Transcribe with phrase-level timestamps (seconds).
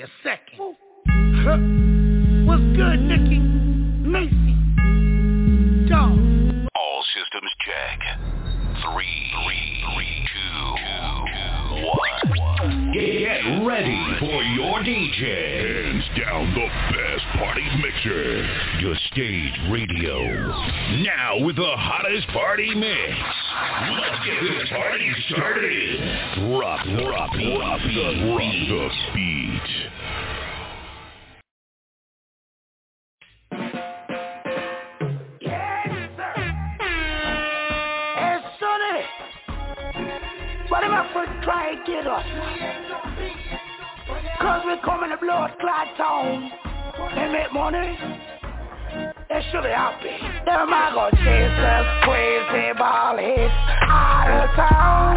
[0.00, 0.06] Ten.
[0.06, 0.76] A second.
[1.42, 1.58] Huh?
[2.46, 3.38] What's good, Nicky?
[3.38, 4.56] Macy.
[5.88, 6.18] Dog.
[6.74, 8.00] All systems check.
[8.82, 12.92] Three, three, three, two, two, one.
[12.92, 15.70] Get ready for your DJ.
[15.90, 18.48] Hands down the best party mixer.
[18.80, 20.18] Your stage radio.
[21.02, 23.18] Now with the hottest party mix.
[23.92, 26.00] Let's get this party started.
[26.48, 29.89] Drop, drop, drop the, drop the beat.
[42.04, 42.24] To us?
[44.40, 46.50] Cause we coming to blood clot town
[46.96, 47.96] and make money.
[49.28, 50.16] That should be happy.
[50.44, 53.54] Them I go chase us crazy ball hits
[53.86, 55.16] out of town.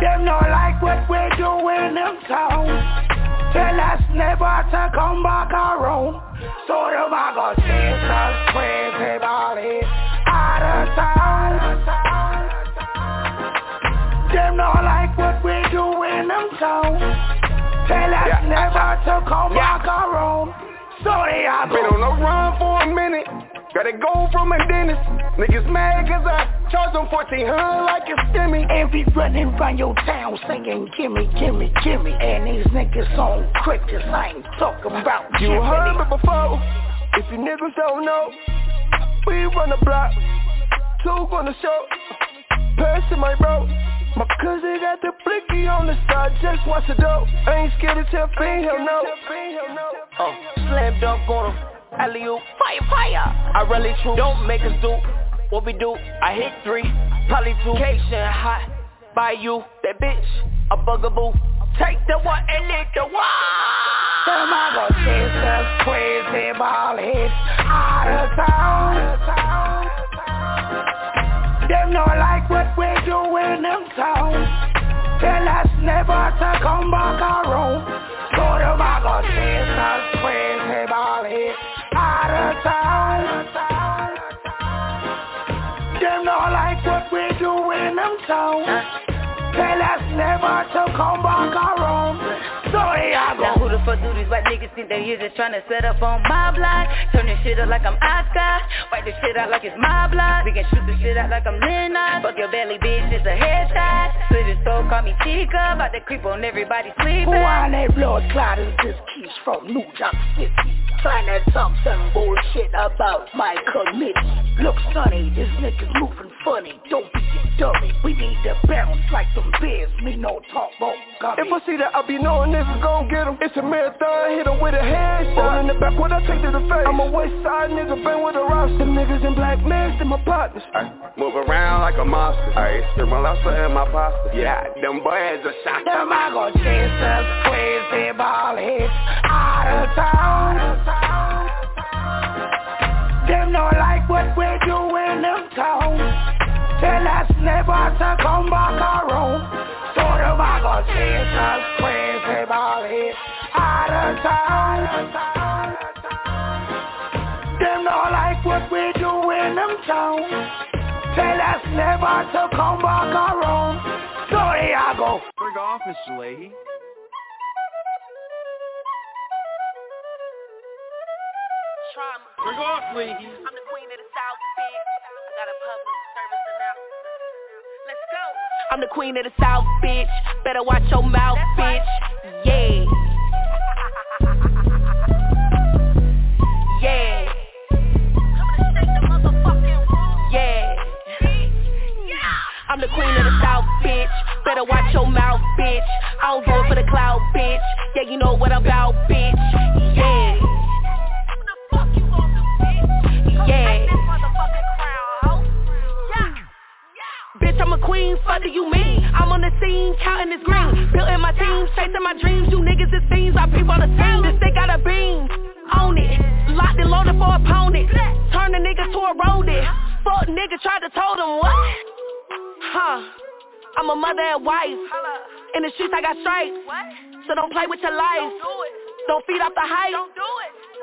[0.00, 2.68] Them not like what we do in them town.
[3.52, 6.20] Tell us never to come back around.
[6.66, 9.88] So them I go chase us crazy ball hits
[10.26, 12.11] out of town.
[14.52, 17.00] Them not like what we do in them town.
[17.88, 20.52] Tell us never to come back around.
[21.00, 23.24] So they are Been on the run for a minute.
[23.72, 25.00] Gotta go from a dentist.
[25.40, 28.68] Niggas mad cause I charge them 1400 like a stimmy.
[28.68, 34.04] And be running around your town singing gimme, gimme, gimme And these niggas on crickets,
[34.04, 35.64] I ain't talking about You Jiminy.
[35.64, 36.60] heard me before.
[37.16, 38.28] If you niggas don't know,
[39.26, 40.12] we run the block.
[41.02, 41.86] Two on the show.
[42.76, 43.66] Pass to my bro.
[44.14, 47.28] My cousin got the blicky on the side, just watch the dope.
[47.46, 49.02] I ain't scared to tell fiend, hell no.
[50.18, 51.64] Oh, slam dunk on him.
[51.98, 53.24] Alley oop, fire, fire.
[53.54, 54.16] I really true.
[54.16, 54.96] Don't make us do
[55.50, 55.94] what we do.
[56.22, 56.84] I hit three,
[57.28, 57.72] probably two.
[57.74, 58.68] Cation hot
[59.14, 59.62] by you.
[59.82, 60.24] That bitch,
[60.70, 61.32] a bugaboo.
[61.78, 63.12] Take the one and lick the one.
[64.26, 67.32] Them I go chase us crazy ball hits
[67.64, 68.62] out of town.
[71.68, 74.32] Them not like what we do in them town.
[75.20, 77.86] Tell us never to come back around.
[78.34, 78.62] Go
[80.20, 81.58] crazy ball hits
[81.94, 84.16] out of town.
[86.00, 88.64] Them not like what we do in them town.
[89.54, 92.18] Tell us never to come back around.
[92.72, 93.68] So they I Now go.
[93.68, 93.78] who the
[94.32, 96.88] white niggas think they here just tryna set up on my block?
[97.12, 98.64] Turn this shit up like I'm Oscar.
[98.90, 100.46] Wipe this shit out like it's my block.
[100.46, 102.24] We can shoot this shit out like I'm Lennox.
[102.24, 104.32] Fuck your belly, bitch, it's a headshot.
[104.32, 105.76] Split his soul, call me Chica.
[105.76, 107.28] About to creep on everybody sleeping.
[107.28, 110.82] Who on that blood clot is this keys from New York City?
[111.02, 114.62] Trying to talk some bullshit about my committee.
[114.62, 116.80] Look, Sonny, this nigga's moving funny.
[116.88, 117.92] Don't be a dummy.
[118.04, 119.90] We need to bounce like some bears.
[120.02, 121.42] Me no talk about gummy.
[121.42, 123.36] If I see that, I be knowing niggas gon' get him.
[123.40, 125.60] It's a marathon, hit him with a headshot.
[125.60, 126.86] in the back, what I take to the face.
[126.86, 128.78] I'm a west side nigga, been with a roster.
[128.78, 130.62] Them niggas in black masks, they my partners.
[131.16, 132.52] Move around like a monster.
[132.54, 134.30] Ayy, spit my lobster and my pasta.
[134.34, 135.84] Yeah, them boys are shot.
[135.84, 138.92] Them I go chase us crazy ball hits
[139.26, 140.54] out of town.
[143.26, 145.98] Them not like what we do in them town.
[146.80, 149.46] Tell us never to come back around.
[149.94, 153.41] So them I go chase us crazy ball hits
[153.92, 155.76] out of town.
[157.60, 160.22] Them not like what we do in them town.
[161.14, 163.78] Tell us never to come back around.
[164.30, 165.20] So they I go.
[165.36, 166.52] Bring office, Leahy.
[172.42, 173.12] Bring off, Leahy.
[173.12, 174.88] I'm the queen of the South, bitch.
[174.98, 177.02] I got a public service announcement.
[177.86, 178.24] Let's go.
[178.72, 180.10] I'm the queen of the South, bitch.
[180.42, 181.86] Better watch your mouth, bitch.
[181.86, 182.11] Yeah.
[194.62, 195.80] Better watch your mouth, bitch.
[196.22, 197.58] I don't do it for the cloud, bitch.
[197.96, 199.34] Yeah, you know what I'm about, bitch.
[199.96, 200.38] Yeah.
[203.48, 203.86] Yeah.
[207.40, 209.04] Bitch, I'm a queen, fuck do you mean?
[209.14, 212.92] I'm on the scene, counting this green Building my team, chasing my dreams You niggas
[212.92, 215.26] it seems, I peep on the scene This they got a beam,
[215.80, 216.20] own it
[216.50, 217.90] Locked and loaded for opponent
[218.32, 219.66] Turn the niggas to a rodent
[220.04, 221.56] Fuck nigga tried to told him what?
[222.70, 223.31] Huh
[223.76, 224.78] I'm a mother and wife.
[225.54, 226.56] In the streets I got stripes.
[227.28, 228.32] So don't play with your life.
[229.08, 229.94] Don't feed off the hype.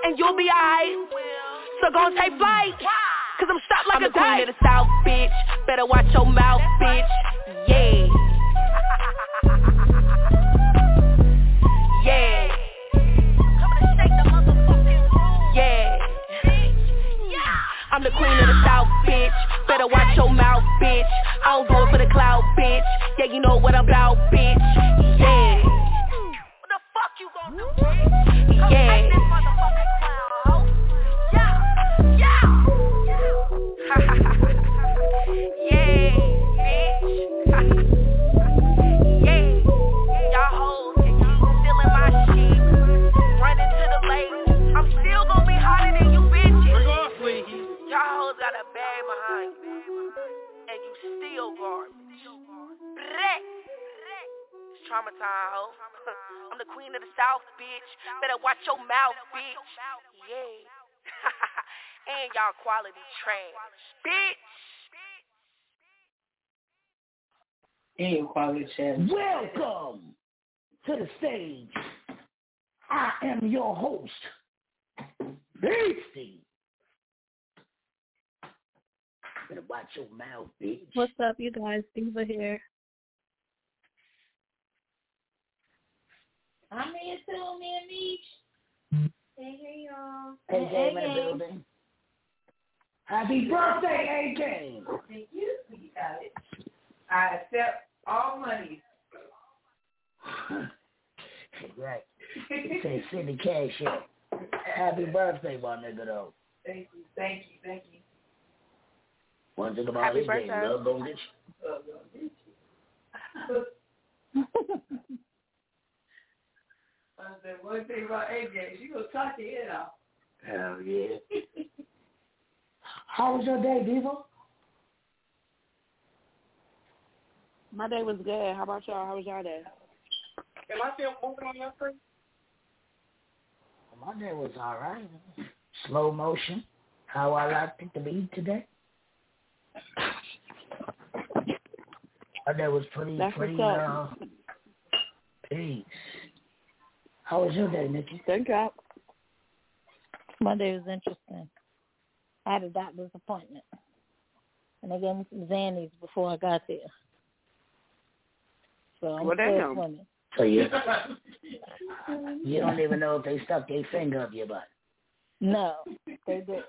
[0.06, 0.96] And you'll be alright.
[1.82, 2.74] So gon' take flight.
[3.40, 5.32] Cause I'm strapped like I'm a the queen of the south, bitch.
[5.66, 7.08] Better watch your mouth, bitch.
[7.68, 8.08] Yeah.
[12.06, 12.59] Yeah
[18.00, 19.28] I'm the queen of the south, bitch.
[19.68, 21.04] Better watch your mouth, bitch.
[21.44, 22.80] I don't do it for the clout, bitch.
[23.20, 24.56] Yeah, you know what I'm about, bitch.
[25.20, 25.60] Yeah.
[26.64, 27.68] What the fuck you gon' do,
[28.56, 29.04] Yeah.
[29.04, 29.39] Yeah,
[54.90, 55.70] trauma time, ho.
[56.52, 57.90] I'm the queen of the south, bitch.
[58.26, 59.62] Better watch your mouth, bitch.
[60.26, 60.66] Yeah.
[62.10, 63.54] and y'all quality trash,
[64.02, 64.42] bitch.
[68.02, 69.12] Inequality challenge.
[69.14, 70.18] Welcome
[70.86, 71.70] to the stage.
[72.90, 74.12] I am your host,
[75.62, 76.42] Beastie.
[79.50, 80.88] Better watch your mouth, bitch.
[80.94, 81.84] What's up, you guys?
[81.94, 82.60] Diva here.
[86.72, 89.12] I'm here too, me and Meech.
[89.38, 90.36] Hey, hey, y'all.
[90.50, 91.64] Hey, Game in the building.
[93.06, 94.86] Happy birthday, A Game.
[95.08, 95.54] Thank you.
[95.70, 96.34] You got it.
[97.10, 98.82] I accept all money.
[101.78, 102.04] right.
[102.52, 103.82] It says send cash.
[104.76, 106.34] Happy birthday, my nigga, though.
[106.66, 108.00] Thank you, thank you, thank you.
[109.56, 110.68] One thing about Happy this game, birthday.
[110.68, 111.18] love gonna get
[114.36, 114.46] you.
[117.20, 119.90] I said one thing about AJ, she gonna talk your head off.
[120.46, 121.18] Hell yeah.
[123.08, 124.12] How was your day, Diva?
[127.74, 128.56] My day was good.
[128.56, 129.06] How about y'all?
[129.06, 129.62] How was y'all day?
[130.72, 131.96] Am I still moving on your screen?
[134.06, 135.06] My day was all right.
[135.88, 136.64] Slow motion.
[137.08, 138.66] How I like it to be today.
[142.48, 144.08] My day was pretty, That's pretty, what's uh,
[145.50, 145.84] peace.
[147.30, 148.24] How was your day, Nikki?
[148.26, 148.70] Thank you.
[150.42, 151.48] Monday was interesting.
[152.48, 153.64] I had a doctor's appointment,
[154.82, 156.80] and they gave me some Xannies before I got there.
[159.00, 159.74] So I'm Well, still damn.
[159.76, 160.06] swimming.
[160.38, 160.70] So you,
[162.44, 164.64] you don't even know if they stuck their finger up your butt.
[165.42, 165.76] No,
[166.28, 166.66] they didn't.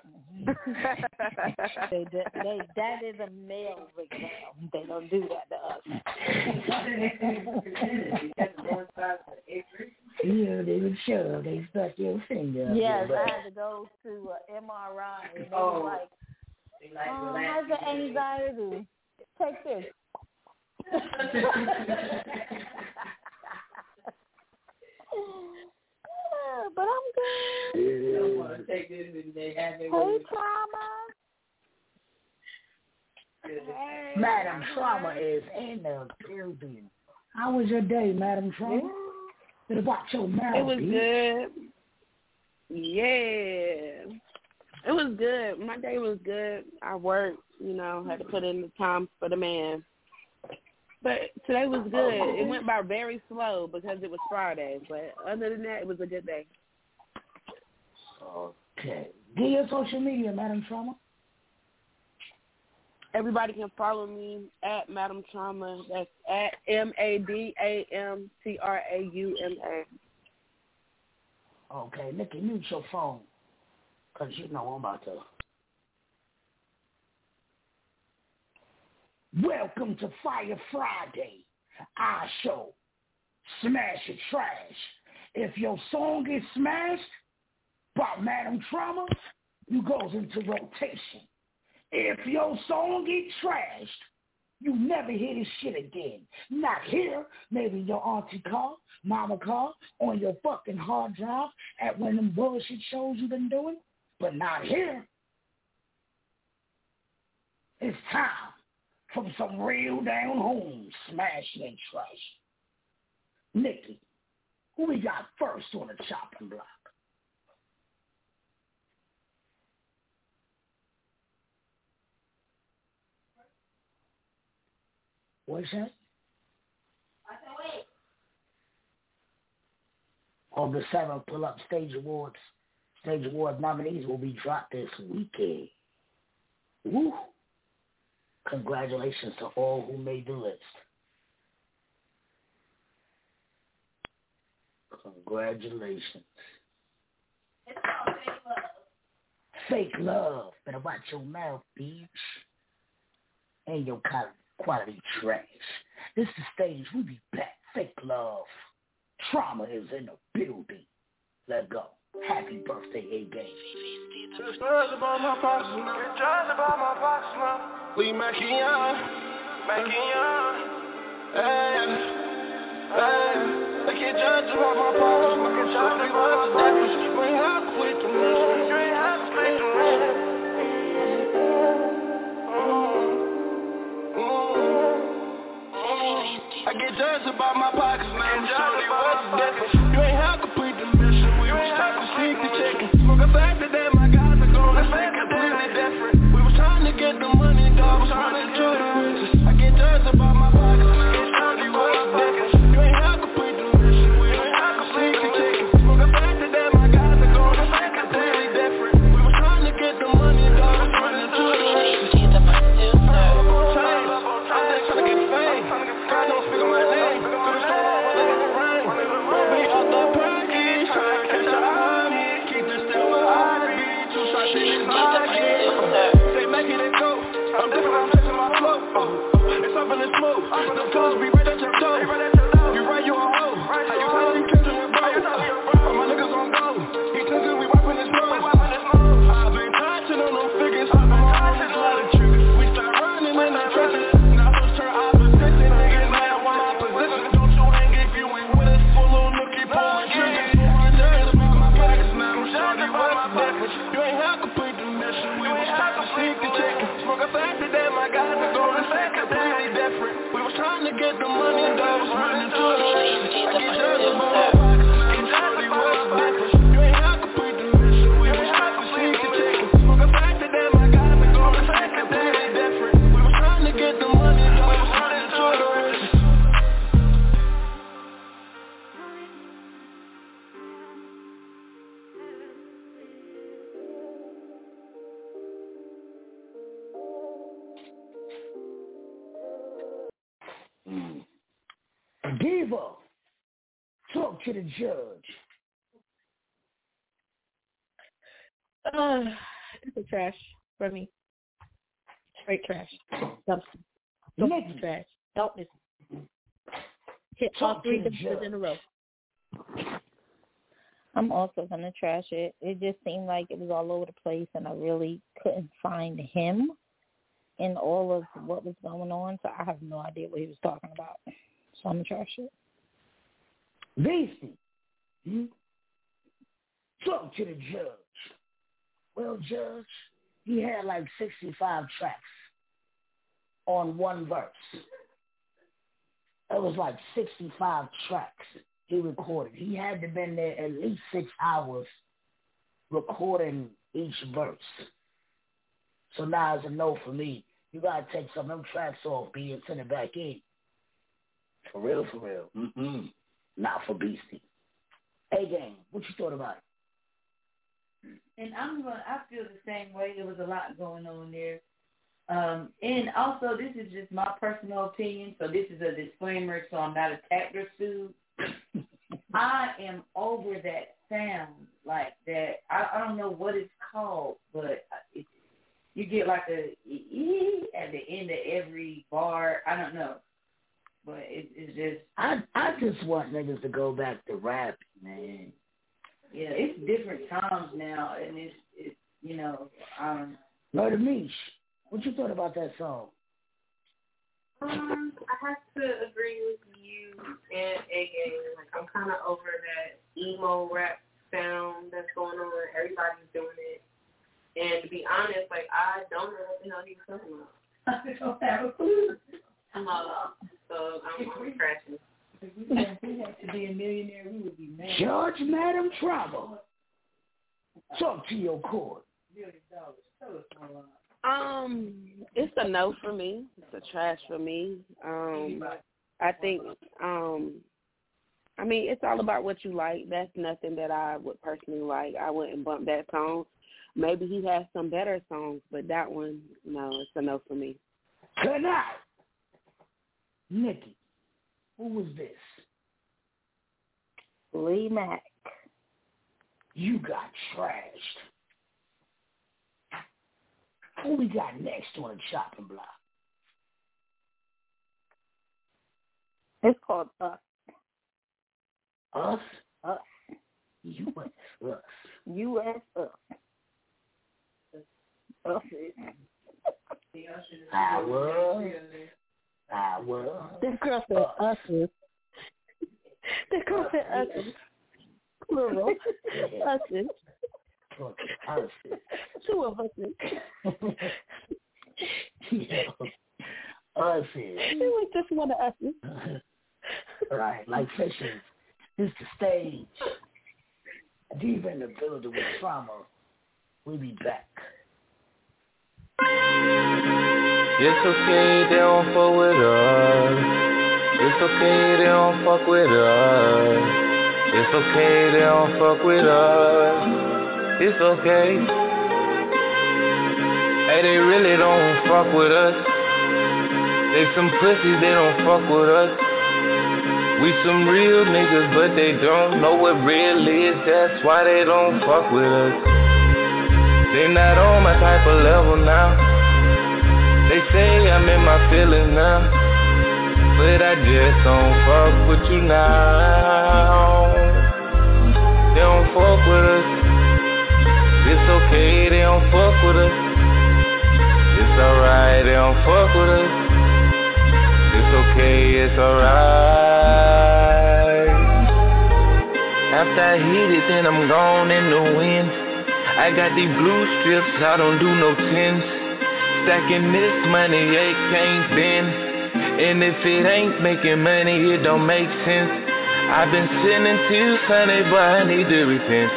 [1.89, 2.25] they did.
[2.33, 4.69] They that is a male exam.
[4.71, 5.81] They don't do that to us.
[10.23, 14.29] Yeah, they would show they stuck your finger yes, your I had to go to
[14.29, 15.19] uh, MRI.
[15.35, 15.79] And they Oh.
[15.79, 16.09] were like,
[17.09, 17.75] oh, how's you.
[17.87, 18.87] anxiety?
[19.37, 19.85] Take this.
[26.51, 28.03] Yeah, but I'm good.
[28.13, 30.19] They don't want to take this and they have their Hey, way.
[30.29, 30.85] trauma.
[34.17, 36.89] Madam Trauma is in the building.
[37.35, 38.89] How was your day, Madam Trauma?
[39.67, 40.55] Better watch your mouth.
[40.55, 40.91] It was bitch.
[40.91, 42.77] good.
[42.77, 44.13] Yeah.
[44.83, 45.59] It was good.
[45.65, 46.65] My day was good.
[46.81, 49.83] I worked, you know, had to put in the time for the man.
[51.03, 51.95] But today was good.
[51.95, 54.79] Oh, it went by very slow because it was Friday.
[54.87, 56.45] But other than that, it was a good day.
[58.23, 59.07] Okay.
[59.35, 60.95] Get your social media, Madam Trauma.
[63.13, 65.83] Everybody can follow me at Madam Trauma.
[65.91, 69.83] That's at M A D A M T R A U M A.
[71.75, 73.19] Okay, Nikki, mute your phone.
[74.13, 75.19] Because you know I'm about to.
[79.39, 81.45] Welcome to Fire Friday,
[81.97, 82.73] our show.
[83.61, 84.75] Smash your trash.
[85.35, 87.01] If your song is smashed
[87.95, 89.05] by Madam Trauma,
[89.67, 91.21] you goes into rotation.
[91.93, 93.87] If your song get trashed
[94.59, 96.21] You never hear this shit again.
[96.49, 97.25] Not here.
[97.51, 98.73] Maybe your auntie car,
[99.05, 103.47] mama car, on your fucking hard drive at one of them bullshit shows you've been
[103.47, 103.77] doing.
[104.19, 105.07] But not here.
[107.79, 108.50] It's time
[109.13, 112.05] for some real down home smashing and trash.
[113.53, 113.99] Nikki,
[114.77, 116.65] who we got first on the chopping block?
[125.45, 125.91] What's that?
[127.27, 127.85] I can wait.
[130.55, 132.37] August 7th, pull up stage awards.
[133.01, 135.67] Stage award nominees will be dropped this weekend.
[136.85, 137.13] Woo!
[138.49, 140.59] Congratulations to all who made the list.
[145.03, 146.23] Congratulations.
[147.67, 148.63] It's all fake love.
[149.69, 150.53] Fake love.
[150.65, 152.07] Better watch your mouth, bitch.
[153.67, 154.01] And your
[154.57, 155.45] quality trash.
[156.15, 156.85] This is stage.
[156.93, 157.57] We be back.
[157.73, 158.45] Fake love.
[159.31, 160.85] Trauma is in the building.
[161.47, 161.85] Let go.
[162.27, 163.55] Happy birthday, A-Game.
[164.37, 165.67] Just about my pops,
[166.17, 166.93] just about my
[167.37, 167.80] man.
[167.97, 168.95] We making young,
[169.67, 170.55] making young.
[171.35, 171.85] Hey,
[172.95, 173.61] hey.
[173.85, 175.51] They can't judge my pops, man.
[175.59, 176.87] Can judge about my pops.
[177.03, 178.69] You ain't have to the man.
[178.69, 180.01] You ain't have to the man.
[182.47, 183.11] Mm,
[184.15, 184.55] mm,
[185.75, 186.67] mm.
[186.67, 188.47] I get judged about my pockets, man.
[188.55, 189.80] Shorty, what's the difference?
[294.79, 295.25] Judge.
[298.93, 299.21] Uh,
[299.83, 300.35] it's a trash
[300.77, 301.09] for me.
[302.41, 302.89] Straight trash.
[303.47, 303.61] Dumpster.
[304.39, 305.05] Dumpster trash.
[305.35, 306.27] Don't listen.
[307.37, 308.75] Hit all three to dumpsters in a row.
[311.15, 312.55] I'm also gonna trash it.
[312.61, 316.19] It just seemed like it was all over the place, and I really couldn't find
[316.19, 316.71] him
[317.59, 319.37] in all of what was going on.
[319.43, 321.17] So I have no idea what he was talking about.
[321.25, 322.51] So I'm gonna trash it.
[323.97, 324.57] Beastie,
[325.27, 325.45] hmm?
[327.05, 327.85] talk to the judge.
[329.15, 329.85] Well, judge,
[330.43, 332.19] he had like 65 tracks
[333.65, 334.49] on one verse.
[336.49, 338.45] It was like 65 tracks
[338.87, 339.53] he recorded.
[339.55, 341.87] He had to been there at least six hours
[342.89, 344.57] recording each verse.
[346.17, 347.45] So now it's a no for me.
[347.71, 350.41] You gotta take some of them tracks off, be and send it back in.
[351.71, 352.49] For real, for real.
[352.57, 353.05] Mm-hmm.
[353.55, 354.41] Not for Beastie.
[355.31, 358.19] Hey, gang, what you thought about it?
[358.37, 359.03] And I'm gonna.
[359.07, 360.13] I feel the same way.
[360.15, 361.59] There was a lot going on there.
[362.29, 366.77] Um, and also, this is just my personal opinion, so this is a disclaimer, so
[366.77, 368.13] I'm not attacked or sued.
[369.33, 372.61] I am over that sound like that.
[372.69, 375.25] I, I don't know what it's called, but it,
[375.93, 379.57] you get like a ee at the end of every bar.
[379.67, 380.15] I don't know,
[381.05, 385.51] but it, it's just I I just want niggas to go back to rap, man.
[386.33, 390.37] yeah, it's different times now, and it's it's you know um
[390.73, 391.29] Murder Meesh,
[391.89, 393.07] what you thought about that song?
[394.61, 398.55] Um, I have to agree with you and again.
[398.55, 400.99] Like I'm kind of over that emo rap
[401.33, 402.51] sound that's going on.
[402.77, 403.81] Everybody's doing it,
[404.55, 407.51] and to be honest, like I don't know what the hell he's talking about.
[408.05, 409.17] I don't have a clue.
[409.73, 410.37] I'm all up,
[410.71, 411.99] so I'm, I'm crashing.
[412.41, 414.89] If we had to be a millionaire, we would be mad.
[414.97, 416.59] Judge Madam Trauma.
[417.99, 419.03] Talk to your court.
[419.35, 419.95] Million dollars.
[420.19, 420.83] Tell us more.
[421.23, 421.93] Um,
[422.35, 423.45] it's a no for me.
[423.57, 424.79] It's a trash for me.
[425.05, 425.63] Um,
[426.19, 426.63] I think,
[427.03, 427.53] um,
[428.57, 430.09] I mean, it's all about what you like.
[430.09, 432.15] That's nothing that I would personally like.
[432.19, 433.45] I wouldn't bump that song.
[433.95, 437.75] Maybe he has some better songs, but that one, no, it's a no for me.
[438.41, 438.95] Good night.
[440.51, 440.97] Nikki,
[441.77, 442.29] who was this?
[444.53, 445.23] Lee Mack.
[446.73, 448.19] You got trashed.
[451.03, 452.85] Who we got next on the chopping block?
[456.63, 457.39] It's called Us.
[459.13, 459.39] Us?
[459.83, 459.99] Us.
[460.83, 461.29] U.S.
[461.65, 461.77] Us.
[462.25, 462.81] U.S.
[462.95, 463.07] Us.
[465.45, 465.61] Us.
[467.73, 468.73] I was.
[469.73, 470.49] I was.
[470.61, 471.89] This girl said us is.
[473.51, 474.53] This girl said us is.
[475.49, 475.89] Plural.
[475.89, 477.05] us is.
[478.47, 478.69] Us.
[479.47, 480.13] Two of us is.
[482.51, 482.83] yeah.
[483.95, 484.57] Us is.
[484.57, 485.93] It was just one of us is.
[487.31, 488.41] right, like fishes.
[488.97, 489.85] This the stage.
[491.39, 493.05] Deep in the building with trauma.
[493.85, 494.47] We'll be back.
[497.81, 500.37] It's okay, they don't fuck with us.
[501.17, 503.81] It's okay, they don't fuck with us.
[504.53, 507.81] It's okay, they don't fuck with us.
[507.81, 508.61] It's okay.
[510.93, 512.77] Hey, they really don't fuck with us.
[514.13, 516.13] They some pussies, they don't fuck with us.
[517.41, 520.77] We some real niggas, but they don't know what real is.
[520.85, 522.77] That's why they don't fuck with us.
[524.13, 526.40] They not on my type of level now.
[527.71, 529.47] Say I'm in my feelings now.
[530.57, 534.27] But I just don't fuck with you now.
[535.73, 536.87] They don't fuck with us.
[538.27, 540.11] It's okay, they don't fuck with us.
[541.63, 543.51] It's alright, they don't fuck with us.
[544.99, 546.51] It's okay, it's alright.
[549.95, 552.51] After I hit it, then I'm gone in the wind.
[553.15, 556.00] I got these blue strips, I don't do no tins.
[556.65, 559.07] Stacking this money, it can't bend.
[559.81, 562.69] And if it ain't making money, it don't make sense.
[563.33, 566.31] I've been sitting till Sunday, but I need to repent.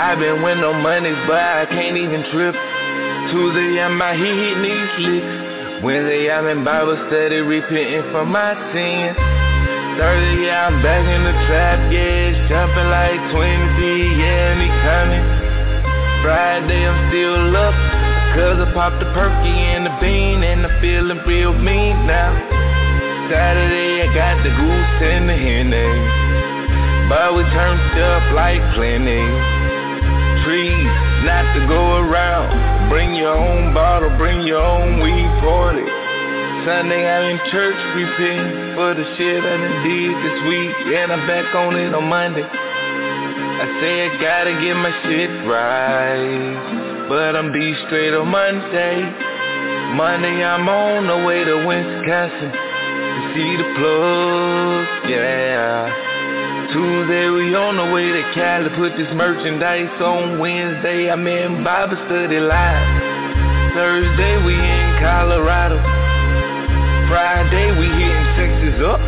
[0.00, 2.56] I've been with no money, but I can't even trip.
[3.34, 5.84] Tuesday, I'm out here hitting these licks.
[5.84, 9.16] Wednesday, I'm in Bible study, repenting for my sins.
[10.00, 15.24] Thursday, yeah, I'm back in the trap, yeah, jumping like 20, yeah, and coming.
[16.24, 17.99] Friday, I'm still up,
[18.40, 22.32] cause I popped the perky and the bean, and I'm feeling real mean now.
[23.28, 25.92] Saturday, I got the goose and the henny,
[27.12, 29.20] but we turned up like plenty.
[30.40, 30.88] Trees,
[31.28, 35.84] not to go around, bring your own bottle, bring your own weed party.
[36.64, 41.28] Sunday, I'm in church, repent for the shit I done did this week, and I'm
[41.28, 42.48] back on it on Monday.
[42.48, 49.02] I say I gotta get my shit right, but I'm be straight on Monday.
[49.98, 55.90] Monday, I'm on the way to Wisconsin to see the plug, yeah.
[56.70, 61.98] Tuesday, we on the way to Cali, put this merchandise on Wednesday, I'm in Bible
[62.06, 62.86] study live.
[63.74, 65.82] Thursday, we in Colorado.
[67.10, 69.02] Friday, we hitting Texas up.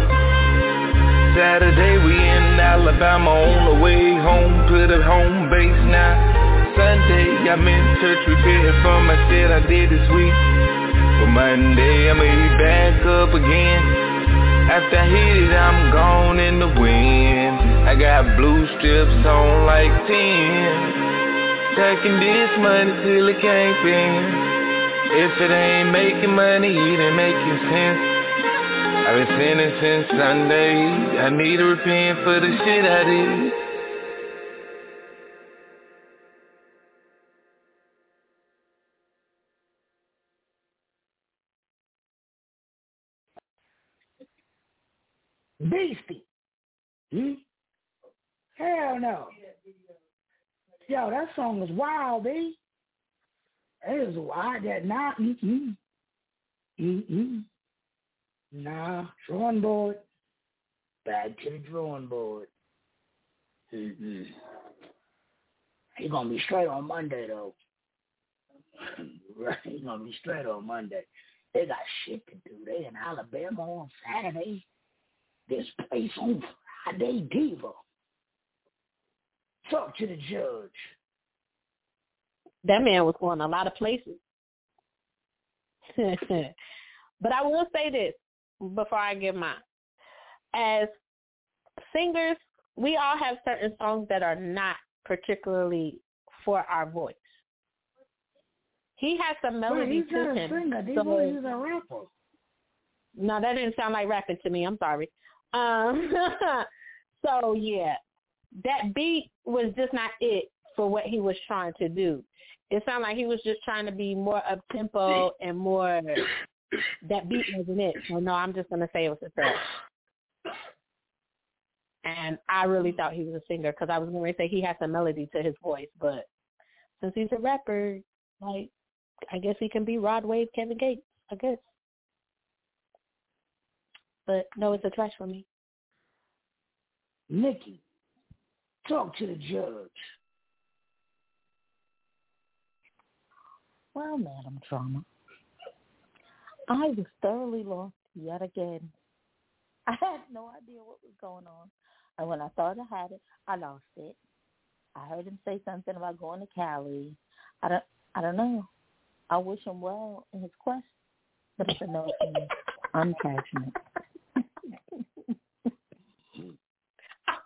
[1.38, 6.32] Saturday, we in Alabama on the way home to the home base now.
[6.76, 10.32] Sunday, I'm in church repenting for my shit I did this week.
[11.20, 13.80] But Monday, I'm be back up again.
[14.72, 17.85] After I hit it, I'm gone in the wind.
[17.85, 21.76] I got blue strips on like 10.
[21.76, 24.26] Stacking this money till it can't bend.
[25.12, 28.00] If it ain't making money, it ain't making sense.
[29.12, 31.20] I've been sinning since Sunday.
[31.20, 33.71] I need to repent for the shit I did.
[45.70, 46.25] Beastie.
[47.12, 47.33] Hmm?
[48.55, 49.29] Hell no.
[50.88, 52.57] Yo, that song was wild, B.
[53.88, 54.64] It was wild.
[54.64, 55.18] That not.
[55.18, 55.77] Mm-mm.
[56.81, 57.44] Mm-mm.
[58.53, 59.96] Nah, drawing board.
[61.05, 62.48] Back to the drawing board.
[63.75, 64.22] Mm-hmm.
[65.96, 67.55] He gonna be straight on Monday though.
[69.38, 71.03] right, he gonna be straight on Monday.
[71.55, 72.57] They got shit to do.
[72.64, 74.66] They in Alabama on Saturday.
[75.53, 76.43] This place on
[76.83, 77.73] Friday, Diva.
[79.71, 80.71] Talk to the judge.
[82.65, 84.17] That man was going a lot of places.
[85.99, 88.15] but I will say this
[88.75, 89.57] before I give mine.
[90.55, 90.88] As
[91.95, 92.38] singers,
[92.77, 95.99] we all have certain songs that are not particularly
[96.47, 97.15] for our voice.
[98.97, 100.51] He has some melody well, to him.
[100.51, 100.85] Singer.
[100.95, 102.07] So, he's a rapper.
[103.15, 104.65] No, that didn't sound like rapping to me.
[104.65, 105.11] I'm sorry.
[105.53, 106.12] Um,
[107.27, 107.95] so yeah,
[108.65, 112.23] that beat was just not it for what he was trying to do.
[112.71, 116.01] It sounded like he was just trying to be more up tempo and more.
[117.09, 117.95] That beat wasn't it.
[118.09, 119.55] So no, I'm just gonna say it was a track.
[122.05, 124.61] And I really thought he was a singer because I was going to say he
[124.62, 126.27] has some melody to his voice, but
[127.01, 128.01] since he's a rapper,
[128.41, 128.71] like
[129.31, 131.03] I guess he can be Rod Wave, Kevin Gates.
[131.31, 131.59] I guess.
[134.26, 135.44] But no, it's a trash for me.
[137.28, 137.80] Nikki,
[138.88, 139.88] talk to the judge.
[143.94, 145.04] Well, Madam Trauma,
[146.68, 148.90] I was thoroughly lost yet again.
[149.87, 151.70] I had no idea what was going on.
[152.18, 154.14] And when I thought I had it, I lost it.
[154.94, 157.14] I heard him say something about going to Cali.
[157.62, 158.68] I don't I don't know.
[159.30, 160.85] I wish him well in his quest,
[161.56, 162.46] but it's a no for me.
[162.92, 163.72] I'm passionate.
[164.37, 164.44] I'm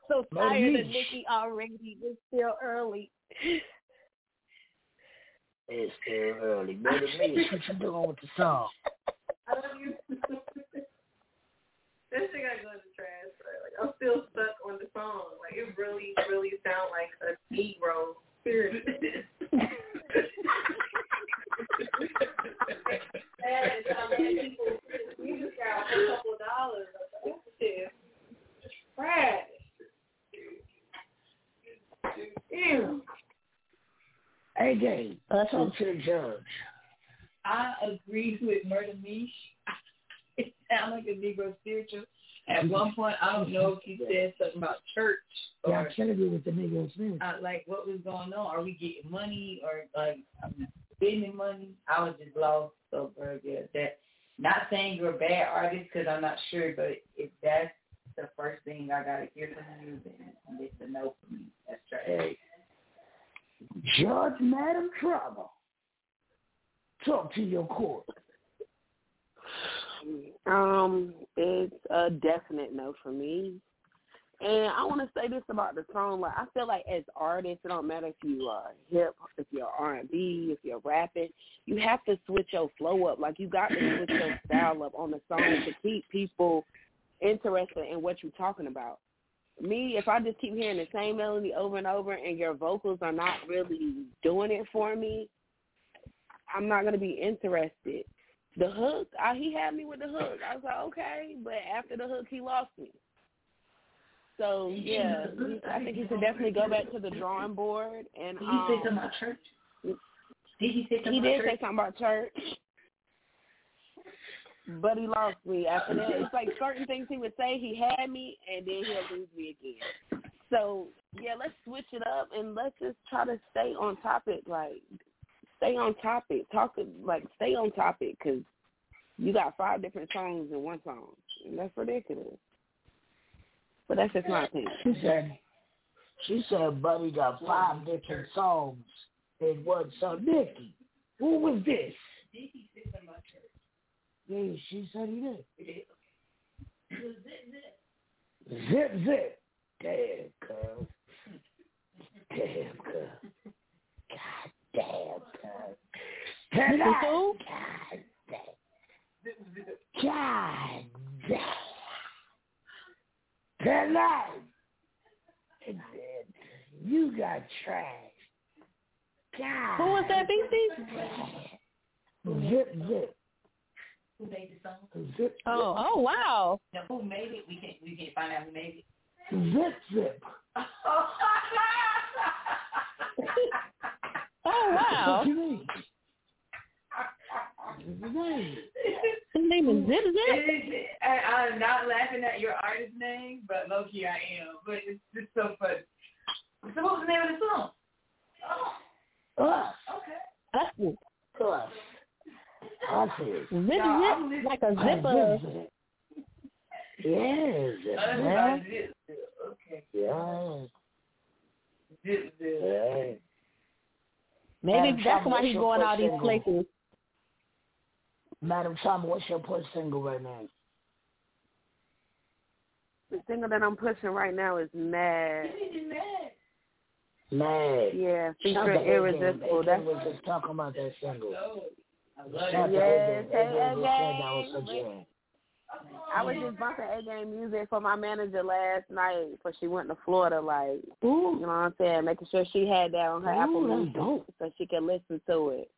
[0.08, 1.98] so tired of Nikki already.
[2.02, 3.10] It's still early.
[5.68, 6.74] It's still early.
[6.74, 8.68] Baby, me, what you doing with the song?
[9.48, 9.94] I love you.
[12.12, 13.34] That shit gotta go in the trash.
[13.42, 13.60] Right?
[13.66, 15.36] Like I'm still stuck on the song.
[15.42, 18.86] Like it really, really sound like a Negro spirit.
[23.42, 24.66] and I mean, people,
[25.18, 26.88] we just got a couple of dollars.
[26.94, 27.90] Like, that shit
[28.64, 29.55] is trash.
[34.80, 36.40] Gabe, let's talk to the judge.
[37.44, 39.30] I agree with Murder Mish.
[40.38, 42.02] It sounds like a Negro spiritual.
[42.46, 45.16] At one point, I don't know if he said something about church
[45.64, 47.18] or Yeah, I'm you with the Negro spirit.
[47.22, 48.46] uh, like what was going on.
[48.46, 50.18] Are we getting money or like
[50.96, 51.70] spending money?
[51.88, 53.70] I was just lost so very good.
[53.72, 53.96] That
[54.38, 57.72] not saying you're a bad artist because I'm not sure, but if that's
[58.16, 61.40] the first thing I gotta hear from you, then it's a no for me.
[61.68, 62.02] That's trash.
[62.06, 62.38] Hey,
[63.98, 65.46] Judge Madam Trauma,
[67.04, 68.04] talk to your court.
[70.46, 73.60] Um, it's a definite no for me.
[74.40, 76.20] And I want to say this about the song.
[76.20, 79.66] Like, I feel like as artists, it don't matter if you are hip, if you're
[79.66, 81.30] R and B, if you're rapping,
[81.64, 83.18] you have to switch your flow up.
[83.18, 86.66] Like, you got to switch your style up on the song to keep people
[87.20, 88.98] interested in what you're talking about.
[89.60, 92.98] Me, if I just keep hearing the same melody over and over, and your vocals
[93.00, 95.28] are not really doing it for me,
[96.54, 98.04] I'm not gonna be interested.
[98.58, 100.38] The hook, I, he had me with the hook.
[100.48, 102.90] I was like, okay, but after the hook, he lost me.
[104.38, 105.26] So yeah,
[105.70, 108.06] I think he should definitely go back to the drawing board.
[108.18, 109.38] And Did he say um, something about church?
[109.84, 109.96] Did
[110.58, 111.50] he say something he did church?
[111.50, 112.32] say something about church,
[114.80, 116.10] but he lost me after that.
[116.10, 119.56] It's like certain things he would say, he had me, and then he'll lose me
[119.60, 120.22] again.
[120.50, 120.88] So
[121.20, 124.42] yeah, let's switch it up and let's just try to stay on topic.
[124.46, 124.82] Like
[125.56, 126.50] stay on topic.
[126.52, 128.42] Talk like stay on topic because
[129.18, 131.08] you got five different songs in one song,
[131.46, 132.36] and that's ridiculous.
[133.88, 134.72] But that's just my opinion.
[134.82, 135.38] She said,
[136.26, 138.84] she said, Buddy got five different songs
[139.40, 140.24] in one song.
[140.24, 140.74] Nikki,
[141.18, 141.94] who was this?
[142.34, 143.42] Nikki said something about church.
[144.28, 145.86] Yeah, she said he did.
[146.90, 147.78] Zip zip.
[148.70, 149.38] Zip, zip.
[149.82, 150.86] Damn, cuz.
[152.30, 153.10] Damn, cuz.
[154.10, 155.76] God damn, cuz.
[156.52, 157.02] Tonight.
[157.02, 158.56] God damn.
[160.02, 160.84] God
[161.28, 161.56] damn.
[163.62, 164.42] Tonight.
[165.68, 166.24] And then
[166.84, 167.86] you got trash.
[169.38, 169.76] God.
[169.76, 170.52] Who was that, BC?
[172.50, 173.15] Zip, zip.
[174.18, 174.76] Who made the song?
[175.16, 176.60] Zip, Oh, oh wow.
[176.72, 177.44] Now who made it?
[177.48, 179.52] We can't we can't find out who made it.
[179.52, 180.22] zip, zip.
[184.48, 185.18] Oh wow.
[185.18, 185.66] What you mean?
[187.66, 188.56] What's his name?
[189.34, 190.14] This name is Zip Zip.
[190.16, 194.56] It, I, I'm not laughing at your artist name, but low key I am.
[194.64, 195.80] But it's just so funny.
[196.74, 197.70] So what's the name of the song?
[199.38, 199.74] Oh, Us.
[199.96, 200.20] okay.
[200.54, 200.94] Us.
[201.44, 201.70] Us.
[202.90, 203.10] Us.
[203.18, 205.34] Zip No, Zip, like a Us zipper.
[205.34, 205.68] is-
[207.04, 208.64] Yes, man.
[208.70, 209.18] Zip Zip.
[209.48, 209.84] Okay.
[209.92, 210.68] Yes.
[212.04, 212.60] Zip Zip.
[212.62, 213.18] Yes.
[214.62, 216.20] Maybe Madam that's Trauma, why he's going all these single?
[216.20, 216.64] places.
[218.42, 220.40] Madam Trauma, what's your push single right now?
[223.10, 225.50] The single that I'm pushing right now is Mad.
[227.30, 227.90] Mad.
[227.94, 229.60] Yeah, Shout out featuring Irresistible.
[229.60, 229.66] A-Game.
[229.66, 231.32] That's A-Game was just talking about that single.
[232.18, 233.28] I Shout out to Yes, A-Game.
[233.28, 234.66] A-Game hey, just said that was A-Game.
[234.66, 235.06] such a
[236.16, 239.88] I was just bumping A game music for my manager last night before she went
[239.88, 243.32] to Florida, like you know what I'm saying, making sure she had that on her
[243.34, 245.70] Ooh, Apple Music so she could listen to it.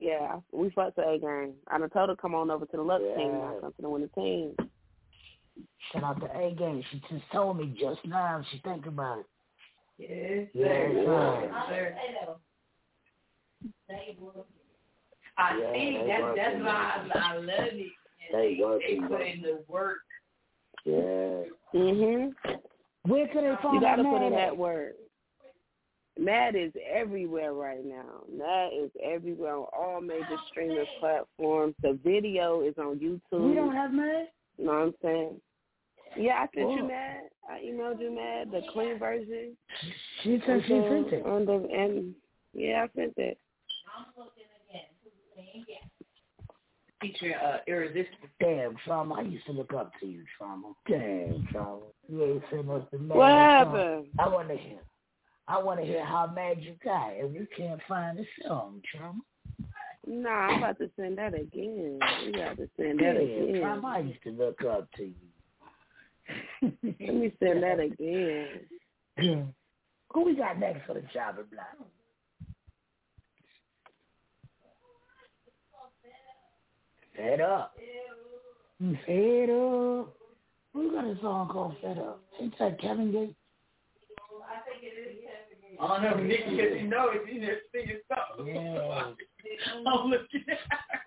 [0.00, 1.52] Yeah, we fucked with A game.
[1.68, 3.60] I done told her to come on over to the Lux team now, Yeah.
[3.60, 4.56] come to the winning team.
[5.92, 6.82] Shout out to A Game.
[6.90, 8.42] She just told me just now.
[8.50, 9.26] She think about it.
[9.98, 11.66] Yes, Yes, sir.
[11.68, 11.96] sir.
[12.08, 12.26] Yes,
[13.88, 14.36] sir.
[15.38, 17.10] I Yeah, see they that's that's why.
[17.14, 17.72] I, I love it.
[17.72, 17.90] And
[18.32, 19.98] They they, they put in the work.
[20.84, 21.44] Yeah.
[21.74, 22.34] Mhm.
[23.06, 24.56] Where could they find You gotta put in that at?
[24.56, 24.94] word.
[26.18, 28.22] Mad is everywhere right now.
[28.32, 31.74] Mad is everywhere on all major streaming platforms.
[31.82, 33.48] The video is on YouTube.
[33.48, 34.28] We don't have Mad?
[34.56, 35.40] You know what I'm saying?
[36.16, 36.88] Yeah, I sent you Whoa.
[36.88, 37.20] mad.
[37.48, 39.56] I emailed you mad, the clean version.
[40.22, 41.26] She said she sent it.
[41.26, 42.14] On the, and
[42.54, 43.38] yeah, I sent it.
[47.00, 48.28] Featuring uh, Irresistible.
[48.40, 49.16] Damn, Trauma.
[49.16, 50.72] I used to look up to you, Trauma.
[50.88, 51.82] Damn, Trauma.
[52.08, 53.36] You ain't sent us the Mad What song.
[53.36, 54.06] happened?
[54.18, 54.78] I want to hear.
[55.48, 59.20] I want to hear how mad you got, if we can't find the song, Trauma.
[60.06, 61.98] Nah, I'm about to send that again.
[62.24, 63.60] We got to send that Yeah, again.
[63.60, 63.88] Trauma.
[63.88, 65.12] I used to look up to you.
[66.72, 69.52] Let me send that again.
[70.12, 71.88] Who we got next for the job and block?
[77.16, 77.74] Fed up.
[79.06, 80.14] Fed up.
[80.74, 82.20] We got a song called Fed Up.
[82.40, 83.34] Ain't that Kevin Gates?
[84.44, 85.16] I think it is.
[85.80, 88.54] I don't know, Nick, because you know it's in there singing something.
[88.54, 89.12] Yeah.
[89.76, 90.58] I'm looking at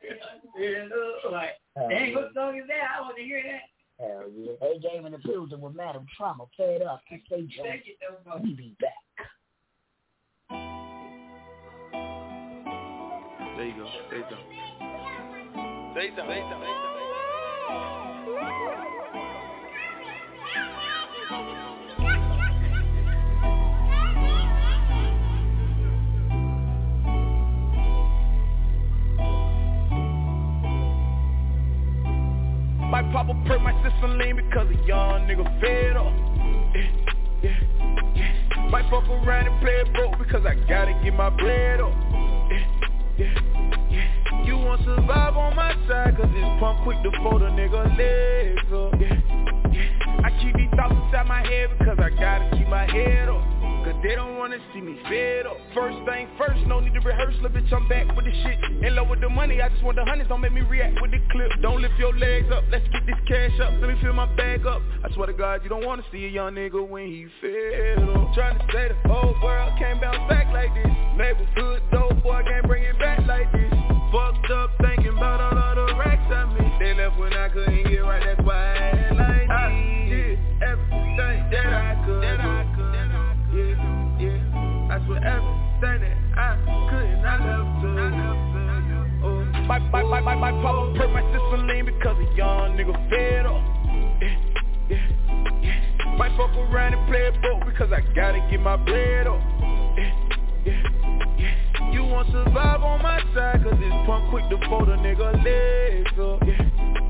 [0.03, 0.81] it.
[0.81, 1.51] and, uh, like,
[1.89, 2.97] dang, what song is that?
[2.97, 4.05] I want to hear that.
[4.05, 4.51] Hell yeah.
[4.61, 6.45] They game in the building with Madam Trauma.
[6.55, 7.01] Fed up.
[7.07, 7.51] Stay Check tuned.
[7.85, 8.93] it, though, We be back.
[13.57, 13.89] There you go.
[14.09, 14.58] There you go.
[32.89, 36.13] My papa perk my system lean because a young nigga fed up.
[36.75, 36.89] Yeah,
[37.43, 37.59] yeah,
[38.15, 38.69] yeah.
[38.69, 41.93] Might fuck around and play it broke because I gotta get my bread up.
[42.49, 42.65] Yeah,
[43.17, 43.58] yeah,
[44.85, 48.93] Survive on my side cause this pump quick to fold a nigga legs up.
[48.99, 49.15] Yeah,
[49.71, 50.25] yeah.
[50.25, 53.43] I keep these thoughts inside my head because I gotta keep my head up.
[53.83, 55.57] Cause they don't wanna see me fed up.
[55.73, 58.83] First thing first, no need to rehearse, little bitch, I'm back with the shit.
[58.83, 61.11] In love with the money, I just want the hundreds, don't make me react with
[61.11, 61.51] the clip.
[61.61, 64.65] Don't lift your legs up, let's get this cash up, let me fill my bag
[64.65, 64.81] up.
[65.03, 68.33] I swear to God, you don't wanna see a young nigga when he fed up.
[68.33, 70.91] Trying to say the whole world can't bounce back like this.
[71.15, 73.68] Neighborhood dope boy can't bring it back like this.
[74.11, 76.79] Fucked up thinking about all of the racks I missed.
[76.79, 79.69] They left when I couldn't get right, that's why I ain't like ah.
[79.69, 82.23] I did everything that I could.
[82.23, 82.93] That I could.
[83.53, 84.89] Yeah, yeah.
[84.89, 86.57] I swear everything that I
[86.89, 87.89] couldn't, I left to.
[89.21, 92.97] Oh, my, my, my, my, my papa perk my system lean because a young nigga
[93.11, 93.61] fed up.
[94.19, 94.33] Yeah,
[94.89, 95.05] yeah,
[95.61, 96.15] yeah.
[96.17, 99.39] Might fuck around and play it broke because I gotta get my bread up.
[99.95, 100.11] Yeah,
[100.65, 100.98] yeah.
[101.91, 106.19] You won't survive on my side cause this punk quick to fold a nigga legs
[106.19, 106.39] up.
[106.45, 106.61] Yeah,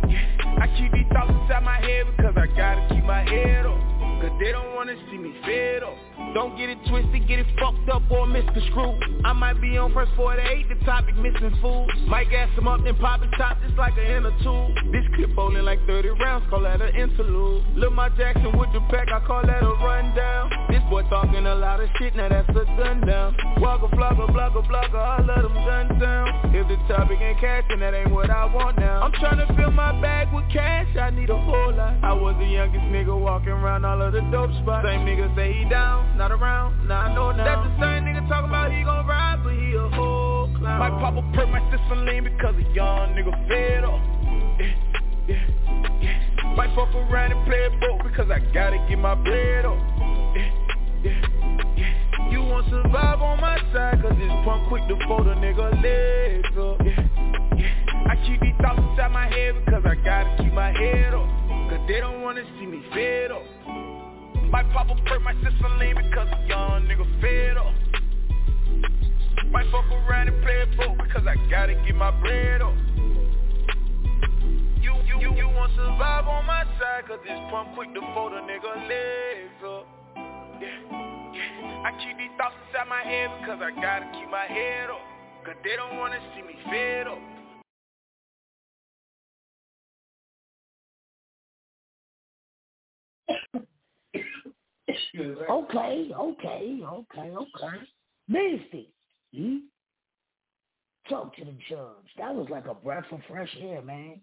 [0.08, 0.64] yeah.
[0.64, 3.80] I keep these thoughts inside my head because I gotta keep my head up.
[4.22, 6.09] Cause they don't wanna see me fed up.
[6.34, 9.02] Don't get it twisted, get it fucked up or misconstrued.
[9.26, 11.88] I might be on first 48, the topic missing food.
[12.08, 14.94] Might gas them up, then pop it top just like an inner tube.
[14.94, 17.66] This clip bowling like 30 rounds, call that an interlude.
[17.76, 20.52] Lil my Jackson with the pack, I call that a rundown.
[20.70, 23.36] This boy talking a lot of shit, now that's a gun down.
[23.58, 26.54] Wugga, flugga, blugga, blugga, all of them guns down.
[26.54, 29.02] If the topic ain't cash, then that ain't what I want now.
[29.02, 31.98] I'm trying to fill my bag with cash, I need a whole lot.
[32.04, 34.86] I was the youngest nigga walking around all of the dope spots.
[34.88, 37.44] Same nigga say he down, not around, now I know now.
[37.44, 40.80] That's the same nigga talking about he gon' ride, but he a whole clown.
[40.80, 44.00] My papa perk my system lean because a young nigga fed up.
[45.30, 49.78] Yeah, Might fuck around and play a boat because I gotta get my bread up.
[50.36, 50.52] Yeah,
[51.04, 51.22] yeah,
[51.78, 52.30] yeah.
[52.32, 56.58] You won't survive on my side cause this punk quick to fold a nigga legs
[56.58, 56.82] up.
[56.86, 58.12] Yeah, yeah.
[58.12, 61.28] I keep these thoughts inside my head because I gotta keep my head up.
[61.70, 63.44] Cause they don't wanna see me fed up.
[64.50, 67.74] Might pop a perk, my sister lean because a young nigga fed up.
[69.52, 72.74] Might fuck around and play a boat because I gotta get my bread up.
[74.82, 78.34] You, you, you, you won't survive on my side cause this pump quick to fold
[78.34, 79.86] a nigga legs up.
[80.60, 80.82] Yeah,
[81.34, 81.86] yeah.
[81.86, 85.02] I keep these thoughts inside my head because I gotta keep my head up.
[85.46, 87.22] Cause they don't wanna see me fed up.
[95.50, 97.78] Okay, okay, okay, okay.
[98.28, 98.94] Beastie,
[99.36, 99.58] hmm?
[101.10, 102.10] Talk to the judge.
[102.18, 104.22] That was like a breath of fresh air, man.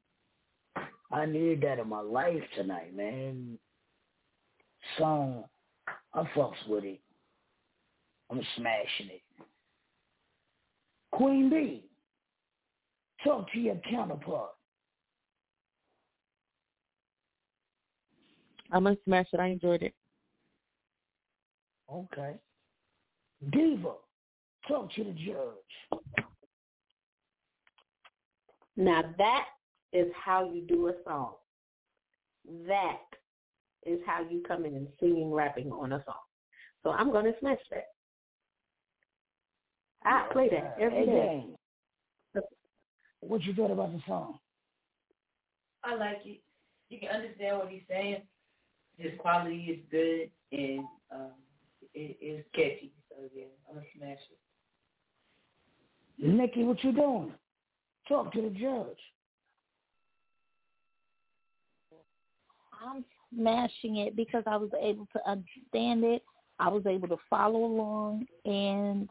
[1.10, 3.58] I needed that in my life tonight, man.
[4.98, 5.44] Song,
[6.14, 7.00] I fucks with it.
[8.30, 9.22] I'm smashing it.
[11.12, 11.84] Queen B,
[13.24, 14.50] talk to your counterpart.
[18.72, 19.40] I'm gonna smash it.
[19.40, 19.94] I enjoyed it.
[21.92, 22.34] Okay.
[23.52, 23.92] Diva,
[24.66, 26.00] talk to the judge.
[28.76, 29.44] Now that
[29.92, 31.32] is how you do a song.
[32.66, 32.98] That
[33.84, 36.14] is how you come in and singing, rapping on a song.
[36.82, 37.88] So I'm going to smash that.
[40.04, 41.12] I play that every Hey, day.
[42.34, 42.42] gang.
[43.20, 44.38] What you thought about the song?
[45.82, 46.40] I like it.
[46.90, 48.22] You can understand what he's saying.
[48.98, 51.32] His quality is good and um,
[51.96, 52.92] it is catchy.
[53.08, 54.38] So yeah, I'm gonna smash it.
[56.18, 57.32] Nikki, what you doing?
[58.08, 58.98] Talk to the judge.
[62.84, 63.04] I'm
[63.34, 66.22] smashing it because I was able to understand it.
[66.58, 69.08] I was able to follow along and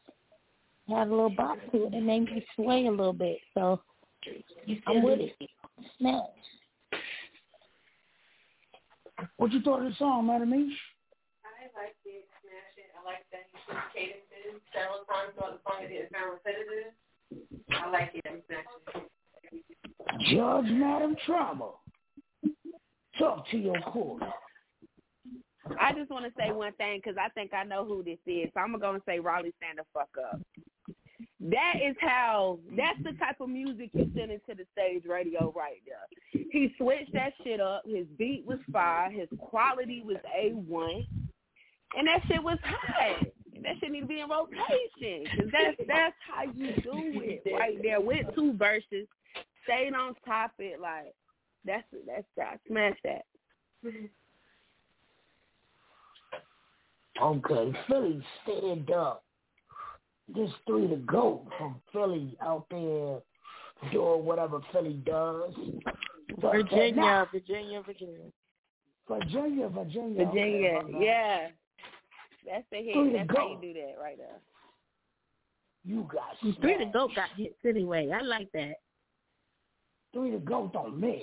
[0.87, 1.93] have a little bop to it.
[1.93, 3.39] It made me sway a little bit.
[3.53, 3.81] So
[4.87, 5.35] I'm with it.
[5.99, 6.21] Smash.
[9.37, 10.59] What you thought of the song, Madam Ish?
[11.45, 12.91] I like it, smash it.
[12.94, 15.85] I like that he put cadences several times throughout the song.
[15.85, 16.91] It didn't sound repetitive.
[17.71, 18.25] I like it.
[18.25, 18.65] It.
[20.33, 21.71] Judge Madam Trauma.
[23.19, 24.23] Talk to your court.
[25.79, 28.49] I just want to say one thing because I think I know who this is.
[28.53, 30.39] So I'm going to say Raleigh, stand the fuck up.
[31.39, 35.81] That is how, that's the type of music you send into the stage radio right
[35.85, 36.45] there.
[36.51, 37.83] He switched that shit up.
[37.85, 39.11] His beat was fire.
[39.11, 41.07] His quality was A1.
[41.97, 43.25] And that shit was hot.
[43.63, 45.25] That shit need to be in rotation.
[45.37, 49.07] Cause that's, that's how you do it right there with two verses.
[49.63, 50.75] Staying on topic.
[50.79, 51.15] Like,
[51.65, 53.25] that's, that's, I smash that.
[57.21, 59.23] Okay, Philly stand up.
[60.33, 63.19] This three to go from Philly out there
[63.91, 65.53] doing whatever Philly does.
[66.41, 68.31] But Virginia, Virginia, Virginia.
[69.07, 70.25] Virginia, Virginia.
[70.25, 71.47] Virginia, okay, yeah.
[72.45, 73.11] That's the Three hit.
[73.13, 73.59] to That's how go.
[73.61, 74.39] you do that right there.
[75.83, 76.93] You got Three to smashed.
[76.93, 78.09] go got hits anyway.
[78.11, 78.75] I like that.
[80.13, 81.21] Three to go don't miss.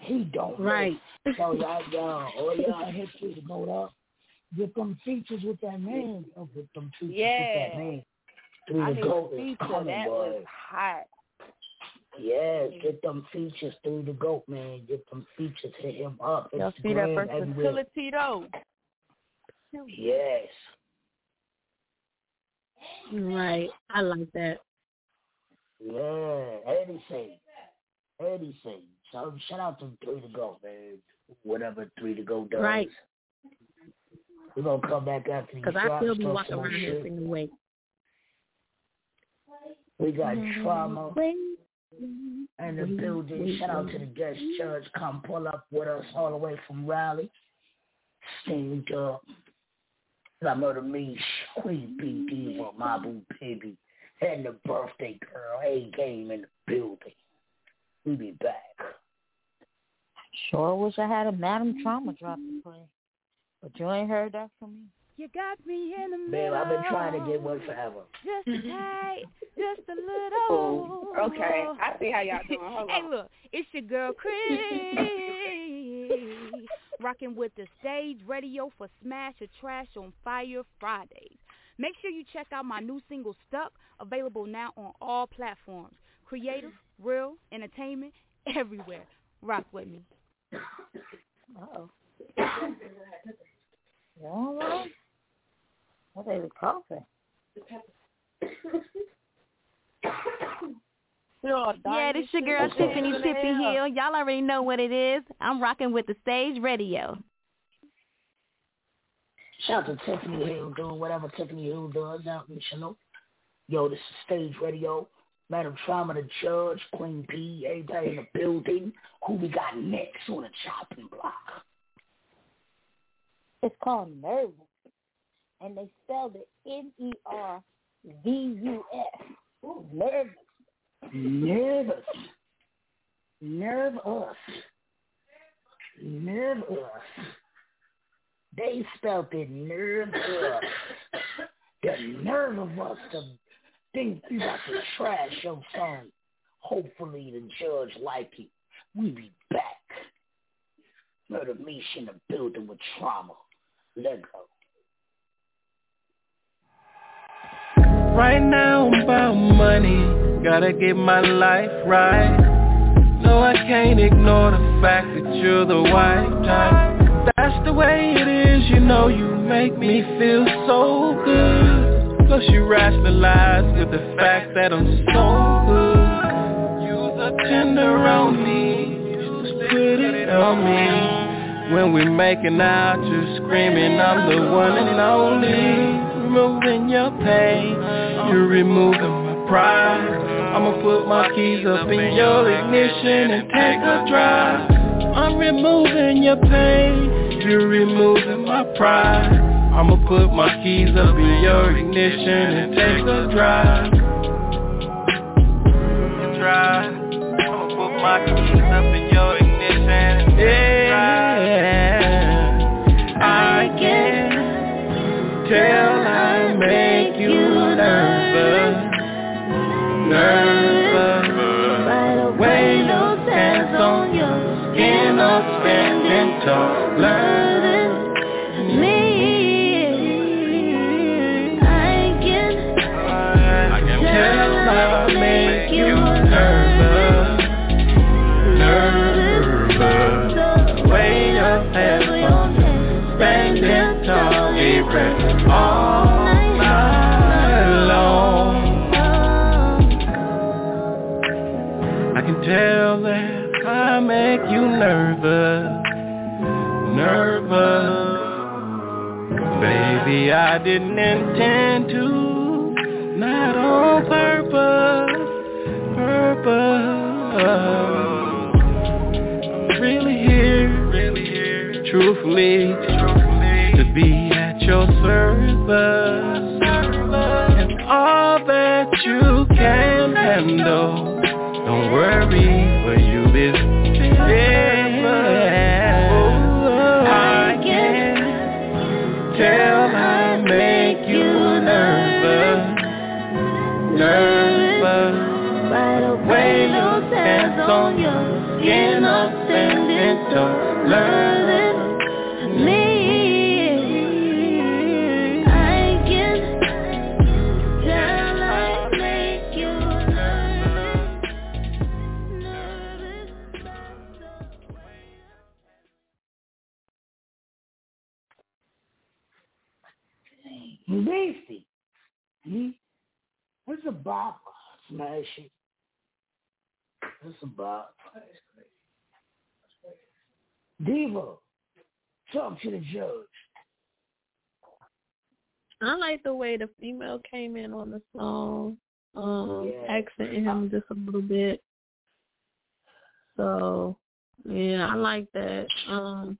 [0.00, 0.98] He don't Right.
[1.24, 1.36] miss.
[1.36, 3.94] So y'all, y'all, all y'all hit three to go up.
[4.56, 6.24] Get them features with that man.
[6.36, 7.70] Oh, get them features with Yeah.
[7.70, 8.04] that man.
[8.68, 9.56] Three I to need go a is feature.
[9.72, 10.28] coming, That boy.
[10.30, 11.04] was hot.
[12.18, 14.84] Yes, get them features through the goat, man.
[14.86, 16.50] Get them features, hit him up.
[16.52, 17.72] Y'all see that Instagram, everywhere.
[17.72, 18.46] versatility though.
[19.86, 20.48] Yes.
[23.12, 23.68] Right.
[23.90, 24.58] I like that.
[25.84, 26.72] Yeah.
[26.72, 27.38] Anything.
[28.20, 28.82] Anything.
[29.10, 30.98] So shout out to three to go, man.
[31.42, 32.60] Whatever three to go does.
[32.60, 32.88] Right.
[34.56, 37.02] We're gonna come back after these Because I still be walking around here shit.
[37.04, 37.48] singing away.
[39.98, 41.12] We got trauma
[41.98, 43.56] in the building.
[43.58, 44.84] Shout out to the guest judge.
[44.96, 47.30] Come pull up with us all the way from Raleigh.
[48.42, 49.22] Steamed up.
[50.42, 51.16] La Murder Me,
[51.60, 53.76] Queen B Diva, Mabu Baby,
[54.20, 57.14] and the birthday girl, A Game in the building.
[58.04, 58.76] We be back.
[60.50, 62.80] Sure wish I had a Madam Trauma drop to play.
[63.62, 64.80] But you ain't heard that from me.
[65.16, 66.54] You got me in the Babe, middle.
[66.54, 68.00] I've been trying to get one forever.
[68.24, 69.22] Just a tight,
[69.56, 70.98] just a little.
[71.12, 72.58] Okay, I see how y'all doing.
[72.62, 73.10] Hold hey, on.
[73.10, 74.32] look, it's your girl Chris,
[77.02, 81.38] rocking with the stage radio for Smash or Trash on Fire Fridays.
[81.78, 85.96] Make sure you check out my new single "Stuck," available now on all platforms.
[86.24, 86.72] Creative,
[87.02, 88.14] real, entertainment,
[88.54, 89.04] everywhere.
[89.42, 90.04] Rock with me.
[91.60, 91.90] Uh-oh.
[94.20, 94.90] You all right?
[96.14, 97.04] What are you coughing?
[101.44, 103.88] Yeah, this your girl Tiffany Tippy Hill.
[103.88, 105.24] Y'all already know what it is.
[105.40, 107.18] I'm rocking with the stage radio.
[109.66, 112.96] Shout out to Tiffany Hill doing whatever Tiffany Hill does out in Chanel.
[113.68, 115.08] Yo, this is Stage Radio.
[115.50, 118.92] Madam Trauma, the judge, Queen B, everybody in the building.
[119.26, 121.64] Who we got next on the chopping block?
[123.62, 124.54] It's called nervous,
[125.60, 127.62] and they spelled it N-E-R-V-U-S.
[129.92, 130.41] Nervous.
[131.12, 132.04] Nervous.
[133.40, 134.36] Nervous.
[136.02, 136.66] Nervous.
[138.56, 140.14] They spelled it nervous.
[141.82, 143.22] the nerve of us to
[143.94, 146.04] think we got to trash your song.
[146.60, 148.48] Hopefully the judge like it.
[148.94, 149.62] We be back.
[151.28, 153.32] Murder Meesh in the building with trauma.
[153.96, 154.46] Let go.
[158.14, 160.04] Right now I'm about money,
[160.42, 162.36] gotta get my life right.
[163.22, 167.32] No, I can't ignore the fact that you're the white type.
[167.36, 172.26] That's the way it is, you know you make me feel so good.
[172.26, 175.24] Plus you rationalize with the fact that I'm so
[175.70, 176.10] good.
[176.90, 181.74] Use a tender on me, just put it on me.
[181.74, 186.22] When we're making out, you're screaming, I'm the one and only.
[186.24, 187.76] Removing your pain,
[188.28, 190.31] you're removing my pride.
[190.52, 194.70] I'ma put my keys up in your ignition and take a drive.
[195.16, 199.32] I'm removing your pain, you're removing my pride.
[199.32, 203.92] I'ma put my keys up in your ignition and take a drive.
[206.38, 206.92] Drive.
[206.92, 210.81] I'ma put my keys up in your ignition and
[226.52, 227.31] standing tall,
[260.32, 262.74] I didn't intend to,
[263.18, 265.12] not on purpose,
[265.94, 267.02] purpose.
[269.78, 272.68] Really here, really here, truthfully,
[273.76, 281.20] to be at your service, and all that you can handle.
[281.66, 283.54] Don't worry, for you is
[284.18, 284.71] I
[294.02, 295.16] nervous.
[295.70, 298.24] By the way those hands on your
[298.58, 301.31] skin are standing tall, learning
[324.12, 324.40] It's a bop.
[324.88, 325.50] Smash it.
[327.26, 327.94] It's a bop.
[330.84, 331.34] Diva,
[332.32, 333.10] talk to the judge.
[335.80, 338.76] I like the way the female came in on the song,
[339.14, 339.86] um, Yeah.
[339.88, 341.62] accenting him just a little bit.
[343.36, 343.96] So,
[344.44, 345.68] yeah, I like that.
[345.86, 346.38] Um,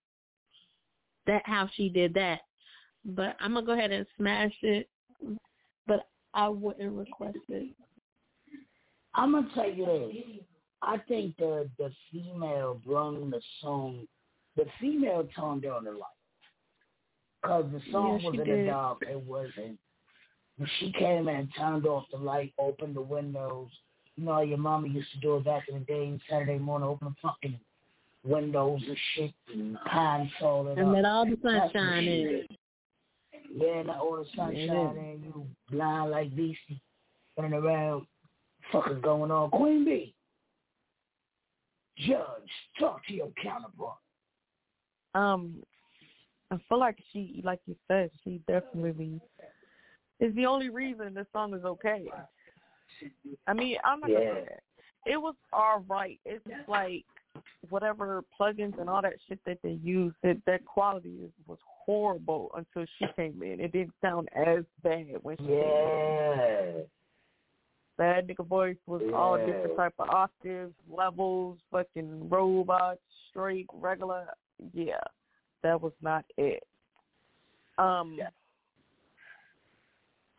[1.26, 2.42] that how she did that.
[3.04, 4.88] But I'm gonna go ahead and smash it.
[6.34, 7.74] I wouldn't request it.
[9.14, 10.44] I'm gonna tell you this.
[10.80, 14.06] I think the the female brung the song.
[14.56, 16.08] The female toned down the light.
[17.44, 19.02] Cause the song Yeah, was she in the dark.
[19.02, 19.78] It wasn't.
[20.78, 23.68] She came and turned off the light, opened the windows.
[24.16, 26.20] You know how your mama used to do it back in the day.
[26.28, 27.58] Saturday morning, open the fucking
[28.24, 32.46] windows and shit and console it And let all the sunshine in.
[33.54, 34.90] Yeah, let all the sunshine Yeah.
[34.90, 35.22] in.
[35.24, 36.80] You blind like beastie,
[37.36, 38.06] running around,
[38.70, 39.50] fucking going on.
[39.50, 40.14] Queen B,
[41.98, 43.98] judge, talk to your counterpart.
[45.14, 45.62] Um,
[46.50, 49.20] I feel like she, like you said, she definitely
[50.20, 52.06] is the only reason this song is okay.
[53.46, 54.34] I mean, I'm not gonna Yeah.
[54.34, 54.62] say that.
[55.04, 56.20] It was all right.
[56.24, 57.04] It's like
[57.70, 62.50] whatever plugins and all that shit that they use, that that quality is, was horrible
[62.54, 63.60] until she came in.
[63.60, 65.60] It didn't sound as bad when she came in.
[65.60, 66.82] Yeah.
[67.98, 74.26] That nigga voice was all different type of octaves, levels, fucking robots, straight, regular.
[74.72, 74.94] Yeah,
[75.62, 76.64] that was not it.
[77.78, 78.18] Um,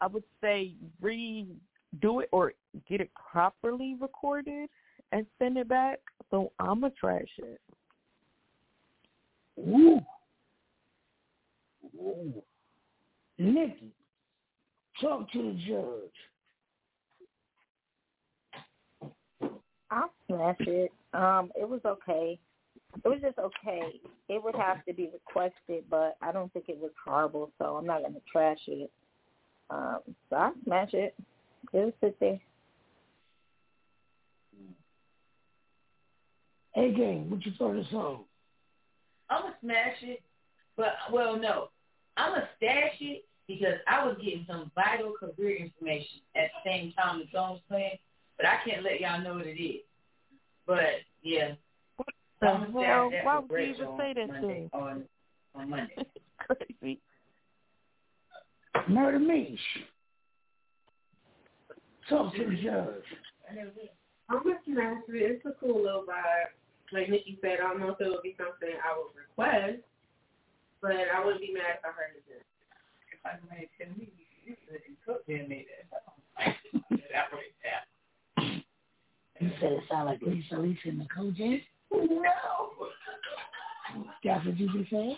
[0.02, 2.54] I would say redo it or
[2.90, 4.70] get it properly recorded
[5.12, 6.00] and send it back.
[6.34, 7.62] So I'ma trash it.
[9.60, 10.00] Ooh.
[11.96, 12.42] Ooh.
[13.38, 13.92] Nikki,
[15.00, 16.18] talk to the judge.
[19.92, 20.92] I'll smash it.
[21.14, 22.40] Um, it was okay.
[23.06, 24.02] It was just okay.
[24.28, 27.86] It would have to be requested, but I don't think it was horrible, so I'm
[27.86, 28.90] not gonna trash it.
[29.70, 30.00] Um,
[30.32, 31.14] so I smash it.
[31.74, 32.40] It was sit there.
[36.76, 38.24] Hey, gang, what you thought of the song?
[39.30, 40.22] I'm gonna smash it,
[40.76, 41.70] but well, no,
[42.18, 46.92] I'm gonna stash it because I was getting some vital career information at the same
[46.94, 47.98] time the song was playing,
[48.38, 49.82] but I can't let y'all know what it is.
[50.66, 51.54] But yeah,
[52.42, 53.10] The I'm gonna stash hell?
[53.12, 54.70] that Why would you Rich even say that Monday, thing?
[54.74, 55.04] on
[55.56, 55.96] on Monday.
[56.40, 57.00] Crazy.
[58.90, 59.58] Murder Meesh.
[62.10, 63.04] Talk to the judge.
[64.30, 65.14] I'm gonna smash it.
[65.14, 66.63] It's a cool little vibe.
[66.94, 69.82] Like Nikki said, I don't know if it would be something I would request,
[70.82, 72.24] but I wouldn't be mad if I heard it.
[72.30, 72.46] Then.
[73.12, 74.10] If I made ten me,
[74.46, 74.56] you
[75.06, 76.04] could then made that.
[77.14, 77.82] That way, yeah.
[79.40, 81.62] You said it sounded like Lisa Lisa and the Kojak?
[81.92, 82.88] No.
[84.24, 85.18] That's what you just said?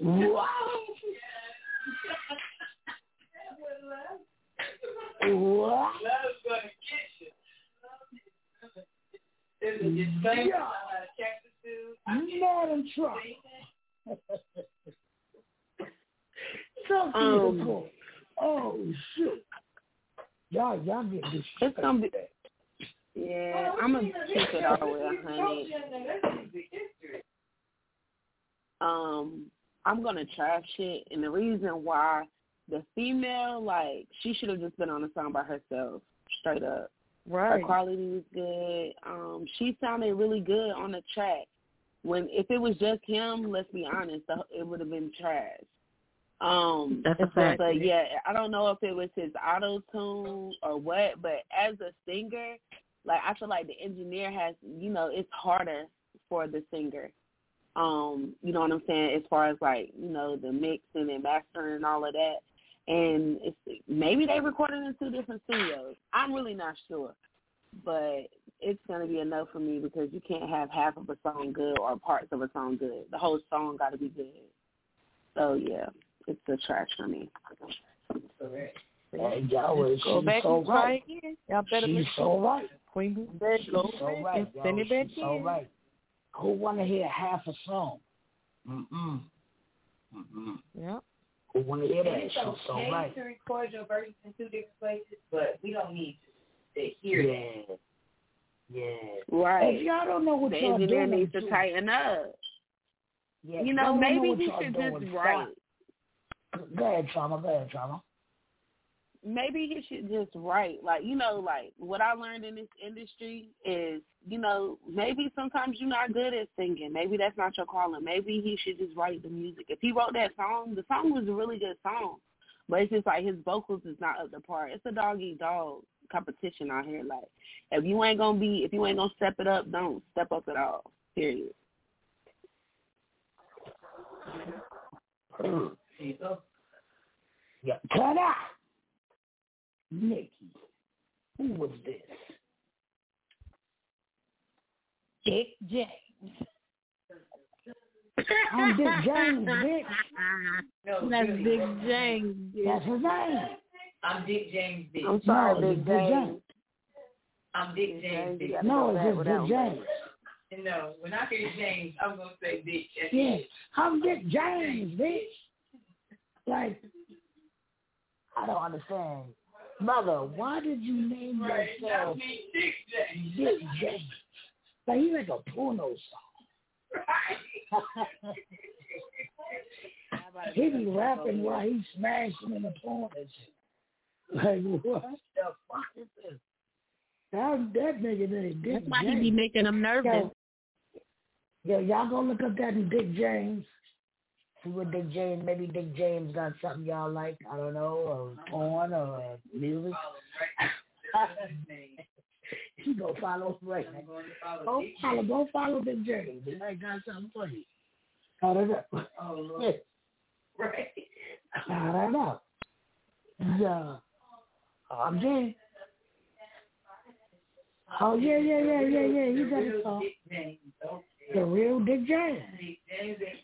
[0.00, 0.46] Wow.
[5.22, 5.92] What?
[6.02, 6.33] Love's
[9.84, 10.48] Is it your son?
[10.48, 10.62] Yeah.
[10.62, 12.40] Uh, Texas dude?
[12.40, 13.20] Madam Trauma.
[16.88, 17.90] Talk Um, the.
[18.40, 19.44] Oh, shit.
[20.50, 21.68] Y'all, y'all get this shit.
[21.68, 22.10] It's gonna be.
[23.14, 25.72] Yeah, I'm gonna keep it all the way a hundred.
[28.80, 29.46] Um,
[29.84, 32.24] I'm gonna trash it, and the reason why
[32.68, 36.02] the female, like, she should have just been on the song by herself,
[36.40, 36.90] straight up.
[37.28, 37.60] Right.
[37.60, 38.92] Her quality was good.
[39.10, 41.46] Um, she sounded really good on the track.
[42.02, 45.60] When if it was just him, let's be honest, it would have been trash.
[46.40, 47.58] Um, That's a fact.
[47.58, 51.22] But yeah, I don't know if it was his auto tune or what.
[51.22, 52.56] But as a singer,
[53.06, 55.84] like I feel like the engineer has, you know, it's harder
[56.28, 57.10] for the singer.
[57.76, 59.14] Um, you know what I'm saying?
[59.16, 62.36] As far as like, you know, the mixing and mastering and all of that.
[62.86, 65.94] And it's maybe they recorded in two different studios.
[66.12, 67.14] I'm really not sure.
[67.84, 68.28] But
[68.60, 71.78] it's gonna be enough for me because you can't have half of a song good
[71.78, 73.04] or parts of a song good.
[73.10, 74.26] The whole song gotta be good.
[75.36, 75.86] So yeah,
[76.28, 77.30] it's a trash for me.
[79.12, 81.02] Hey, y'all, was- Go she's back so and try right.
[81.04, 81.36] again.
[81.48, 82.68] Y'all better She's so right.
[82.86, 84.82] Queen Bee said She's go so back right, and send yo.
[84.84, 85.68] it back She's so right.
[86.36, 87.98] Who want to hear half a song?
[88.68, 89.20] Mm-mm.
[90.14, 90.58] Mm-mm.
[90.78, 90.98] Yeah.
[91.54, 92.22] Who want to hear And that?
[92.24, 93.14] it's She's okay so right.
[93.14, 96.18] to record your verses in two different places, but we don't need
[96.74, 97.74] to, to hear Yeah.
[98.70, 98.84] Yeah.
[99.30, 99.74] Right.
[99.76, 101.48] If y'all don't know what the y'all engineer doing, needs to too.
[101.48, 102.34] tighten up.
[103.46, 105.14] Yeah, you know, maybe what he y'all should just stop.
[105.14, 105.48] write.
[106.76, 107.40] Go ahead, trauma.
[107.40, 108.02] Go ahead, trauma.
[109.24, 113.48] Maybe he should just write like you know like what i learned in this industry
[113.64, 116.92] is you know maybe sometimes you're not good at singing.
[116.92, 118.04] Maybe that's not your calling.
[118.04, 119.66] Maybe he should just write the music.
[119.68, 122.16] If he wrote that song the song was a really good song
[122.68, 124.68] but it's just like his vocals is not up to par.
[124.68, 127.02] It's a dog eat dog competition out here.
[127.04, 127.24] Like
[127.70, 130.44] if you ain't gonna be if you ain't gonna step it up don't step up
[130.48, 131.50] at all period.
[137.62, 137.76] Yeah.
[137.96, 138.32] Ta-da!
[140.00, 140.30] Nikki,
[141.38, 141.94] who was this?
[145.24, 145.88] Dick James.
[148.52, 149.82] I'm Dick James, bitch.
[150.84, 151.44] No, That's really.
[151.44, 152.36] Dick James.
[152.54, 152.64] bitch.
[152.66, 153.38] That's his name.
[154.02, 155.08] I'm Dick James, bitch.
[155.08, 156.26] i'm sorry No, big it's Dick James.
[156.26, 156.40] James.
[157.54, 158.62] I'm Dick James, you bitch.
[158.64, 159.48] No, it's just Dick one.
[159.48, 159.80] James.
[160.62, 162.86] No, when I hear James, I'm gonna say bitch.
[163.00, 163.48] That's Yeah, it.
[163.76, 165.20] I'm Dick James, bitch.
[166.46, 166.80] Like,
[168.36, 169.22] I don't understand.
[169.80, 173.36] Mother, why did you name Right, yourself not me, Dick James.
[173.36, 174.02] Dick James?
[174.86, 176.34] Like, you like a porno song.
[176.94, 177.38] Right.
[180.54, 183.54] he be rapping while he's smashing in the porn and shit.
[184.34, 186.38] Like what the fuck is this?
[187.32, 189.20] That that nigga named Dick That's why he James.
[189.20, 190.30] be making them nervous.
[191.64, 193.64] Yo, y'all go look up that in Dick James.
[194.64, 198.32] See what Dick James, maybe Dick James got something y'all like, I don't know, or
[198.50, 199.92] porn or music.
[202.84, 203.86] you go follow right.
[204.64, 206.42] Go follow, go follow Dick James.
[206.44, 207.62] He might got something for you.
[208.42, 208.82] I don't know.
[209.20, 209.80] Oh, Lord.
[210.58, 210.88] Right.
[211.68, 212.40] I don't know.
[213.58, 213.96] Yeah.
[214.90, 215.56] Oh, I'm Jay.
[218.00, 219.26] Oh yeah, yeah, yeah, yeah, yeah.
[219.26, 219.84] You got it.
[221.34, 221.40] All.
[221.40, 222.42] The real Dick James.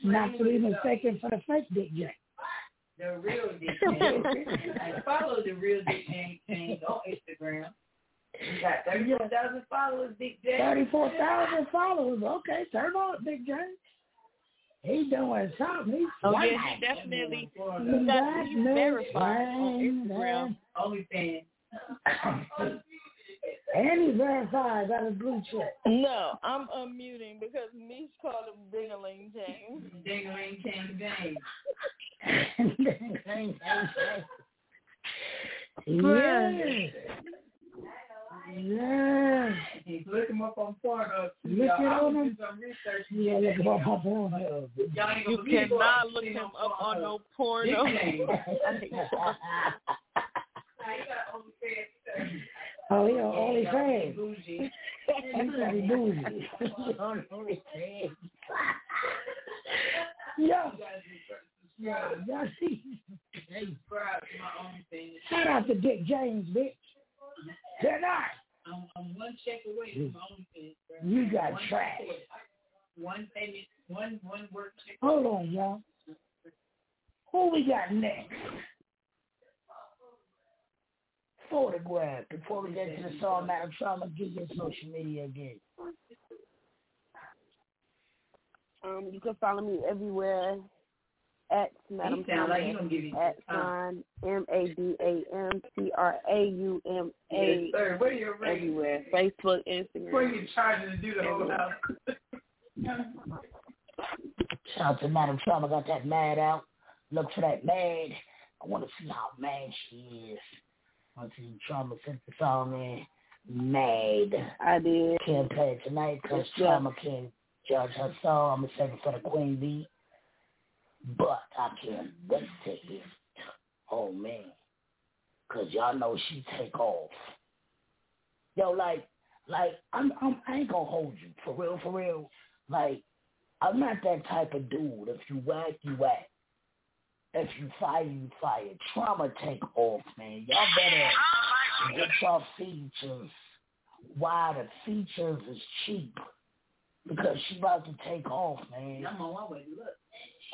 [0.04, 2.10] Not to be mistaken for the fake Dick James.
[2.98, 4.24] The real Dick James.
[4.80, 7.66] I follow the real Dick James James on Instagram.
[8.40, 10.58] You got 34,000 followers, Dick James.
[10.60, 12.22] Thirty-four thousand followers.
[12.22, 13.76] Okay, turn on Dick James.
[14.82, 15.92] He doing something.
[15.98, 16.52] He's Oh white.
[16.52, 17.50] yeah, he definitely
[18.06, 20.08] That he's he's makes verified on.
[20.08, 20.56] Instagram.
[20.82, 21.40] Only fan.
[23.74, 25.74] And he verified, got a blue check.
[25.86, 29.84] No, I'm unmuting because Mish called him Dingaling James.
[30.04, 31.38] Dingaling James James.
[35.86, 36.90] yeah.
[38.56, 39.54] Yeah.
[40.06, 41.30] Look him up on Pornhub.
[41.44, 42.36] Look it Y'all, on I'm him.
[42.40, 43.06] some research.
[43.10, 44.68] Yeah, look him up on Pornhub.
[44.94, 47.84] Y'all ain't You gonna believe what cannot I'm look him up on no porno.
[52.90, 54.16] Oh, yeah, only fans.
[54.16, 54.70] Bougie.
[55.34, 56.50] Everybody bougie.
[56.98, 58.16] on only fans.
[60.38, 60.72] Yo.
[61.82, 62.82] Yeah, y'all see.
[63.48, 65.12] Hey, Subscribe to my own thing.
[65.30, 66.74] shout out to Dick James, bitch.
[67.80, 68.36] Good night.
[68.66, 70.74] I'm, I'm one check away from my own thing.
[70.86, 71.08] bro.
[71.08, 71.96] You got One trash.
[72.00, 72.16] check.
[72.98, 74.96] One payment, one one work check.
[75.02, 75.80] Hold on, y'all.
[77.32, 78.28] Who we got next?
[81.50, 82.24] Photograph.
[82.30, 85.56] Before we get to the song, Madam Trauma, give your social media again.
[88.84, 90.56] Um, you can follow me everywhere
[91.50, 94.04] at Madam He sound like he Trauma, gonna give you at time.
[94.22, 97.96] sign M A D A M T R A U M A Yes, sir.
[97.98, 98.56] What are your rates?
[98.58, 99.04] everywhere.
[99.12, 100.12] Facebook, Instagram.
[100.12, 101.72] What are you charging to do the whole house?
[104.76, 106.64] Shout out to Madam Trauma, got that mad out.
[107.10, 108.10] Look for that mad.
[108.62, 109.96] I want to see how mad she
[110.32, 110.38] is.
[111.20, 113.04] I want to see Trauma sent the song in.
[113.46, 114.54] Mad.
[114.58, 115.20] I did.
[115.26, 117.30] Can't play it tonight because Trauma can't
[117.68, 118.54] judge her song.
[118.54, 119.86] I'm going to save it for the Queen Bee.
[121.18, 123.04] But I can't wait to hear it.
[123.90, 124.44] Oh, man.
[125.46, 127.10] Because y'all know she take off.
[128.56, 129.06] Yo, like,
[129.46, 131.32] like, I'm, I'm, I ain't going to hold you.
[131.44, 132.30] For real, for real.
[132.70, 133.02] Like,
[133.60, 135.08] I'm not that type of dude.
[135.08, 136.29] If you whack, you whack.
[137.32, 138.64] If you fire, you fire.
[138.92, 140.44] Trauma take off, man.
[140.48, 141.10] Y'all better
[141.96, 143.30] get your features.
[144.16, 146.14] Why the features is cheap.
[147.08, 149.06] Because she about to take off, man.
[149.06, 149.64] I'm on my way.
[149.76, 149.86] Look.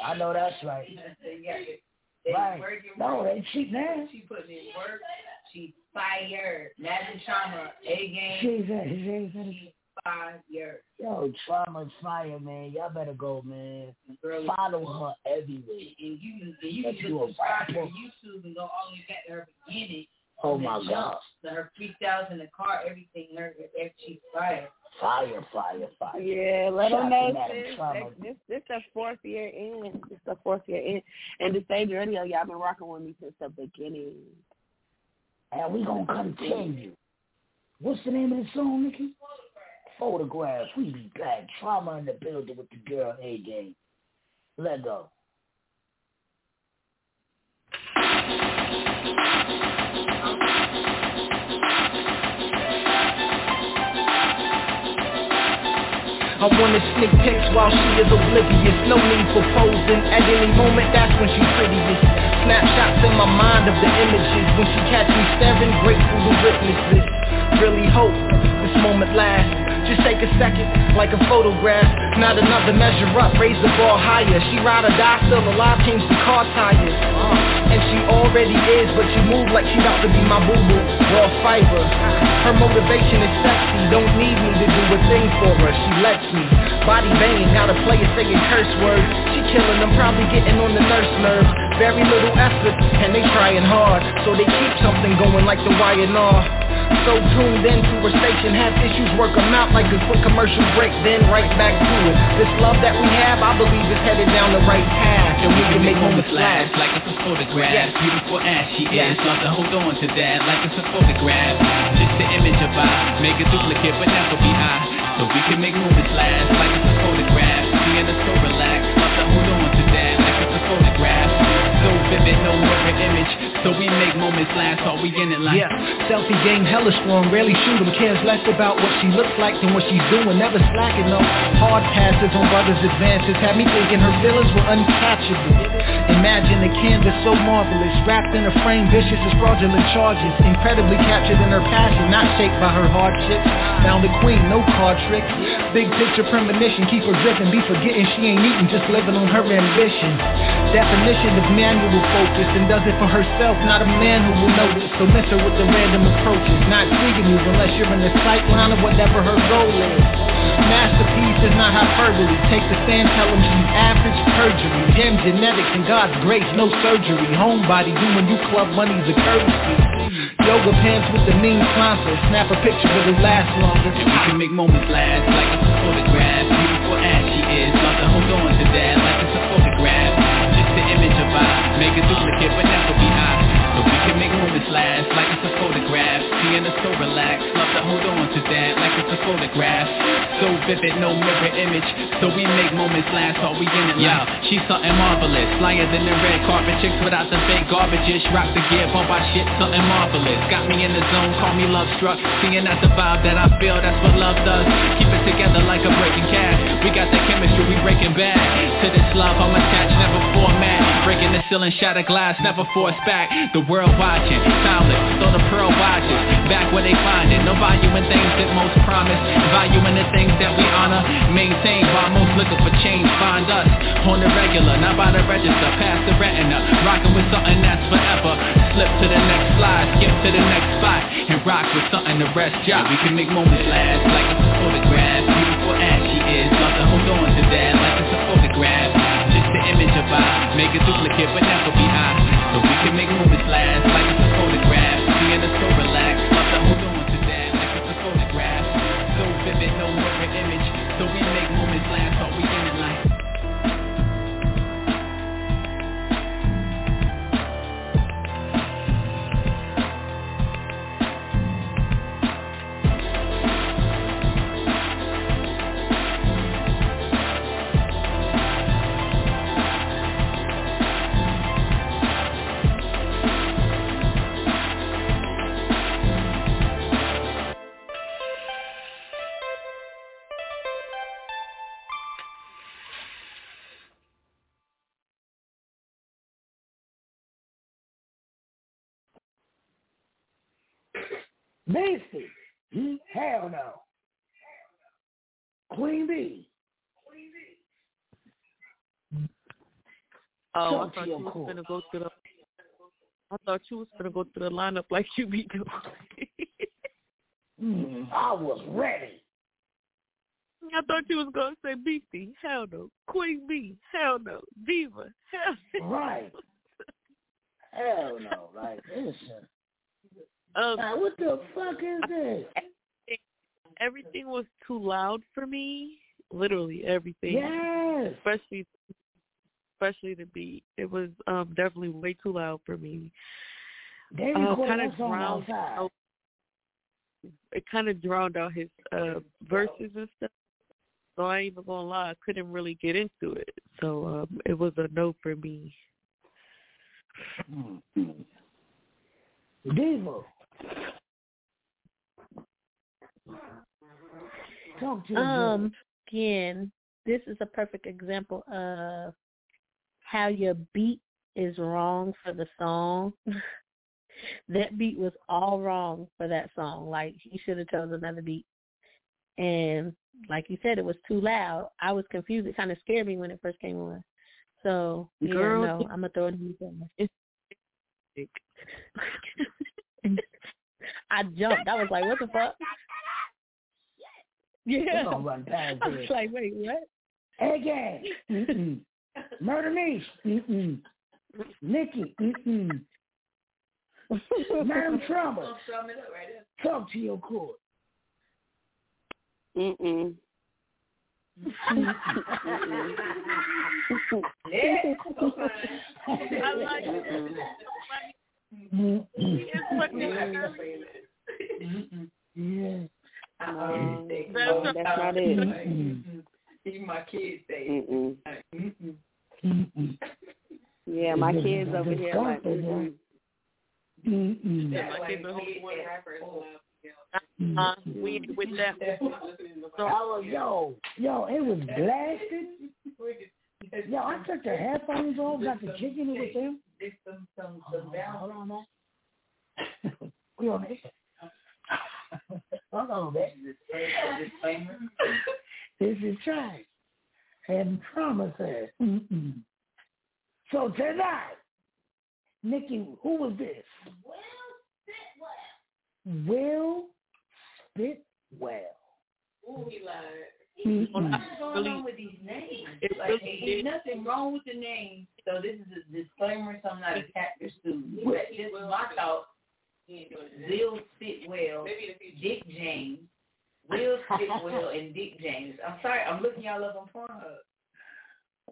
[0.04, 0.86] I know that's right.
[1.22, 1.82] They got it.
[2.24, 2.60] They Right.
[2.60, 3.34] working No, work.
[3.34, 4.06] they cheap now.
[4.12, 5.00] She putting in work.
[5.52, 6.70] She fired.
[6.78, 7.72] Madam Trauma.
[7.86, 8.38] A game.
[8.40, 10.80] She's a, she's a, She fired.
[10.99, 12.72] yo, trauma's fire, man.
[12.72, 13.94] Y'all better go, man.
[14.22, 15.76] Girl, Follow her everywhere.
[15.76, 17.80] and you and you can you a just subscribe to her.
[17.86, 20.07] YouTube and go all the way back to her beginning.
[20.42, 21.16] Oh my jump, God.
[21.44, 23.28] To her freestyles in the car, everything.
[23.36, 24.68] Her if she fired.
[25.01, 26.20] Fire, fire, fire.
[26.20, 27.76] Yeah, let Shout them know Madam sis.
[28.22, 29.92] This, this this the fourth year in.
[30.09, 31.03] This the fourth year in.
[31.40, 34.14] And the stage radio, y'all been rocking with me since the beginning.
[35.53, 36.92] And we gonna continue.
[37.80, 39.11] What's the name of the song, Nikki?
[39.99, 40.68] Photograph.
[40.76, 41.47] We be back.
[41.59, 43.74] Trauma in the building with the girl A game.
[44.59, 45.09] Let go.
[56.36, 60.92] I wanna sneak pics while she is oblivious No need for posing, at any moment
[60.92, 62.05] that's when she's prettiest
[62.44, 66.80] Snapshots in my mind of the images When she catch me staring, grateful to witness
[66.92, 67.07] this
[67.59, 68.14] Really hope
[68.62, 70.66] this moment lasts just take a second,
[70.99, 71.87] like a photograph.
[72.18, 74.39] Not another measure up, raise the bar higher.
[74.51, 76.95] She ride or die, still alive, change the car tires.
[77.14, 80.82] Uh, And she already is, but she move like she about to be my boo-boo.
[81.14, 81.82] Raw fiber.
[82.47, 85.70] Her motivation is sexy, don't need me to do a thing for her.
[85.74, 86.47] She lets me,
[86.87, 89.07] body banging, got a player saying curse words.
[89.34, 93.66] She killing them, probably getting on the nurse nerves Very little effort, and they trying
[93.66, 94.03] hard.
[94.22, 96.65] So they keep something going like the Y&R
[97.07, 100.91] So tuned into her station, have issues, work them out like a quick commercial break,
[101.07, 102.16] then right back to it.
[102.43, 105.62] This love that we have, I believe is headed down the right path, and we
[105.70, 107.70] can make moments last like it's a photograph.
[107.70, 107.95] Yes.
[107.95, 109.14] Beautiful as she Yes.
[109.14, 111.55] is, love to hold on to that like it's a photograph.
[111.95, 115.14] Just the image of I, make a duplicate but never be I.
[115.18, 117.62] So we can make moments last like it's a photograph.
[117.87, 121.30] Seeing us so relaxed, love to hold on to that like it's a photograph.
[121.87, 123.55] So vivid, no mirror image.
[123.66, 125.58] So we make moments last, all we in it like.
[125.58, 129.58] Yeah, selfie game hella strong, rarely shoot 'em, cares less about what she looks like
[129.58, 131.18] than what she's doing, never slacking no
[131.58, 135.66] hard passes on brothers' advances, had me thinking her feelings were uncatchable.
[136.14, 141.42] Imagine a canvas so marvelous, wrapped in a frame, vicious as fraudulent charges, incredibly captured
[141.42, 143.50] in her passion, not shaped by her hardships.
[143.82, 145.26] Found a queen, no card tricks,
[145.74, 149.42] big picture premonition, keep her driven, be forgetting she ain't eating, just living on her
[149.42, 150.14] ambition.
[150.70, 154.90] Definition of manual focus, and does it for herself, not a man who will notice.
[154.98, 158.44] So miss her with the random approaches, not seeing you unless you're in the sight
[158.52, 160.02] line of whatever her goal is.
[160.66, 162.26] Masterpiece is not hyperbole.
[162.50, 164.82] Take the stand, tell them she's average perjury.
[164.98, 167.28] Gem genetics and God's grace, no surgery.
[167.36, 169.74] Homebody doing you club money's a courtesy.
[170.42, 172.14] Yoga pants with the mean sponsor.
[172.30, 173.90] Snap a picture, but it lasts longer.
[173.94, 176.44] We can make moments last like a photograph.
[176.46, 179.36] Beautiful as she is, love to hold on to that like it's
[190.95, 191.89] No mirror image.
[192.22, 194.47] So we make moments last, all we in it like.
[194.47, 195.51] she's something marvelous.
[195.59, 198.22] Flyer than the red carpet, chicks without the fake garbage garbages.
[198.34, 200.39] Rock the gear, bump our shit, something marvelous.
[200.51, 202.18] Got me in the zone, call me love struck.
[202.43, 204.66] Seeing that's the vibe that I feel, that's what love does.
[204.99, 206.84] Keep it together like a breaking cast.
[206.84, 208.39] We got that chemistry, we breaking bad.
[208.82, 211.07] To this love, I'm attached, never format.
[211.07, 213.30] Breaking the ceiling, shatter glass, never force back.
[213.55, 216.20] The world watching, timeless, throw the pearl watches.
[216.51, 219.18] Back where they find it, no value in things that most promise.
[219.55, 221.00] Value in the things that we honor.
[221.32, 223.64] Maintain while most looking for change, find us.
[224.04, 226.60] On the regular, not by the register, past the retina.
[226.84, 228.36] Rocking with something that's forever.
[228.76, 231.02] Slip to the next slide, skip to the next spot.
[231.32, 232.86] And rock with something the rest job.
[232.92, 235.22] We can make moments last like it's a photograph.
[235.26, 238.90] Beautiful as she is, love to hold on to that like it's a photograph.
[239.32, 242.12] Just the image of I, make a duplicate but never be I.
[242.52, 245.05] So we can make moments last like it's a photograph.
[250.34, 250.75] Image.
[291.76, 292.26] Macy.
[292.72, 292.94] Hmm?
[293.12, 293.82] Hell no.
[295.70, 296.48] Queen Bee.
[300.54, 301.48] Oh, I thought you was court.
[301.48, 302.10] gonna go to the.
[303.30, 305.64] I thought you was gonna go to the lineup like you be doing.
[307.62, 309.22] Mm, I was ready.
[310.74, 312.90] I thought you was gonna say Beefy, hell no.
[313.06, 314.40] Queen Bee, hell no.
[314.66, 315.86] Diva, hell no.
[315.86, 316.32] Right.
[317.72, 318.50] Hell no.
[318.54, 319.46] Like, listen.
[320.57, 322.46] Um, what the fuck is this?
[323.80, 325.98] everything was too loud for me.
[326.32, 327.34] Literally everything.
[327.34, 328.14] Yes.
[328.18, 328.66] Especially
[329.74, 330.64] especially the beat.
[330.76, 333.11] It was um definitely way too loud for me.
[334.11, 335.92] They Uh, kinda drowned out
[337.52, 340.30] it kind of drowned out his uh verses and stuff.
[341.16, 343.54] So I ain't even gonna lie, I couldn't really get into it.
[343.80, 345.74] So um it was a no for me.
[349.74, 350.22] Diva.
[354.80, 355.72] Talk to your Um,
[356.09, 356.70] again,
[357.04, 359.14] this is a perfect example of
[360.00, 361.00] how your beat
[361.34, 363.12] is wrong for the song.
[364.48, 366.88] that beat was all wrong for that song.
[366.88, 368.46] Like he should have chosen another beat.
[369.38, 369.94] And
[370.28, 371.68] like you said, it was too loud.
[371.80, 372.46] I was confused.
[372.48, 374.02] It kind of scared me when it first came on.
[374.62, 377.09] So yeah, Girl, no, I'm gonna throw it in the
[381.11, 381.68] I jumped.
[381.68, 382.54] I was like, what the fuck?
[384.64, 385.04] Yeah.
[385.04, 386.11] gonna run past I was this.
[386.11, 386.88] like, wait, what?
[387.40, 388.02] Again.
[388.30, 388.78] Mm-mm.
[389.40, 390.02] Murder Meesh.
[390.24, 390.78] Mm-mm.
[391.62, 392.14] Nikki.
[392.20, 392.80] Mm-mm.
[394.64, 396.70] Madam Trauma, Gonna sum it up right there.
[396.72, 397.57] talk to your court.
[399.57, 400.14] Mm-mm.
[401.44, 401.44] Yeah.
[406.09, 407.32] I like it.
[412.36, 412.80] Yeah.
[413.40, 414.02] Uh-uh.
[414.32, 415.38] No, that's not it.
[415.38, 416.22] Mm-mm.
[416.64, 417.66] Even my kids say.
[420.86, 422.92] Yeah, my kids over here like, mm-mm.
[424.72, 425.38] That my kids oh,
[427.59, 428.74] Uh, we with that.
[429.00, 429.12] So,
[429.78, 432.46] Oh, yo, yo, it was blasted.
[433.88, 436.61] Yo, I took the headphones off, got the chicken with them.
[437.04, 438.66] Some some oh, Hold some on, balance.
[440.02, 440.34] hold on, man.
[440.38, 440.78] we on this.
[442.72, 444.90] Hold on, man.
[445.80, 446.61] This is trash.
[447.48, 448.68] And promises.
[448.82, 449.34] Mm-mm.
[450.52, 451.36] So tonight,
[452.42, 453.64] Nikki, who was this?
[454.04, 454.12] Will
[456.04, 456.26] Spitwell.
[456.26, 456.84] Will
[457.70, 458.61] Spitwell.
[459.48, 460.36] Ooh, he lied.
[460.64, 461.11] Mm-mm.
[461.11, 462.68] What's going on with these names?
[462.82, 465.07] It Like, really ain't nothing wrong with the names.
[465.24, 468.04] So this is a disclaimer, so I'm not a captor student.
[468.04, 469.26] But just my thought.
[469.88, 471.64] Will Sitwell,
[472.20, 472.98] Dick James,
[473.68, 475.54] Will Sitwell, and Dick James.
[475.66, 477.36] I'm sorry, I'm looking y'all up on Pornhub.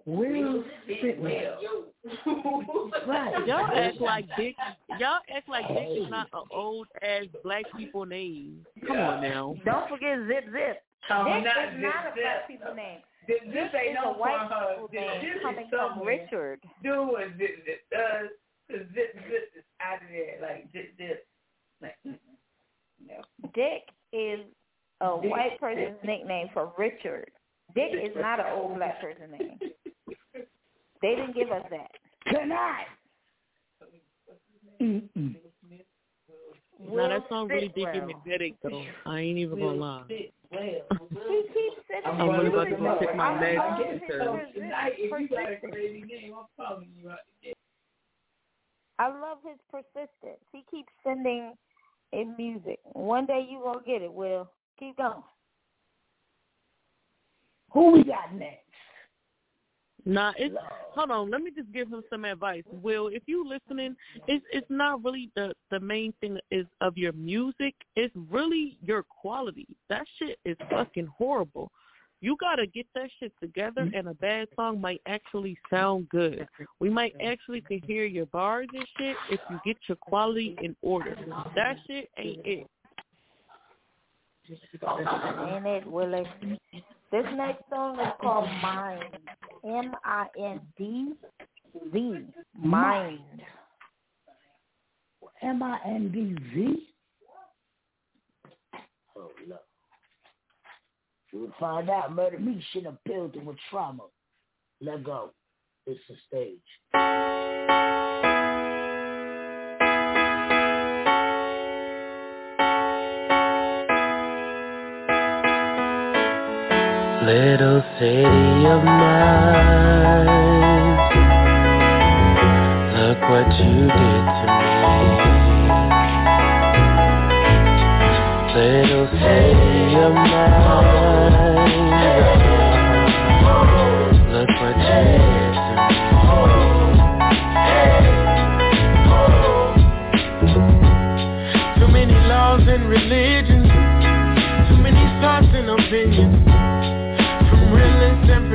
[0.06, 1.58] Will Spitwell.
[3.06, 3.46] Right.
[3.46, 4.54] y'all act like Dick.
[4.98, 8.64] Y'all act like Dick is not an old ass black people name.
[8.86, 9.56] Come on now.
[9.64, 10.82] Don't forget Zip Zip.
[11.10, 12.22] Oh, Dick not is Zip not a Zip.
[12.24, 13.00] black people name.
[13.28, 14.88] This, Dick this ain't is no a white Pornhub.
[14.88, 16.00] people name this coming from.
[16.06, 16.60] Richard.
[16.82, 18.28] Do what Zip Zip does.
[18.70, 20.38] 'cause Zip Zip is out of there.
[20.40, 21.26] Like Zip Zip.
[21.82, 23.20] Like, no.
[23.54, 23.82] Dick
[24.12, 24.40] is
[25.02, 25.30] a Dick.
[25.30, 27.30] white person's nickname for Richard.
[27.74, 29.58] Dick is not an old black person name.
[31.02, 31.90] They didn't give us that.
[32.32, 32.86] Tonight.
[34.80, 35.36] Mm-mm.
[36.80, 38.06] Now that song really did give Sitwell.
[38.06, 38.84] me headache though.
[39.06, 40.04] I ain't even gonna lie.
[40.54, 43.06] He keeps sending I'm me really about music to go though.
[43.06, 45.72] check my I meds love his because- persi- Tonight, if you got a persistence.
[45.72, 47.18] crazy name, I'm calling you out.
[49.00, 50.40] I love his persistence.
[50.52, 51.54] He keeps sending
[52.12, 52.78] in music.
[52.92, 54.48] One day you gonna get it, Will.
[54.78, 55.22] Keep going.
[57.72, 58.63] Who we got next?
[60.06, 60.54] Nah, it's
[60.92, 61.30] hold on.
[61.30, 62.62] Let me just give him some advice.
[62.82, 63.96] Will, if you listening,
[64.28, 67.74] it's it's not really the the main thing is of your music.
[67.96, 69.66] It's really your quality.
[69.88, 71.70] That shit is fucking horrible.
[72.20, 73.94] You gotta get that shit together, mm-hmm.
[73.94, 76.46] and a bad song might actually sound good.
[76.80, 80.76] We might actually can hear your bars and shit if you get your quality in
[80.82, 81.16] order.
[81.54, 82.66] That shit ain't it.
[84.50, 86.26] Ain't it, Willie?
[87.14, 89.04] This next song is called Mind.
[89.64, 91.12] M I N D
[91.92, 92.16] Z.
[92.60, 93.20] Mind.
[95.40, 96.88] M I N D Z.
[99.16, 99.62] Oh look.
[101.32, 104.02] You would find out murder me shit a building with trauma.
[104.80, 105.30] Let go.
[105.86, 106.58] It's a stage.
[117.24, 120.26] Little city of mine,
[122.92, 124.76] look what you did to me.
[128.54, 131.53] Little city of mine,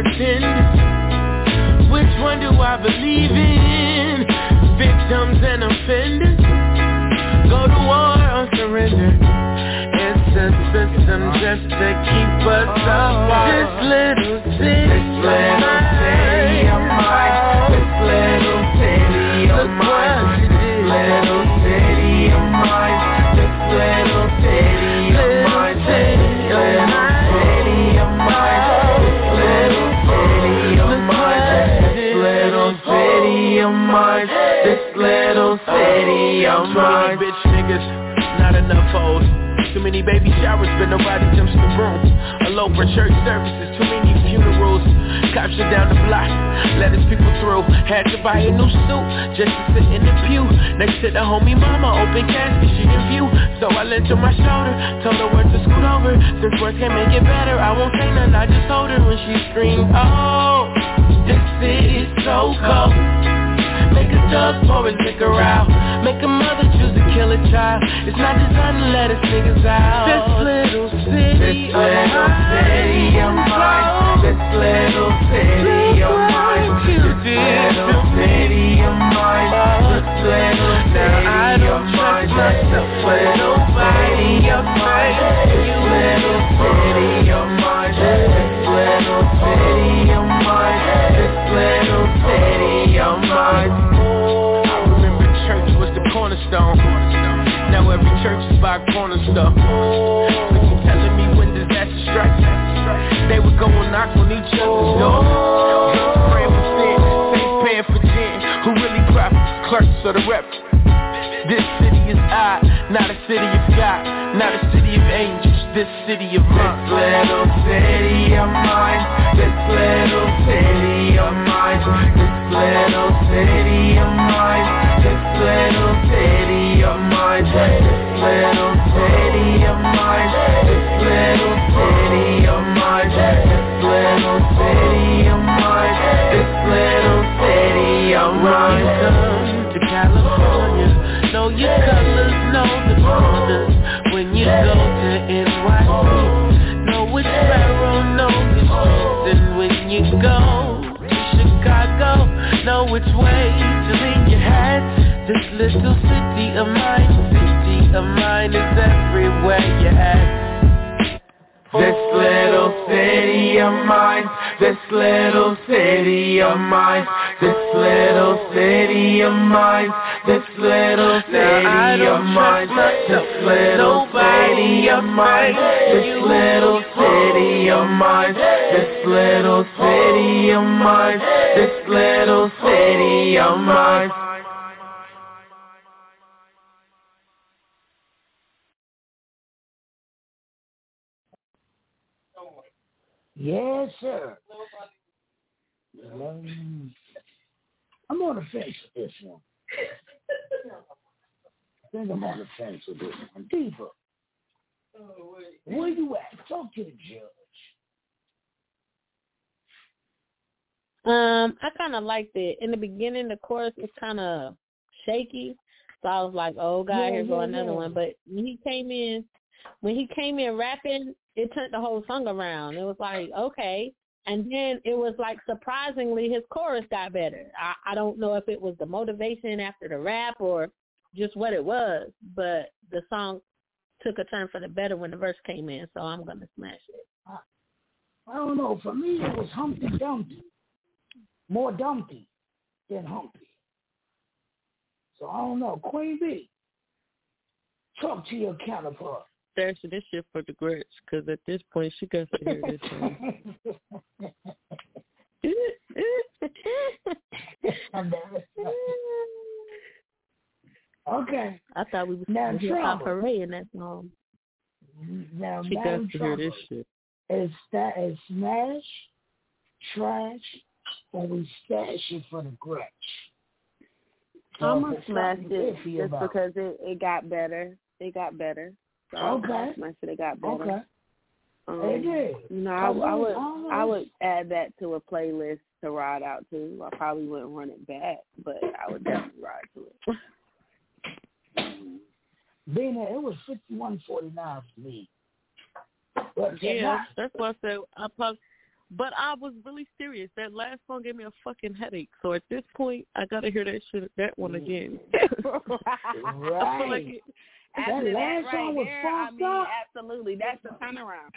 [0.02, 1.92] pretenders.
[1.92, 4.24] Which one do I believe in?
[4.80, 6.40] Victims and offenders.
[7.52, 9.12] Go to war or surrender.
[10.00, 13.52] It's a system just to keep us apart.
[13.52, 15.04] This little city,
[36.60, 37.18] of mine.
[37.18, 37.86] bitch niggas,
[38.40, 39.24] not enough hoes.
[39.74, 42.02] Too many baby showers, but nobody jumps the broom.
[42.42, 44.82] A low for church services, too many funerals.
[45.32, 46.26] Cops are down the block,
[46.82, 47.62] let his people through.
[47.86, 49.06] Had to buy a new suit
[49.38, 50.44] just to sit in the pew.
[50.82, 53.30] Next to the homie mama, open casket, she in view.
[53.62, 54.74] So I lent her my shoulder,
[55.06, 56.18] told her where to scoot over.
[56.18, 59.22] Since words can't make it better, I won't say nothing, I just hold her when
[59.22, 60.74] she screamed, oh,
[61.30, 63.29] this is so cold.
[63.94, 65.68] Make a stuck pouring liquor out.
[66.04, 67.84] Make a mother choose to kill a child.
[68.06, 70.06] It's not designed to let us niggas out.
[70.08, 74.22] This little city This little city of mine.
[74.22, 76.70] This little city of mine.
[76.86, 79.50] This little city of mine.
[79.90, 82.30] This little city of mine.
[82.30, 85.18] This little city of mine.
[85.20, 87.94] This little city of mine.
[87.98, 90.29] This little city of mine
[96.30, 96.78] cornerstone.
[97.72, 102.42] Now every church is by a corner store But you telling me when disaster strikes
[103.30, 105.22] They would go and knock on each other's door.
[106.34, 107.00] Praying for sin,
[107.34, 108.38] saints paying for gin.
[108.66, 110.54] Who really profits, clerks or the reps
[111.50, 112.62] This city is I,
[112.92, 114.02] not a city of God
[114.38, 118.79] Not a city of angels, this city of This little city of mine
[156.60, 157.08] of mine.
[157.32, 161.22] City of mine is everywhere you're at.
[161.72, 164.26] This little city of mine,
[164.60, 167.08] this little city of mine,
[167.40, 169.90] this little city of mine,
[170.28, 178.34] this little city of mine, this little city of mine, this little city of mine,
[178.34, 181.20] this little city of mine,
[181.56, 184.29] this little city of mine.
[193.40, 194.38] Yes, sir.
[196.14, 196.94] Um,
[198.10, 199.40] I'm on the fence with this one.
[201.86, 203.48] I think I'm on the fence with this one.
[203.50, 203.88] Deeper.
[205.64, 206.48] Where you at?
[206.50, 207.30] Talk to the judge.
[211.06, 212.58] Um, I kind of liked it.
[212.60, 214.56] In the beginning, the chorus was kind of
[215.06, 215.56] shaky,
[216.02, 217.78] so I was like, "Oh God, Yeah, here go yeah, another yeah.
[217.78, 219.24] one." But when he came in,
[219.80, 222.76] when he came in rapping, it turned the whole song around.
[222.76, 223.94] It was like, okay,
[224.26, 227.46] and then it was like surprisingly, his chorus got better.
[227.60, 230.70] I, I don't know if it was the motivation after the rap or
[231.16, 233.40] just what it was, but the song
[234.02, 235.88] took a turn for the better when the verse came in.
[235.94, 237.06] So I'm gonna smash it.
[238.28, 238.80] I don't know.
[238.84, 240.44] For me, it was Humpty Dumpty.
[241.50, 242.28] More Dumpty
[242.90, 243.48] than Humpty.
[245.18, 245.80] So I don't know.
[245.82, 246.50] Queen B,
[248.00, 249.24] talk to your counterpart.
[249.60, 252.80] Stashing this shit for the Gretch, because at this point she got to hear this
[252.90, 253.56] song.
[261.12, 261.60] okay.
[261.76, 263.22] I thought we was Now, gonna hear Pop Trouble.
[263.22, 264.10] Hooray in that song.
[265.34, 266.88] Now, She got to hear this Trouble, shit.
[267.30, 268.84] Is that is smash,
[269.94, 270.40] trash,
[271.12, 272.84] or we stash it for the Gretch?
[274.60, 277.78] So I'm gonna smash it just about because it it got better.
[278.00, 278.74] It got better.
[279.12, 279.74] So I'm gonna Okay.
[279.76, 280.10] smash it.
[280.10, 280.54] It got better.
[280.54, 280.80] Okay.
[281.68, 282.36] Um, It did.
[282.50, 283.82] You know, I, I Cause would I.
[283.82, 286.84] I would add that to a playlist to ride out to.
[286.86, 290.18] I probably wouldn't run it back, but I would definitely ride to it.
[292.74, 295.10] Being that it was fifty one forty nine for me.
[296.36, 298.40] But Yeah, that's why I said I probably.
[298.92, 300.32] But I was really serious.
[300.36, 302.10] That last song gave me a fucking headache.
[302.24, 305.00] So at this point, I gotta hear that shit, that one again.
[305.14, 307.22] I feel like it,
[307.78, 309.68] After That last right song was there, I fucked mean, up.
[309.86, 311.32] absolutely, that's the turnaround.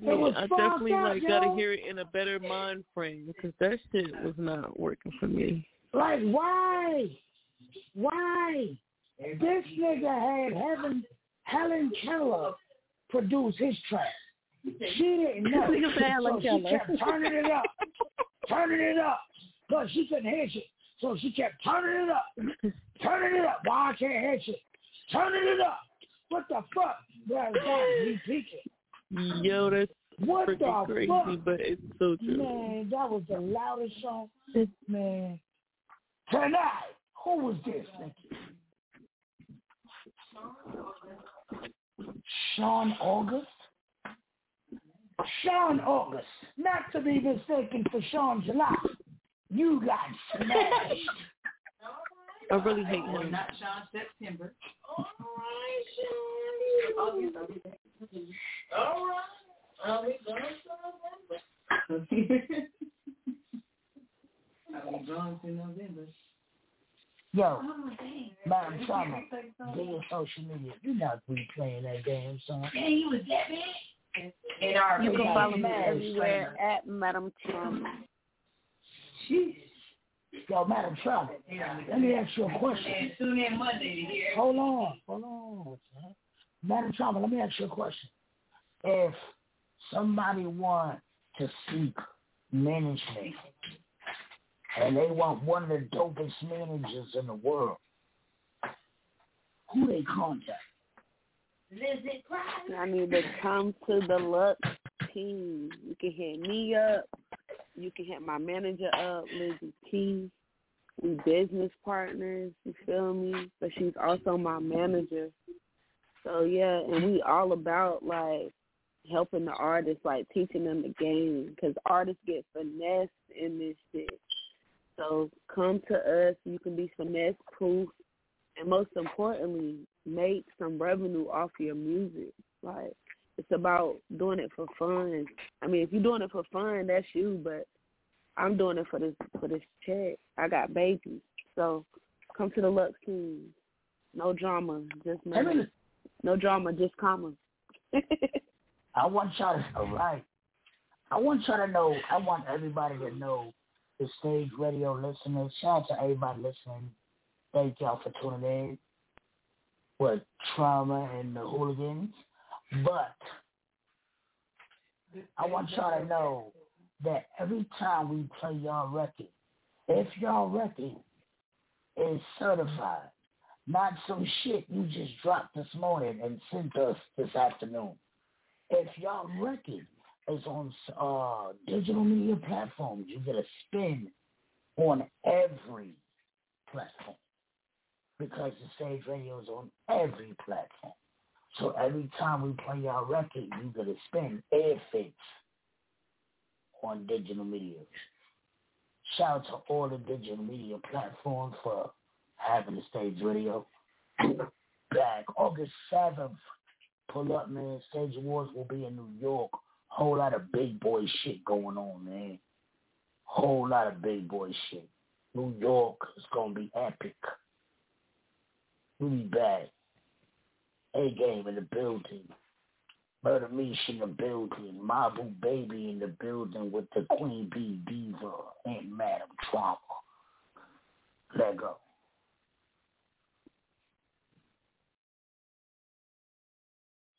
[0.00, 3.78] yeah, I definitely up, like gotta hear it in a better mind frame because that
[3.92, 5.66] shit was not working for me.
[5.92, 7.06] like why?
[7.94, 8.66] Why?
[9.18, 11.04] This nigga had Helen
[11.44, 12.52] Helen Keller
[13.10, 14.06] produce his track.
[14.64, 14.70] She
[15.02, 15.68] didn't know.
[15.68, 16.70] Nigga said Helen so she Keller.
[16.78, 17.64] kept turning it up.
[18.48, 19.20] turning it up.
[19.68, 20.64] because she couldn't hear shit.
[21.00, 22.26] So she kept turning it up.
[23.02, 23.60] turning it up.
[23.64, 24.56] Why I can't hear shit?
[25.12, 25.80] Turning it up.
[26.28, 26.96] What the fuck?
[27.28, 29.42] That was me peeking.
[29.44, 31.44] Yo, that's What freaking the crazy, fuck?
[31.44, 32.36] but it's so true.
[32.38, 34.28] Man, that was the loudest song.
[34.88, 35.38] Man.
[36.30, 36.94] Tonight,
[37.24, 37.86] who was this?
[37.98, 38.36] Thank you.
[42.56, 43.46] Sean August?
[45.44, 46.24] Sean August.
[46.56, 48.74] Not to be mistaken for Sean July.
[49.50, 49.98] You got
[50.36, 50.94] smashed.
[52.50, 53.30] I really hate him.
[53.30, 54.52] Not Sean September.
[54.88, 55.84] All right.
[56.98, 57.46] I'll be gone
[64.74, 66.06] I'll be gone to November.
[67.32, 67.90] Yo, Oh.
[68.44, 69.22] Madam Trauma,
[69.74, 70.72] do your social media.
[70.82, 72.68] You're not replaying that damn song.
[72.74, 74.32] Man, you was that bad?
[74.60, 78.00] In our You can follow me everywhere at Madam Trauma.
[79.28, 79.54] Jeez.
[80.48, 81.30] Yo, Madam Trauma,
[81.88, 83.12] let me ask you a question.
[83.18, 84.34] Tune in Monday to hear.
[84.36, 85.78] Hold on, hold on.
[85.94, 86.14] son.
[86.62, 88.08] Madam Trauma, let me ask you a question.
[88.84, 89.14] If
[89.92, 91.00] somebody want
[91.38, 91.94] to seek
[92.52, 93.34] management
[94.80, 97.78] and they want one of the dopest managers in the world,
[99.72, 100.58] who they contact?
[101.72, 102.76] Lizzie Pride.
[102.76, 104.60] I need to come to the Lux
[105.14, 105.70] team.
[105.86, 107.04] You can hit me up.
[107.80, 110.30] You can hit my manager up, Lizzie T.
[111.02, 113.50] We business partners, you feel me?
[113.60, 115.30] But she's also my manager.
[116.24, 118.52] So yeah, and we all about like
[119.10, 124.20] helping the artists, like teaching them the game, because artists get finessed in this shit.
[124.98, 125.94] So come to
[126.28, 126.36] us.
[126.44, 127.88] You can be finesse proof,
[128.58, 132.34] and most importantly, make some revenue off your music.
[132.62, 132.92] Like
[133.40, 135.24] it's about doing it for fun.
[135.62, 137.40] I mean, if you're doing it for fun, that's you.
[137.42, 137.66] But
[138.36, 140.16] I'm doing it for this for this check.
[140.36, 141.22] I got babies,
[141.56, 141.86] so
[142.36, 143.40] come to the Lux team.
[144.14, 145.66] No drama, just Hey.
[146.22, 147.34] No drama, just commas.
[148.94, 150.22] I want y'all to all right.
[151.10, 151.96] I want y'all to know.
[152.10, 153.54] I want everybody to know.
[153.98, 155.52] The stage radio listeners.
[155.60, 156.90] Shout out to everybody listening.
[157.52, 158.78] Thank y'all for tuning in.
[159.98, 160.22] With
[160.54, 162.10] trauma and the hooligans,
[162.84, 163.16] but
[165.36, 166.52] I want y'all to know
[167.04, 169.28] that every time we play y'all record,
[169.88, 170.96] if y'all record
[171.96, 173.08] is certified,
[173.66, 177.92] not some shit you just dropped this morning and sent us this afternoon.
[178.70, 179.86] If y'all record
[180.28, 184.10] is on uh, digital media platforms, you get a spin
[184.76, 185.94] on every
[186.70, 187.16] platform
[188.18, 190.92] because the stage radio is on every platform.
[191.58, 195.14] So every time we play y'all record, you get a spin if it's
[196.82, 197.78] on digital media.
[199.16, 201.90] Shout out to all the digital media platforms for
[202.36, 203.66] having the stage radio.
[204.90, 206.36] Back August 7th,
[207.12, 207.80] pull up, man.
[207.90, 209.50] Stage Awards will be in New York.
[209.88, 212.38] Whole lot of big boy shit going on, man.
[213.24, 214.88] Whole lot of big boy shit.
[215.34, 217.16] New York is gonna be epic.
[218.98, 219.68] We'll be back.
[220.94, 222.28] A game in the building.
[223.22, 224.80] Murder Meesh in the building.
[224.82, 228.32] Mabu Baby in the building with the Queen B Diva
[228.64, 229.78] and Madam Trauma.
[231.38, 231.76] Let go.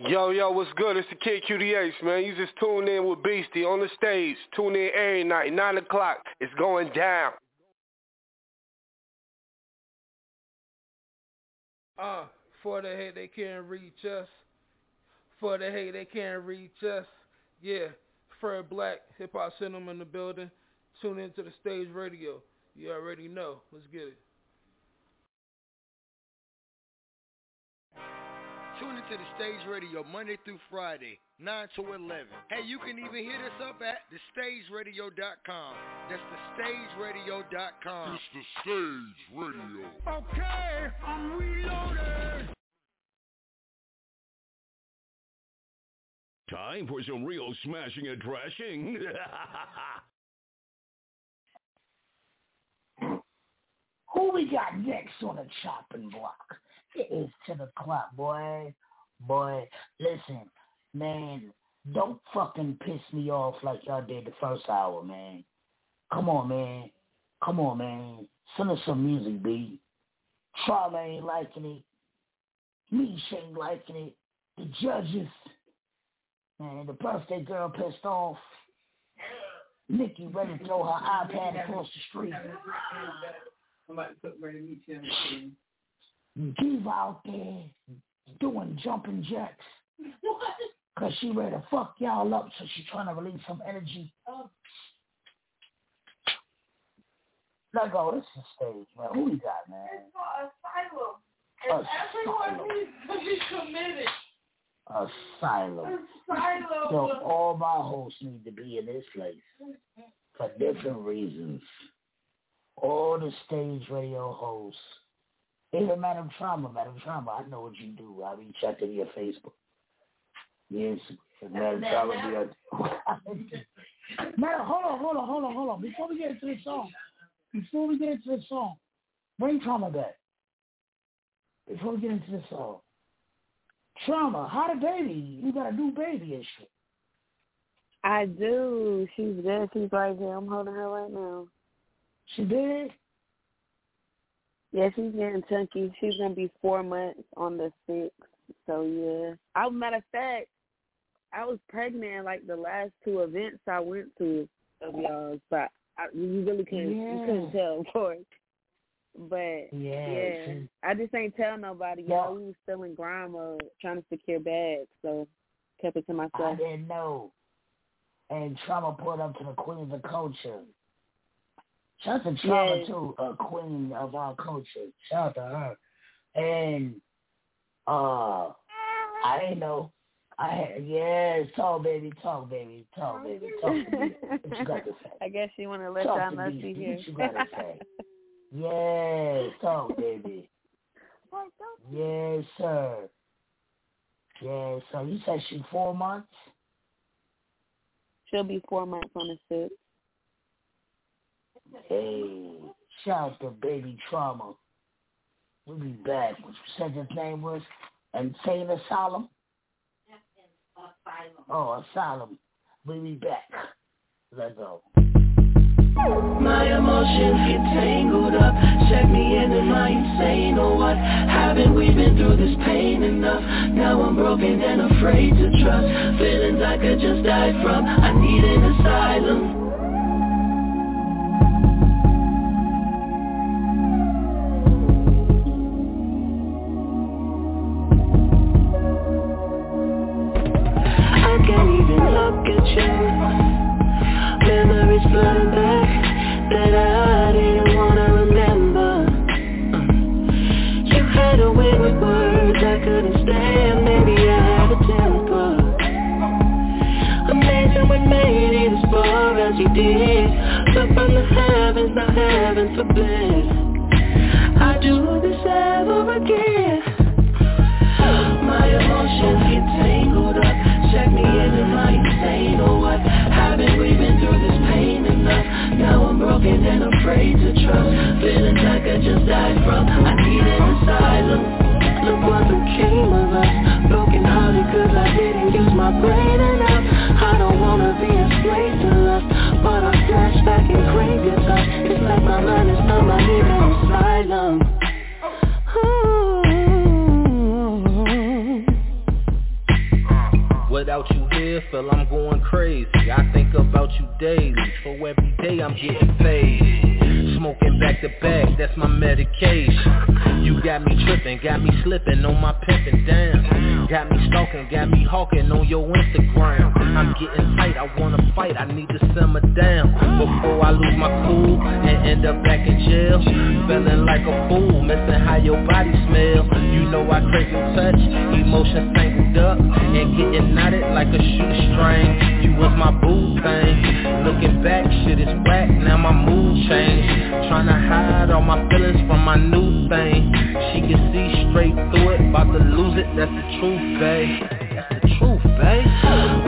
[0.07, 0.97] Yo, yo, what's good?
[0.97, 2.23] It's the Kid QDH, man.
[2.23, 4.35] You just tuned in with Beastie on the stage.
[4.55, 6.17] Tune in every night, 9 o'clock.
[6.39, 7.33] It's going down.
[11.99, 12.23] Uh,
[12.61, 14.27] for the hate they can't reach us.
[15.39, 17.05] For the hate they can't reach us.
[17.61, 17.87] Yeah,
[18.39, 20.51] Fred Black, Hip Hop Cinema in the building.
[21.01, 22.41] Tune into the stage radio.
[22.75, 23.61] You already know.
[23.71, 24.17] Let's get it.
[28.81, 32.09] Tune into the stage radio Monday through Friday, 9 to 11.
[32.49, 35.75] Hey, you can even hit us up at thestageradio.com.
[36.09, 36.21] That's
[36.57, 38.15] thestageradio.com.
[38.15, 39.85] It's the stage radio.
[40.07, 42.49] Okay, I'm reloaded.
[46.49, 48.97] Time for some real smashing and trashing.
[54.13, 56.57] Who we got next on the chopping block?
[56.95, 58.73] It is 10 o'clock, boy.
[59.27, 59.67] Boy,
[59.99, 60.41] listen,
[60.93, 61.51] man,
[61.93, 65.43] don't fucking piss me off like y'all did the first hour, man.
[66.11, 66.89] Come on, man.
[67.43, 68.27] Come on, man.
[68.57, 69.79] Send us some music, B.
[70.65, 71.83] Trauma ain't liking it.
[72.93, 74.15] Me ain't liking it.
[74.57, 75.29] The judges.
[76.59, 78.37] Man, the birthday girl pissed off.
[79.89, 82.33] Nikki ready to throw her iPad across the street.
[83.89, 85.51] I'm about to put Brady Meach the
[86.35, 87.63] Diva out there
[88.39, 89.63] doing jumping jacks.
[90.99, 94.13] Cause she ready to fuck y'all up, so she trying to release some energy.
[97.73, 98.11] Let go.
[98.13, 99.07] This is stage, man.
[99.13, 99.87] Who we got, man?
[99.93, 101.15] It's called asylum.
[101.69, 102.67] And everyone Asylum.
[102.67, 104.09] needs to be committed.
[104.89, 106.07] Asylum.
[106.29, 106.87] Asylum.
[106.89, 109.35] So all my hosts need to be in this place
[110.37, 111.61] for different reasons.
[112.77, 114.79] all the stage radio hosts,
[115.73, 118.23] even Madam Trauma, Madam Trauma, I know what you do.
[118.23, 119.53] I be checking your Facebook.
[120.69, 120.99] Yes,
[121.49, 122.45] Madam Trauma
[123.33, 123.51] be
[124.37, 125.81] Madam, hold on, hold on, hold on, hold on.
[125.81, 126.91] Before we get into the song,
[127.53, 128.75] before we get into the song,
[129.39, 130.15] bring Trauma back.
[131.69, 132.79] Before we get into the song.
[134.05, 135.39] Trauma, how the baby?
[135.43, 136.69] You got a new baby and shit.
[138.03, 139.07] I do.
[139.15, 139.69] She's good.
[139.73, 140.35] She's right here.
[140.35, 141.47] I'm holding her right now.
[142.35, 142.91] She did?
[144.71, 145.93] Yeah, she's getting chunky.
[145.99, 148.29] She's gonna be four months on the sixth.
[148.65, 149.35] So yeah.
[149.55, 150.47] I matter of fact,
[151.33, 154.47] I was pregnant like the last two events I went to
[154.81, 157.13] of y'all, but I, you really couldn't yeah.
[157.13, 158.19] you couldn't tell, of course.
[159.29, 160.53] But yeah, yeah,
[160.83, 162.03] I just ain't tell nobody.
[162.03, 165.27] Y'all, we was still in grind mode, trying to secure bags, so
[165.81, 166.31] kept it to myself.
[166.39, 167.31] I didn't know.
[168.29, 170.61] And Trauma pulled up to the Queens of Culture.
[172.03, 172.87] Shout out to Yes.
[172.87, 174.87] too, a queen of our culture.
[175.09, 175.77] Shout out to her.
[176.35, 177.01] And
[177.87, 178.53] uh
[179.23, 179.91] I didn't know.
[180.39, 184.15] I had yes, talk baby, talk baby, talk baby, talk to me.
[184.41, 185.11] What you got to say?
[185.21, 186.59] I guess you want to let Talk know me.
[186.61, 186.97] she What here.
[187.05, 187.79] you gotta say?
[188.53, 190.49] Yes, talk baby.
[191.89, 193.09] Yes, sir.
[194.41, 195.03] Yes, sir.
[195.03, 196.27] You said she four months?
[198.25, 199.80] She'll be four months on the sixth.
[201.87, 202.51] Hey,
[203.05, 204.53] shout out to Baby Trauma.
[205.65, 206.37] We'll be back.
[206.43, 207.61] What you said his name was?
[208.13, 209.29] Insane Asylum?
[211.49, 212.37] Oh, Asylum.
[212.85, 213.49] We'll be back.
[214.35, 214.81] Let's go.
[216.41, 218.55] My emotions get tangled up
[218.89, 220.97] Check me in, am I insane or what?
[220.97, 223.41] Haven't we been through this pain enough?
[223.73, 228.43] Now I'm broken and afraid to trust Feelings I could just die from I need
[228.43, 229.60] an asylum
[261.01, 263.45] from the heavens, now heaven forbid
[264.61, 266.81] I do this ever again.
[268.45, 270.55] My emotions get tangled up.
[270.93, 272.99] Check me in, am I insane or what?
[273.01, 275.79] Haven't we been through this pain enough?
[275.79, 277.89] Now I'm broken and afraid to trust.
[278.21, 281.41] Feeling like I just died from I need an asylum
[282.05, 283.53] Look what became of us.
[283.89, 286.85] Broken hearted cause I didn't use my brain enough.
[287.25, 289.27] I don't wanna be a slave to lust
[289.65, 293.19] But I flash back and crave your touch It's like my mind is numb, I
[293.25, 294.59] need an asylum
[300.69, 301.30] Without you
[301.71, 302.89] feel I'm going crazy.
[303.11, 304.53] I think about you daily,
[304.83, 307.37] so every day I'm getting paid.
[307.37, 310.43] Smoking back to back, that's my medication.
[310.43, 313.87] You got me tripping, got me slipping on my pimping down.
[313.89, 316.77] Got me stalking, got me hawking on your Instagram.
[316.77, 319.91] I'm getting tight, I wanna fight, I need to simmer down.
[320.19, 323.19] Before I lose my cool and end up back in jail.
[323.67, 326.45] Feeling like a fool, missing how your body smell.
[326.71, 328.01] You know I crave your touch,
[328.37, 332.43] emotions tangled up and getting knotted like a shoestring.
[332.43, 333.75] You was my boo thing.
[334.25, 337.09] Looking back, shit is whack, now my mood changed.
[337.49, 340.31] Tryna hide all my feelings from my new thing.
[340.73, 344.39] She can see straight through it, about to lose it, that's the truth, babe.
[344.75, 345.87] That's the truth, babe.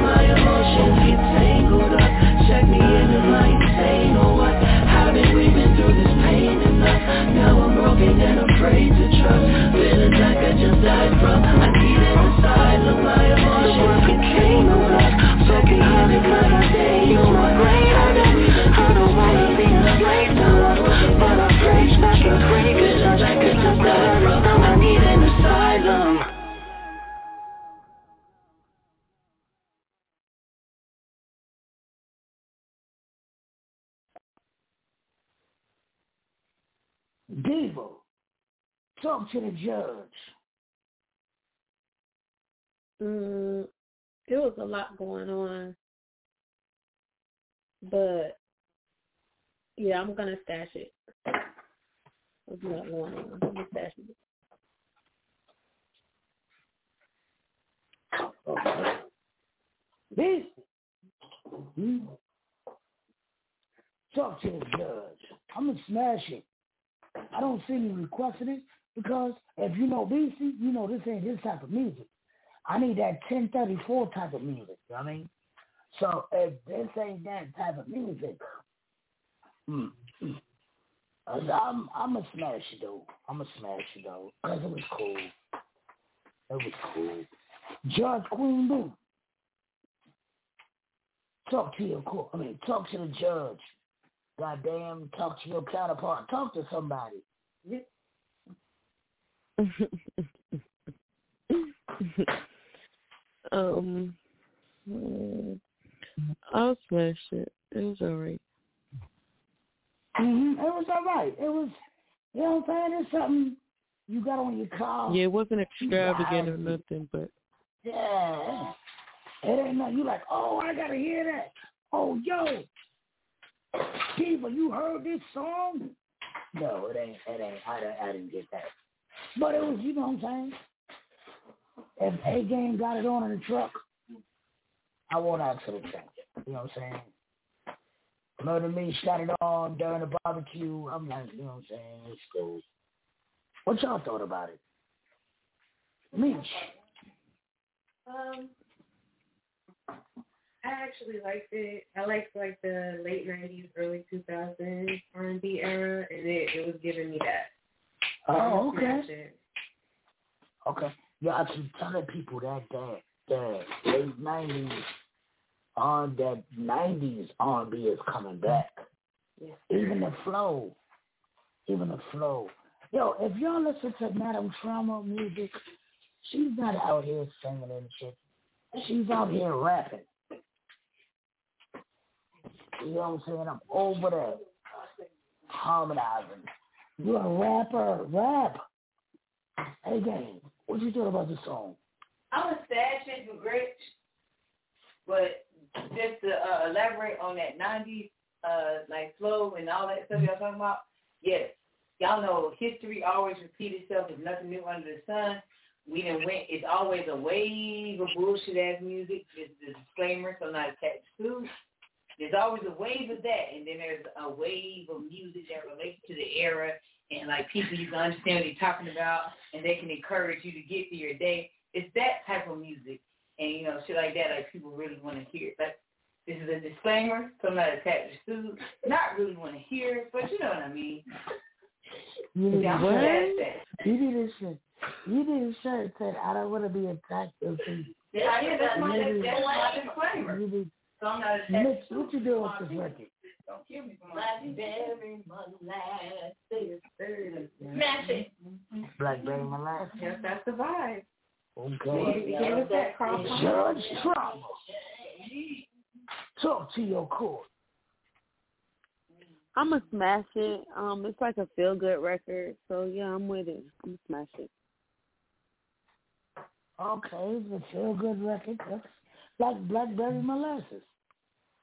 [0.03, 4.53] My emotions get tangled up Check me in, am I insane or what?
[4.53, 7.01] Haven't we been through this pain enough?
[7.33, 12.03] Now I'm broken and afraid to trust Feelings I could just die from I need
[12.03, 13.42] an asylum My
[37.41, 37.89] Devo,
[39.01, 39.95] talk to the judge.
[43.01, 43.67] Mm,
[44.27, 45.75] it was a lot going on,
[47.81, 48.39] but
[49.77, 50.93] yeah, I'm gonna stash it.
[51.25, 53.39] A lot going on.
[53.41, 54.15] I'm gonna stash it.
[60.15, 60.43] This,
[61.75, 61.99] hmm?
[64.13, 65.39] talk to the judge.
[65.55, 66.45] I'm gonna smash it.
[67.35, 68.61] I don't see you requesting it
[68.95, 72.05] because if you know BC, you know this ain't his type of music.
[72.67, 74.77] I need that 1034 type of music.
[74.89, 75.29] You know what I mean?
[75.99, 78.37] So if this ain't that type of music,
[79.69, 79.91] mm,
[80.21, 80.39] mm,
[81.27, 83.05] I'm I'm a smash it though.
[83.29, 85.17] I'm a smash it though because it was cool.
[86.49, 87.23] It was cool.
[87.87, 88.91] Judge Queen Boo.
[91.49, 92.29] Talk to your court.
[92.33, 93.59] I mean, talk to the judge.
[94.39, 96.29] Goddamn, talk to your counterpart.
[96.29, 97.23] Talk to somebody.
[103.51, 104.15] um,
[104.89, 105.59] mm,
[106.53, 107.51] I'll smash it.
[107.71, 108.41] It was alright.
[110.19, 110.59] Mm-hmm.
[110.59, 111.33] It was all right.
[111.39, 111.69] It was,
[112.33, 113.01] you know what I'm saying?
[113.01, 113.57] It's something
[114.07, 115.13] you got on your car.
[115.13, 117.29] Yeah, it wasn't extravagant or nothing, but
[117.83, 118.71] Yeah.
[119.43, 119.97] It ain't nothing.
[119.97, 121.51] You like, oh, I gotta hear that.
[121.91, 122.63] Oh, yo,
[124.17, 125.89] people, you heard this song?
[126.53, 127.17] No, it ain't.
[127.27, 127.57] It ain't.
[127.67, 128.63] I, I didn't get that.
[129.39, 130.53] But it was, you know what I'm saying?
[132.01, 133.71] If A Game got it on in the truck,
[135.11, 136.43] I won't to change it.
[136.45, 137.01] You know what I'm saying?
[138.43, 140.87] Murder Me shot it on during the barbecue.
[140.91, 142.01] I'm like, you know what I'm saying?
[142.07, 142.59] It's cool.
[143.65, 144.59] What y'all thought about it?
[146.17, 146.45] Meesh.
[148.07, 148.49] Um,
[150.65, 151.83] I actually liked it.
[151.97, 156.49] I liked like the late nineties, early two thousands R and B era, and it
[156.55, 157.47] it was giving me that.
[158.27, 159.31] Oh, okay.
[160.67, 160.93] Okay.
[161.19, 164.71] Yeah, I keep telling people that that that late nineties
[165.75, 168.69] on that nineties R and B is coming back.
[169.41, 169.57] Yes.
[169.69, 170.75] Even the flow.
[171.67, 172.49] Even the flow.
[172.91, 175.51] Yo, if y'all listen to Madam Trauma music,
[176.29, 178.15] she's not out here singing and shit.
[178.87, 179.99] She's out here rapping.
[182.85, 183.47] You know what I'm saying?
[183.49, 184.33] I'm over there
[185.47, 186.43] harmonizing.
[186.97, 188.57] You're a rapper, rap.
[189.85, 191.75] Hey, gang, what you thought about the song?
[192.31, 193.61] I'm a sad shit for Gretch,
[195.07, 195.45] but
[195.89, 198.09] just to uh, elaborate on that '90s
[198.43, 200.79] uh, like flow and all that stuff y'all talking about,
[201.21, 201.49] yes,
[201.99, 204.07] y'all know history always repeats itself.
[204.09, 205.41] There's nothing new under the sun.
[205.89, 206.47] We done went.
[206.49, 209.25] It's always a wave of bullshit ass music.
[209.35, 211.45] There's the disclaimer, so not attached to.
[212.19, 215.99] There's always a wave of that, and then there's a wave of music that relates
[216.07, 216.71] to the era,
[217.11, 219.21] and like people you can understand what they're talking about,
[219.53, 221.49] and they can encourage you to get through your day.
[221.73, 223.01] It's that type of music,
[223.39, 224.29] and you know shit like that.
[224.35, 225.51] Like people really want to hear.
[225.59, 225.77] Like
[226.27, 228.55] this is a disclaimer, so I'm not attached to.
[228.87, 231.03] Not really want to hear, it, but you know what I mean.
[232.35, 234.57] You need Yeah, say, you need to say,
[235.05, 237.33] you need to say, said, I don't want to be attacked.
[237.41, 237.57] to."
[238.13, 240.39] Yeah, yeah, that's my, that's my disclaimer.
[240.39, 240.71] you need-
[241.03, 241.99] So I'm not Mitch, attached to.
[241.99, 243.07] what you doing with this record?
[243.45, 246.79] Don't kill me for my Blackberry molasses.
[247.59, 248.31] Smash it.
[248.97, 249.99] Blackberry molasses.
[250.01, 251.03] Yes, that's the vibe.
[251.57, 252.25] Okay.
[252.31, 254.43] Yeah, yeah, that Carl Judge Trauma.
[256.41, 257.47] Talk to your court.
[259.57, 260.61] I'm gonna smash it.
[260.77, 263.61] Um, it's like a feel good record, so yeah, I'm with it.
[263.83, 264.49] I'm gonna smash it.
[266.81, 268.57] Okay, it's a feel good record.
[268.69, 268.87] That's
[269.37, 270.81] like Blackberry molasses.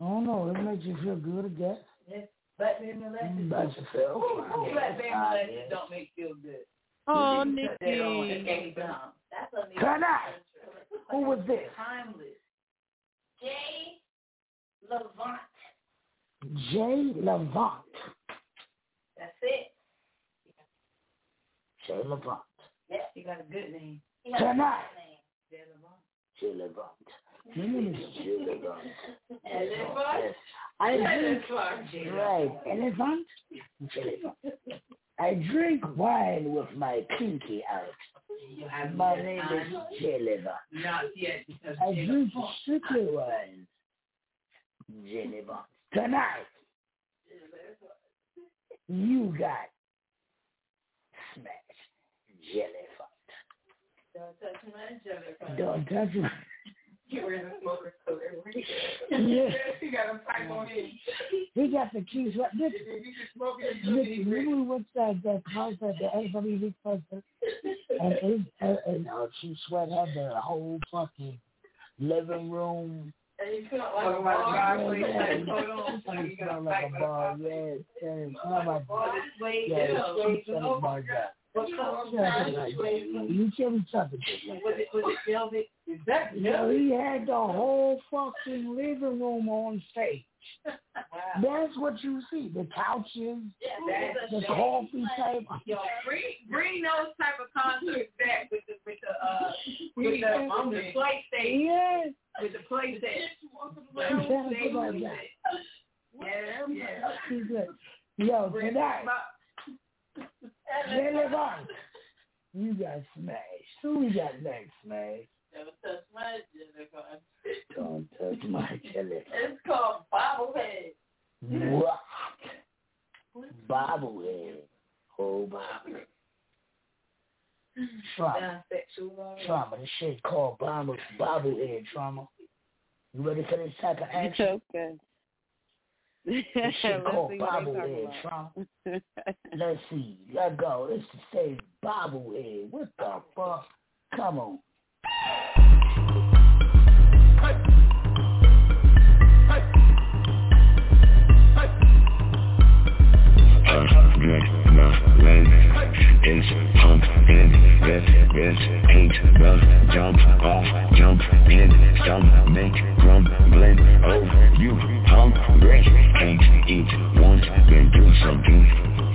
[0.00, 0.48] I don't know.
[0.54, 1.78] It makes you feel good, I guess.
[2.08, 2.28] Yes,
[2.58, 3.50] Blackberry molasses.
[3.50, 4.16] That's a feel.
[4.16, 5.68] Ooh, ooh, Blackberry Ah, molasses yeah.
[5.68, 6.64] don't make you feel good.
[7.06, 8.40] Oh, You can put that on Nikki.
[8.40, 9.10] at any time.
[9.30, 10.34] That's a Tonight.
[11.10, 11.60] Who was this?
[11.76, 12.26] Timeless.
[13.40, 13.96] Jay
[14.88, 15.40] Levant.
[16.70, 17.94] Jay Levant.
[19.18, 19.72] That's it.
[21.86, 22.40] Jay Levant.
[22.88, 24.00] Yes, you got a good name.
[24.38, 24.84] Tonight.
[25.50, 26.00] Jay Levant.
[26.40, 27.08] Jay Levant.
[27.48, 27.60] Mm-hmm.
[27.60, 28.00] My name is
[28.46, 28.80] Levant.
[29.52, 30.36] Elephant?
[30.80, 32.16] I drink, Elephant.
[32.16, 33.26] right, elephant?
[33.96, 34.82] Elephant.
[35.18, 38.94] I drink wine with my pinky out.
[38.94, 41.44] My name is Jay Not yet,
[41.82, 43.66] I drink strictly wine.
[45.04, 45.66] Levant.
[45.92, 46.46] Tonight,
[48.88, 49.68] you got
[51.34, 51.56] smashed.
[52.52, 52.66] Jay
[54.14, 55.56] Don't touch my jelly.
[55.58, 56.28] Don't touch me.
[57.10, 58.52] Get rid of the coat everywhere.
[59.10, 59.50] Yeah.
[59.80, 60.92] You got a pipe on it.
[61.54, 62.54] He got the keys right.
[62.54, 64.24] Nick, You can smoke it.
[64.26, 67.24] Remember we went to that concert, the SWV concert,
[67.98, 71.38] and it, and, and uh, she sweat had the whole fucking
[71.98, 73.12] living room.
[73.38, 76.16] And you feel like a bar, so you like, hold on.
[76.18, 78.28] It You got smelled like a bar, yes, yes.
[78.44, 79.14] Oh my God.
[79.40, 80.44] Wait, Yes, yeah, she
[81.54, 83.24] wait, smelled like my a bar.
[83.24, 84.20] You tell me something.
[84.48, 85.66] Was it was it velvet?
[85.86, 90.24] Is that No, he had the whole fucking living room on stage.
[91.42, 92.50] That's what you see.
[92.54, 93.38] The couches,
[94.32, 95.60] the coffee table.
[95.64, 99.52] Yo, bring bring those type of concerts back with the with the uh
[99.96, 101.64] with the um, the PlayStation.
[101.64, 102.08] Yes.
[102.40, 103.28] With the PlayStation.
[104.28, 105.16] Something like that.
[106.20, 107.08] Yeah, yeah.
[107.28, 107.68] He's good.
[108.16, 109.04] Yo, tonight,
[110.90, 111.26] Lily
[112.52, 113.38] you got smashed.
[113.82, 115.20] Who we got next, Smash?
[115.54, 117.20] Never touch my Jennifer.
[117.76, 119.22] Don't touch my jelly.
[119.32, 120.92] It's called bobblehead.
[121.80, 122.00] What?
[123.68, 124.56] Bobblehead.
[125.18, 126.06] Oh, bobblehead.
[128.16, 128.64] Trauma.
[129.46, 129.76] Trauma.
[129.78, 132.26] This shit called bobble, bobblehead trauma.
[133.14, 134.60] You ready for this type of action?
[134.74, 134.94] okay.
[136.24, 138.66] This shit Let's called see what they bobblehead talking
[139.56, 140.18] Let's see.
[140.34, 140.88] Let go.
[140.90, 142.70] This is say bobblehead.
[142.70, 143.66] What the fuck?
[144.14, 144.58] Come on.
[156.24, 156.44] Is
[156.80, 157.50] pumping.
[157.82, 158.58] This, this
[158.90, 161.70] ain't the jump off, jump in,
[162.02, 163.78] stomach grumbling.
[164.04, 164.22] Oh,
[164.58, 164.74] you
[165.36, 165.82] hungry?
[166.18, 169.09] Can't eat once, then do something.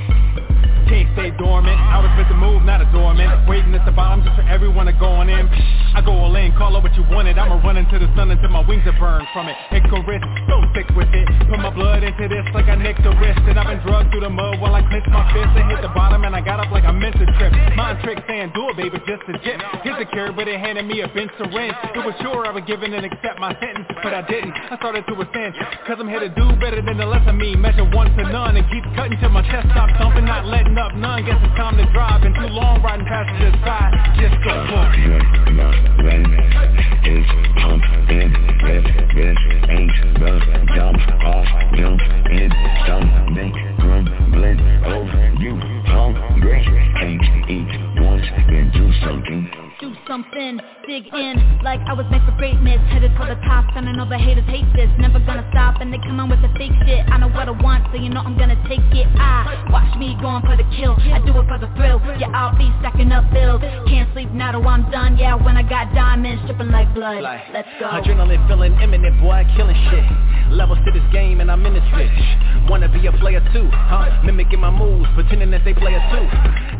[0.86, 1.78] Can't stay dormant.
[1.78, 3.50] I was meant to move, not a dormant.
[3.50, 5.50] Waiting at the bottom just for everyone to go on in.
[5.96, 7.38] I go all in, call it what you wanted.
[7.38, 9.56] I'ma run into the sun until my wings are burned from it.
[9.72, 11.26] Icarus, so thick with it.
[11.50, 13.42] Put my blood into this like I nicked a wrist.
[13.50, 15.94] And I've been drugged through the mud while I clenched my fist and hit the
[15.96, 17.50] bottom and I got up like I meant to trip.
[17.74, 19.58] Mind trick saying do it, baby, just a dip.
[19.82, 21.76] Here's a but it handed me a bench syringe.
[21.96, 24.54] It was sure I would give in and accept my sentence, but I didn't.
[24.54, 25.56] I started to ascend,
[25.88, 27.56] cause I'm here to do better than the less of me.
[27.56, 30.96] Measure one to none and keep cutting till my chest stops thumping, not letting up
[30.96, 31.24] none.
[31.26, 32.22] Guess it's time to drive.
[32.22, 33.92] Been too long riding passengers side.
[34.20, 35.06] Just go for it.
[37.06, 37.26] is
[37.62, 38.32] pumping.
[38.66, 38.86] This,
[39.16, 39.38] this
[39.70, 40.34] ain't the
[40.76, 42.52] jump off, jump in,
[42.84, 44.60] stomach grumbling.
[44.86, 45.06] Oh,
[45.40, 46.64] you hungry?
[47.00, 49.65] Can't eat once, then do something.
[49.80, 53.90] Do something, dig in like I was meant for greatness Headed for the top and
[53.90, 56.52] I know the haters hate this Never gonna stop and they come on with the
[56.56, 59.66] fake shit I know what I want so you know I'm gonna take it I
[59.74, 62.72] watch me going for the kill, I do it for the thrill Yeah, I'll be
[62.80, 66.72] stacking up bills Can't sleep now till I'm done Yeah, when I got diamonds dripping
[66.72, 70.06] like blood Let's go Adrenaline feeling imminent, boy, killing shit.
[70.52, 72.70] Levels to this game and I'm in this bitch.
[72.70, 74.22] Wanna be a player too, huh?
[74.24, 76.26] Mimicking my moves, pretending that they player too.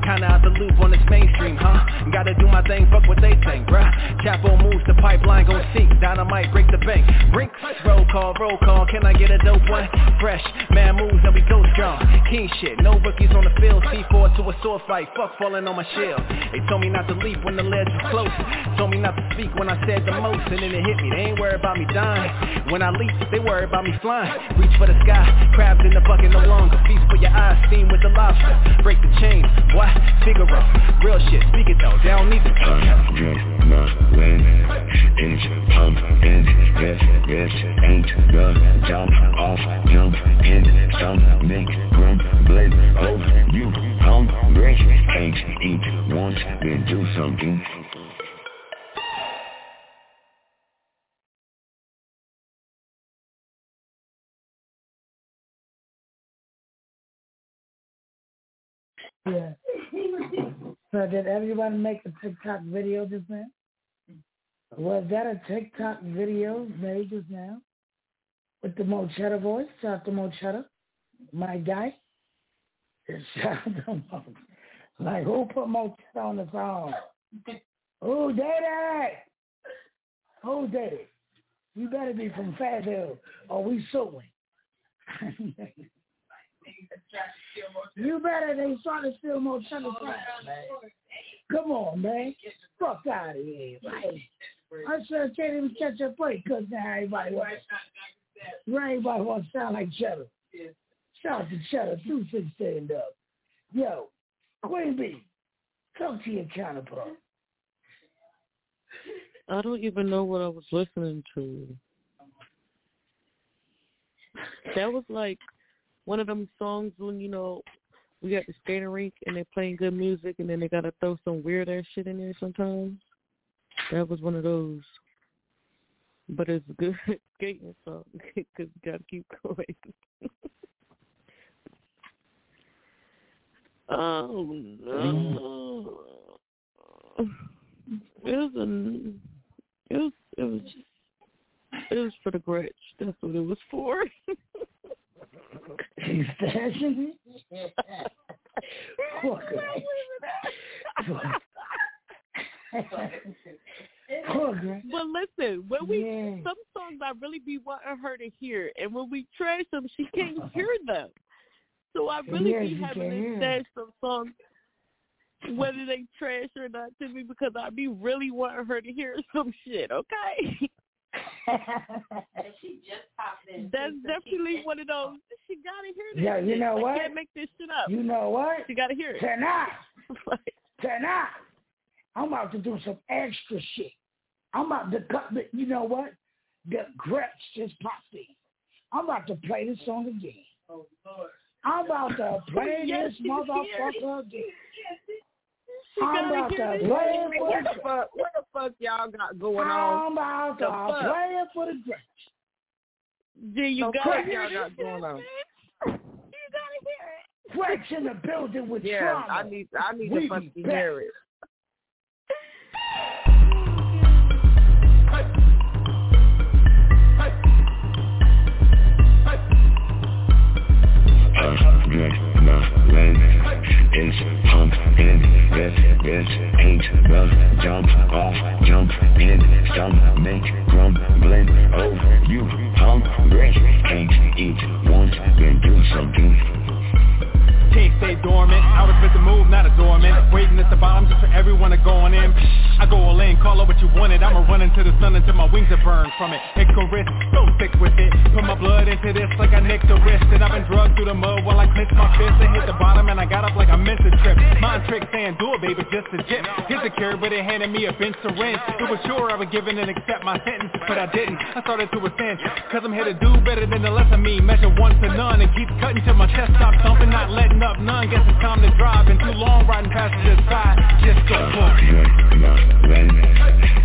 [0.06, 1.82] Kinda out the loop on this mainstream, huh?
[2.12, 3.90] Gotta do my thing, fuck what they think, bruh.
[4.24, 5.90] Capo moves, the pipeline gon' sink.
[6.02, 7.06] Dynamite break the bank.
[7.32, 7.56] Brinks,
[7.86, 8.86] roll call, roll call.
[8.88, 9.88] Can I get a dope one?
[10.20, 12.00] Fresh, man moves and we go strong.
[12.30, 13.84] King shit, no rookies on the field.
[13.84, 16.22] C4 to a sword fight, fuck falling on my shield.
[16.52, 18.36] They told me not to leap when the ledge was close.
[18.78, 21.10] Told me not to speak when I said the most, and then it hit me.
[21.10, 22.72] They ain't worried about me dying.
[22.72, 24.34] When I leap, they worry about me flying.
[24.58, 26.78] Reach for the sky, crabs in the bucket no longer.
[26.88, 28.54] Feast for your eyes, steam with the lobster.
[28.84, 29.44] Break the chain,
[29.74, 29.88] boy,
[30.26, 30.62] Figaro.
[31.04, 32.54] Real shit, speak it though, they don't need the
[32.84, 33.06] talk.
[33.16, 34.66] Adrenaline
[35.20, 35.42] is
[35.74, 36.46] pumping.
[36.76, 37.52] This, this
[37.84, 39.60] ain't the jump off,
[39.92, 42.74] jump in, stomach grumbling.
[42.98, 43.18] Oh,
[43.54, 43.72] you
[44.02, 44.76] hungry?
[45.14, 47.64] Can't eat once, then do something.
[59.28, 59.65] Yeah.
[60.96, 63.44] Did everybody make a TikTok video just now?
[64.78, 67.58] Was that a TikTok video made just now?
[68.64, 69.68] With the Mochetta voice?
[69.82, 70.66] Shout out to Mochetta,
[71.34, 71.94] my guy.
[73.36, 73.58] Shout
[73.88, 74.24] out to.
[75.00, 76.94] Like, who put Mochetta on the song?
[78.02, 79.14] Who did it?
[80.44, 81.10] Who did it?
[81.76, 83.20] You better be from Fat Hill
[83.50, 84.30] or we suing.
[87.96, 90.16] You better they trying to steal more Channel Five,
[90.46, 90.92] man.
[91.52, 92.36] Come on, man.
[92.80, 94.22] Fuck out of here, man.
[94.88, 97.62] I sure can't even catch a break because now everybody wants
[98.68, 100.28] now everybody wants to sound like Cheddar.
[101.24, 103.16] Shout out to Cheddar, two six stand up.
[103.72, 104.10] Yo,
[104.64, 105.24] Queen B,
[105.98, 107.14] talk to your counterpart.
[109.48, 111.68] I don't even know what I was listening to.
[114.76, 115.40] That was like
[116.06, 117.62] one of them songs when you know
[118.22, 121.18] we got the skating rink and they're playing good music and then they gotta throw
[121.24, 123.00] some weird ass shit in there sometimes.
[123.92, 124.82] That was one of those.
[126.30, 126.96] But it's good
[127.36, 128.04] skating song
[128.36, 129.76] because you gotta keep going.
[133.88, 134.52] Oh
[134.84, 136.00] no.
[138.26, 139.22] It was an
[139.90, 140.78] it was it was just
[141.92, 142.72] it was for the Gretch.
[143.00, 144.06] That's what it was for.
[145.98, 147.14] He's stashing
[147.52, 147.74] it?
[149.22, 149.84] Poor Gretch.
[154.92, 156.42] But listen, when we Yeah.
[156.44, 160.06] some songs I really be wanting her to hear, and when we trash them, she
[160.16, 161.10] can't hear them.
[161.94, 163.38] So I really Yes, be having to hear.
[163.38, 164.34] stash some songs,
[165.56, 169.16] whether they trash or not, to me because I be really wanting her to hear
[169.34, 169.92] some shit.
[169.92, 170.70] Okay,
[172.62, 173.70] she just popped in.
[173.72, 175.18] that's definitely one of those.
[175.48, 176.24] She gotta hear this.
[176.24, 176.98] Yeah, you know I what?
[176.98, 177.90] can't make this shit up.
[177.90, 178.60] You know what?
[178.68, 179.20] She gotta hear it.
[179.20, 179.70] Tonight,
[180.82, 181.30] tonight,
[182.16, 183.92] I'm about to do some extra shit.
[184.54, 186.14] I'm about to cut the, you know what?
[186.68, 188.22] The Gretch just popped in.
[188.92, 190.44] I'm about to play this song again.
[190.70, 191.30] Oh Lord.
[191.64, 194.44] I'm about to play Yes, this motherfucker again.
[195.06, 195.20] She
[196.02, 198.10] I'm gotta about to play it for What the the fuck?
[198.14, 200.06] What the fuck y'all got going on?
[200.08, 202.00] I'm about The to play it for the Gretch.
[203.54, 205.24] Yeah, you So gotta Gretch, y'all got going on.
[207.52, 209.26] Gretch in the building with Yeah, trauma.
[209.30, 211.12] I need I need We to fucking hear it.
[223.98, 224.45] It's pumping,
[225.66, 226.28] this, this
[226.60, 228.36] ain't the jump off,
[228.66, 233.52] jump in, stomach grumbling over you, hungry,
[233.88, 236.85] can't eat once, then do something.
[237.76, 238.64] Can't stay dormant.
[238.64, 240.32] I was meant to move, not a dormant.
[240.32, 242.32] Waiting at the bottom just for everyone to go on in.
[242.80, 244.24] I go all in, call it what you wanted.
[244.24, 246.40] I'ma run into the sun until my wings are burned from it.
[246.56, 247.04] Icarus,
[247.36, 248.16] so thick with it.
[248.32, 250.24] Put my blood into this like I nicked a wrist.
[250.32, 252.80] And I've been drugged through the mud while I clenched my fist and hit the
[252.80, 254.40] bottom and I got up like I missed a trip.
[254.64, 256.48] Mind trick saying do it, baby, just a jip.
[256.72, 258.60] Hit the cure, but it handed me a bench to syringe.
[258.80, 261.36] It was sure I would give in and accept my sentence, but I didn't.
[261.36, 262.40] I started to ascend,
[262.72, 264.40] cause I'm here to do better than the less of me.
[264.40, 267.80] Measure one to none and keep cutting till my chest stops thumping, not letting up
[267.80, 268.10] none.
[268.10, 269.08] Guess it's time to drive.
[269.08, 270.78] Been too long riding passenger side.
[271.02, 271.74] Just go book.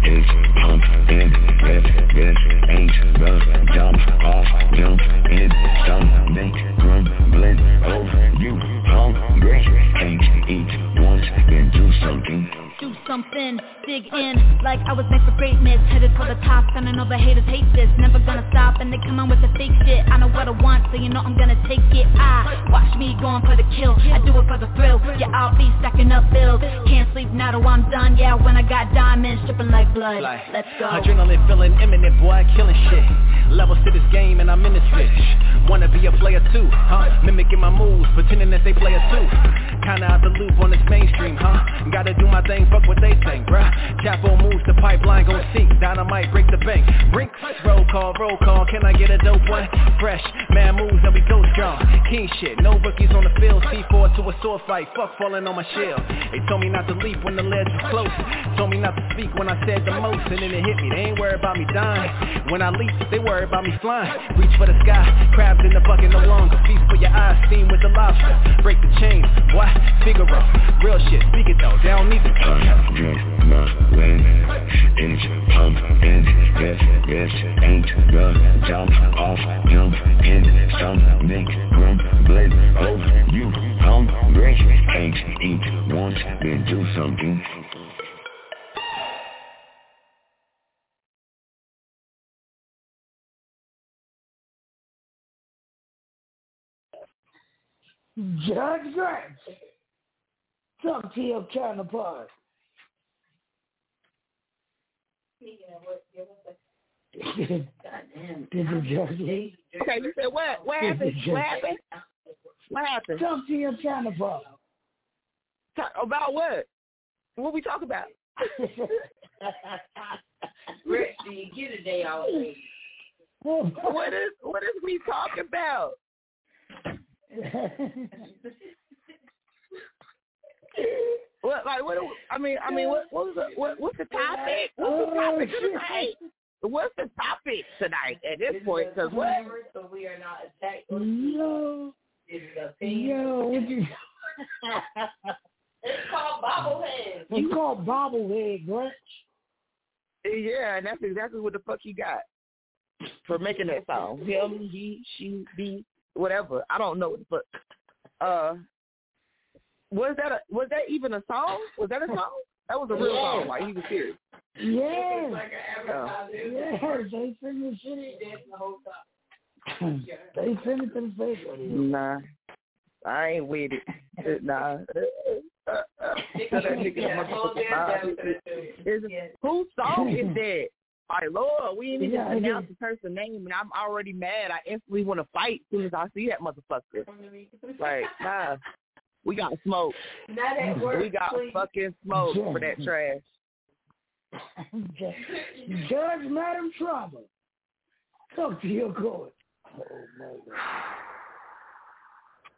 [0.02, 0.28] It's
[0.60, 1.30] pumping,
[1.64, 1.84] this,
[2.14, 2.36] this
[2.68, 3.32] ain't the
[3.74, 5.00] jump off, jump
[5.30, 5.50] in,
[5.84, 9.62] stomach grumbling over you, hungry,
[9.94, 12.69] can't eat once, then do something.
[12.80, 15.78] Do something, dig in like I was meant for greatness.
[15.92, 17.88] Headed for the top, and I know the haters hate this.
[18.00, 20.00] Never gonna stop, and they come on with the fake shit.
[20.08, 22.08] I know what I want, so you know I'm gonna take it.
[22.16, 23.92] I watch me going for the kill.
[24.00, 24.96] I do it for the thrill.
[25.20, 26.60] Yeah, I'll be stacking up bills.
[26.88, 28.16] Can't sleep now till I'm done.
[28.16, 30.24] Yeah, when I got diamonds dripping like blood.
[30.24, 30.88] Let's go.
[30.88, 33.04] Adrenaline feeling imminent, boy, killing shit.
[33.52, 35.68] Levels to this game and I'm in this bitch.
[35.68, 37.20] Wanna be a player too, huh?
[37.24, 39.26] Mimicking my moves, pretending that they player too.
[39.82, 41.90] Kinda out the loop on this mainstream, huh?
[41.90, 43.68] Gotta do my thing, fuck what they think, bruh.
[44.00, 45.68] Chapo moves the pipeline, gon' sink.
[45.80, 46.86] Dynamite break the bank.
[47.12, 48.64] Brinks, roll call, roll call.
[48.66, 49.68] Can I get a dope one?
[50.00, 51.78] Fresh, man moves and we go strong.
[52.08, 53.62] King shit, no rookies on the field.
[53.64, 56.00] C4 to a sword fight, fuck falling on my shield.
[56.32, 58.14] They told me not to leap when the ledge was close.
[58.56, 60.90] Told me not to speak when I said the most, and then it hit me.
[60.90, 62.50] They ain't worried about me dying.
[62.50, 64.10] When I leap, they worry about me flying.
[64.38, 66.56] Reach for the sky, crabs in the bucket no longer.
[66.66, 68.62] Feast for your eyes, steam with the lobster.
[68.62, 69.70] Break the chains, what?
[70.04, 70.40] Figaro,
[70.84, 71.22] real shit.
[71.30, 72.34] Speak it though, they don't need the
[98.46, 99.36] Judge Grant.
[100.82, 102.28] Talk to your counterpart.
[102.28, 102.28] Goddamn.
[105.40, 105.58] Did
[108.52, 109.56] the judge leave?
[109.80, 110.64] Okay, you said what?
[110.64, 111.14] What happened?
[111.26, 111.78] What happened?
[112.68, 113.20] What happened?
[113.20, 114.42] Talk to your counterpart.
[115.76, 116.66] Talk about what?
[117.36, 118.06] What we talk about?
[120.86, 122.28] Rich, you get a day off?
[123.42, 125.92] what is what is we talking about?
[131.42, 131.94] What like what?
[131.94, 134.70] do- I mean I mean what what was the what, what's the topic?
[134.76, 136.14] What's the topic tonight?
[136.62, 138.94] What's the topic tonight at this point?
[138.94, 139.28] Because what?
[139.72, 140.84] So we are not attacked.
[140.90, 141.94] Yo,
[142.28, 143.00] Is it a thing?
[143.00, 143.86] yo, what you?
[145.82, 147.24] It's called bobblehead.
[147.30, 148.92] It's called bobblehead, Grant.
[150.24, 152.20] Yeah, and that's exactly what the fuck he got
[153.26, 154.18] for making that song.
[154.26, 156.62] Him, he, she, be, whatever.
[156.68, 157.42] I don't know, but
[158.20, 158.56] uh,
[159.90, 161.58] Was that a was that even a song?
[161.78, 162.42] Was that a song?
[162.68, 163.32] That was a real Yeah.
[163.40, 163.48] song.
[163.48, 164.16] Like he was serious.
[164.58, 165.28] Yeah.
[165.30, 165.52] Like
[165.88, 166.28] Oh.
[166.32, 168.20] Yeah, they send the shit.
[170.36, 171.38] They send it to the face.
[171.58, 172.18] Nah,
[173.06, 173.82] I ain't with it.
[174.42, 174.78] Nah.
[174.86, 178.10] Tell that nigga that motherfucker nah.
[178.84, 180.66] Is it- Whose song is that?
[181.08, 184.50] Like, Lord, we ain't even Yeah, it announced the person's name, and I'm already mad.
[184.52, 187.04] I instantly want to fight as soon as I see that motherfucker.
[187.80, 188.56] Like, nah,
[189.24, 189.94] we got smoke.
[190.28, 191.50] Not at work, we got please.
[191.52, 193.20] fucking smoke for that trash.
[195.88, 197.20] Judge Madam Trauma.
[198.36, 199.32] Talk to your court.
[199.76, 199.82] Oh
[200.18, 201.10] my God.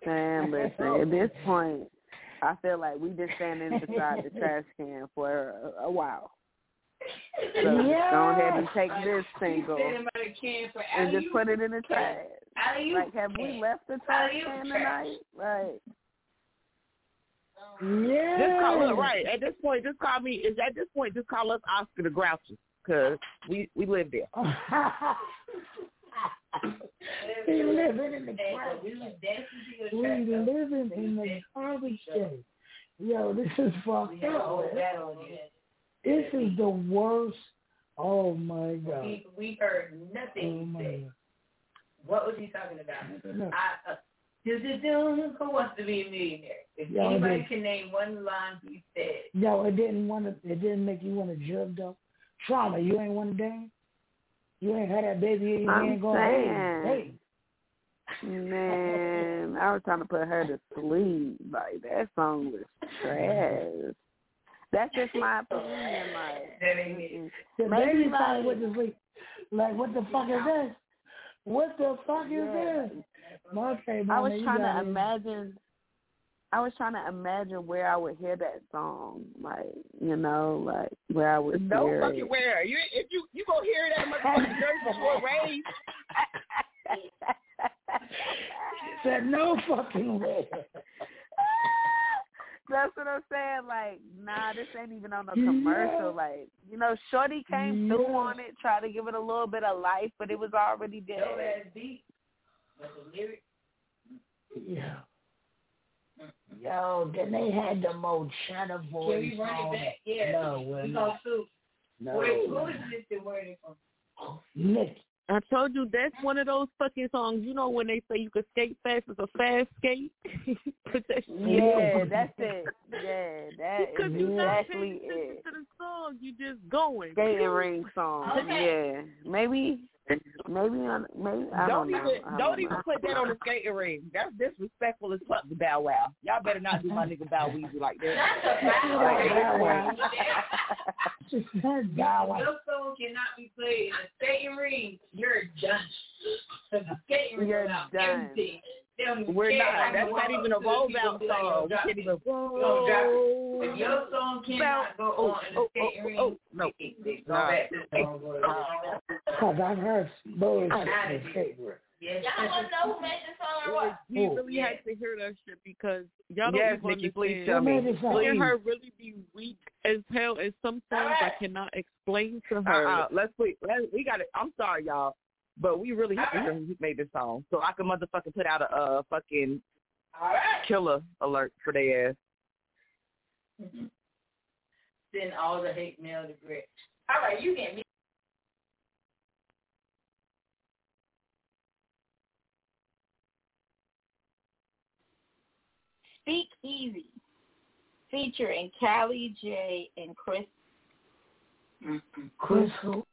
[0.05, 1.89] Man, listen, at this point,
[2.43, 6.33] I feel like we've been standing beside the trash can for a, a while.
[7.55, 11.49] So just go ahead and take this single Sitting by the can and just put
[11.49, 12.19] it in the trash.
[12.95, 15.17] Like, have we left the trash can tonight?
[15.37, 15.81] Like,
[17.81, 18.39] Yeah.
[18.39, 19.85] Just call look right at this point.
[19.85, 20.33] Just call me.
[20.37, 23.19] Is at this point just call us Oscar the Grouchy because
[23.49, 24.29] we we live there.
[27.49, 28.83] we living in the Hey, garbage.
[28.85, 29.47] we was dancing
[29.91, 30.47] to We your track.
[30.47, 32.45] living in the garbage can.
[32.99, 34.75] Yo, this is fucked up.
[34.75, 35.39] that on you.
[36.05, 37.37] This is the worst.
[37.99, 39.05] Oh my god.
[39.05, 41.13] We, we heard Oh nothing my god.
[42.07, 43.05] What was he talking about?
[43.37, 43.51] No.
[43.53, 43.97] I, uh,
[44.45, 46.51] do, do, do, who wants to be a millionaire?
[46.77, 47.49] If Yeah, I anybody did.
[47.49, 50.51] can name one line he said, No, it didn't want to.
[50.51, 51.97] It didn't make you want to jump though.
[52.47, 52.79] Trauma.
[52.79, 53.71] You ain't want to dance.
[54.61, 57.13] You ain't had that baby in your I'm hand going, hey,
[58.23, 58.29] hey.
[58.29, 61.37] man, I was trying to put her to sleep.
[61.51, 62.63] Like, that song was
[63.03, 63.95] trash.
[64.73, 66.15] That's just my opinion.
[66.15, 67.31] Like, that ain't it.
[67.59, 68.97] The Maybe baby probably like- went to sleep.
[69.51, 70.77] Like, what the fuck is this?
[71.45, 72.87] What the fuck is Yeah.
[72.95, 73.05] this?
[73.57, 74.83] Okay, I was trying got to it.
[74.89, 75.59] imagine.
[76.55, 79.65] I was trying to imagine where I would hear that song, like
[80.01, 82.29] you know, like where I would No hear fucking it.
[82.29, 82.63] where.
[82.65, 85.63] You if you you gonna hear that motherfucking Jersey before rain.
[89.05, 90.49] Said no fucking way.
[92.71, 93.67] That's what I'm saying.
[93.69, 96.07] Like, nah, this ain't even on a commercial.
[96.07, 96.17] Yeah.
[96.17, 98.17] Like, you know, Shorty came through Yeah.
[98.17, 101.01] on it, tried to give it a little bit of life, but it was already
[101.01, 101.61] Dope dead.
[101.67, 102.03] ass beat.
[102.83, 103.43] But the lyrics,
[104.67, 104.97] Yeah.
[106.61, 109.95] Yo, then they had the most China can we run it back?
[110.05, 110.33] Yeah.
[110.33, 111.07] No, we're we not.
[111.07, 111.45] gonna sue.
[112.01, 112.17] No.
[112.17, 114.39] Where, who is this that word from?
[114.55, 114.99] Nick.
[115.29, 117.43] I told you that's one of those fucking songs.
[117.43, 120.13] You know when they say you can skate fast, it's a fast skate.
[120.93, 122.65] Put that shit Yeah, that's it.
[122.93, 125.43] Yeah, that Because is you're not exactly it.
[125.45, 126.19] to the song.
[126.21, 127.13] You just going.
[127.13, 128.31] Skating ring song.
[128.37, 129.03] Okay.
[129.25, 131.99] Yeah, maybe, maybe on, maybe I don't don't, know.
[132.13, 132.59] even I don't know.
[132.59, 134.03] even put that on the skating ring.
[134.13, 136.13] That's disrespectful as fuck to Bow Wow.
[136.23, 138.17] Y'all better not do my nigga Bow Weezy like that.
[138.83, 139.91] Bow Wow.
[141.97, 142.39] Bow Wow.
[142.39, 144.99] Your song cannot be played in a skating ring.
[145.13, 145.81] You're done.
[146.71, 148.21] Because the skating ring You're is done.
[148.27, 148.63] empty.
[148.99, 149.93] They don't even We're not.
[149.93, 151.69] That's not even a to the roll people out and be like, song.
[151.71, 152.05] We can't even.
[152.07, 153.71] Don't drop it.
[153.73, 156.67] If your song cannot go Oh, on in oh, skating oh, ring, oh, no.
[156.79, 157.49] it- it- go Nah.
[157.51, 158.21] back to the song.
[159.27, 161.77] Because I've heard bullshit in the skate ring.
[162.01, 162.25] Yes.
[162.37, 163.99] Y'all want to know who made this song or what?
[164.11, 164.35] We Who?
[164.35, 166.05] really had to hear that shit because
[166.35, 167.47] y'all don't Yes, even Nikki, please understand.
[167.47, 167.73] tell me.
[167.77, 168.19] Who made this song?
[168.19, 172.61] Me and her really be weak as hell, and some songs I cannot explain to
[172.63, 172.89] her.
[172.89, 173.07] Uh-uh.
[173.13, 173.57] Let's wait.
[173.63, 174.27] Let, we got it.
[174.35, 175.15] I'm sorry, y'all,
[175.61, 178.47] but we really have to hear who made this song so I can motherfucking put
[178.47, 179.61] out a uh, fucking
[180.21, 180.67] All right.
[180.67, 182.15] killer alert for their ass.
[185.15, 186.63] Send all the hate mail to Greg.
[187.11, 187.83] All right, you can.
[196.23, 197.07] Speak Easy,
[198.11, 200.45] featuring Callie J and Chris.
[202.39, 203.05] Chris who?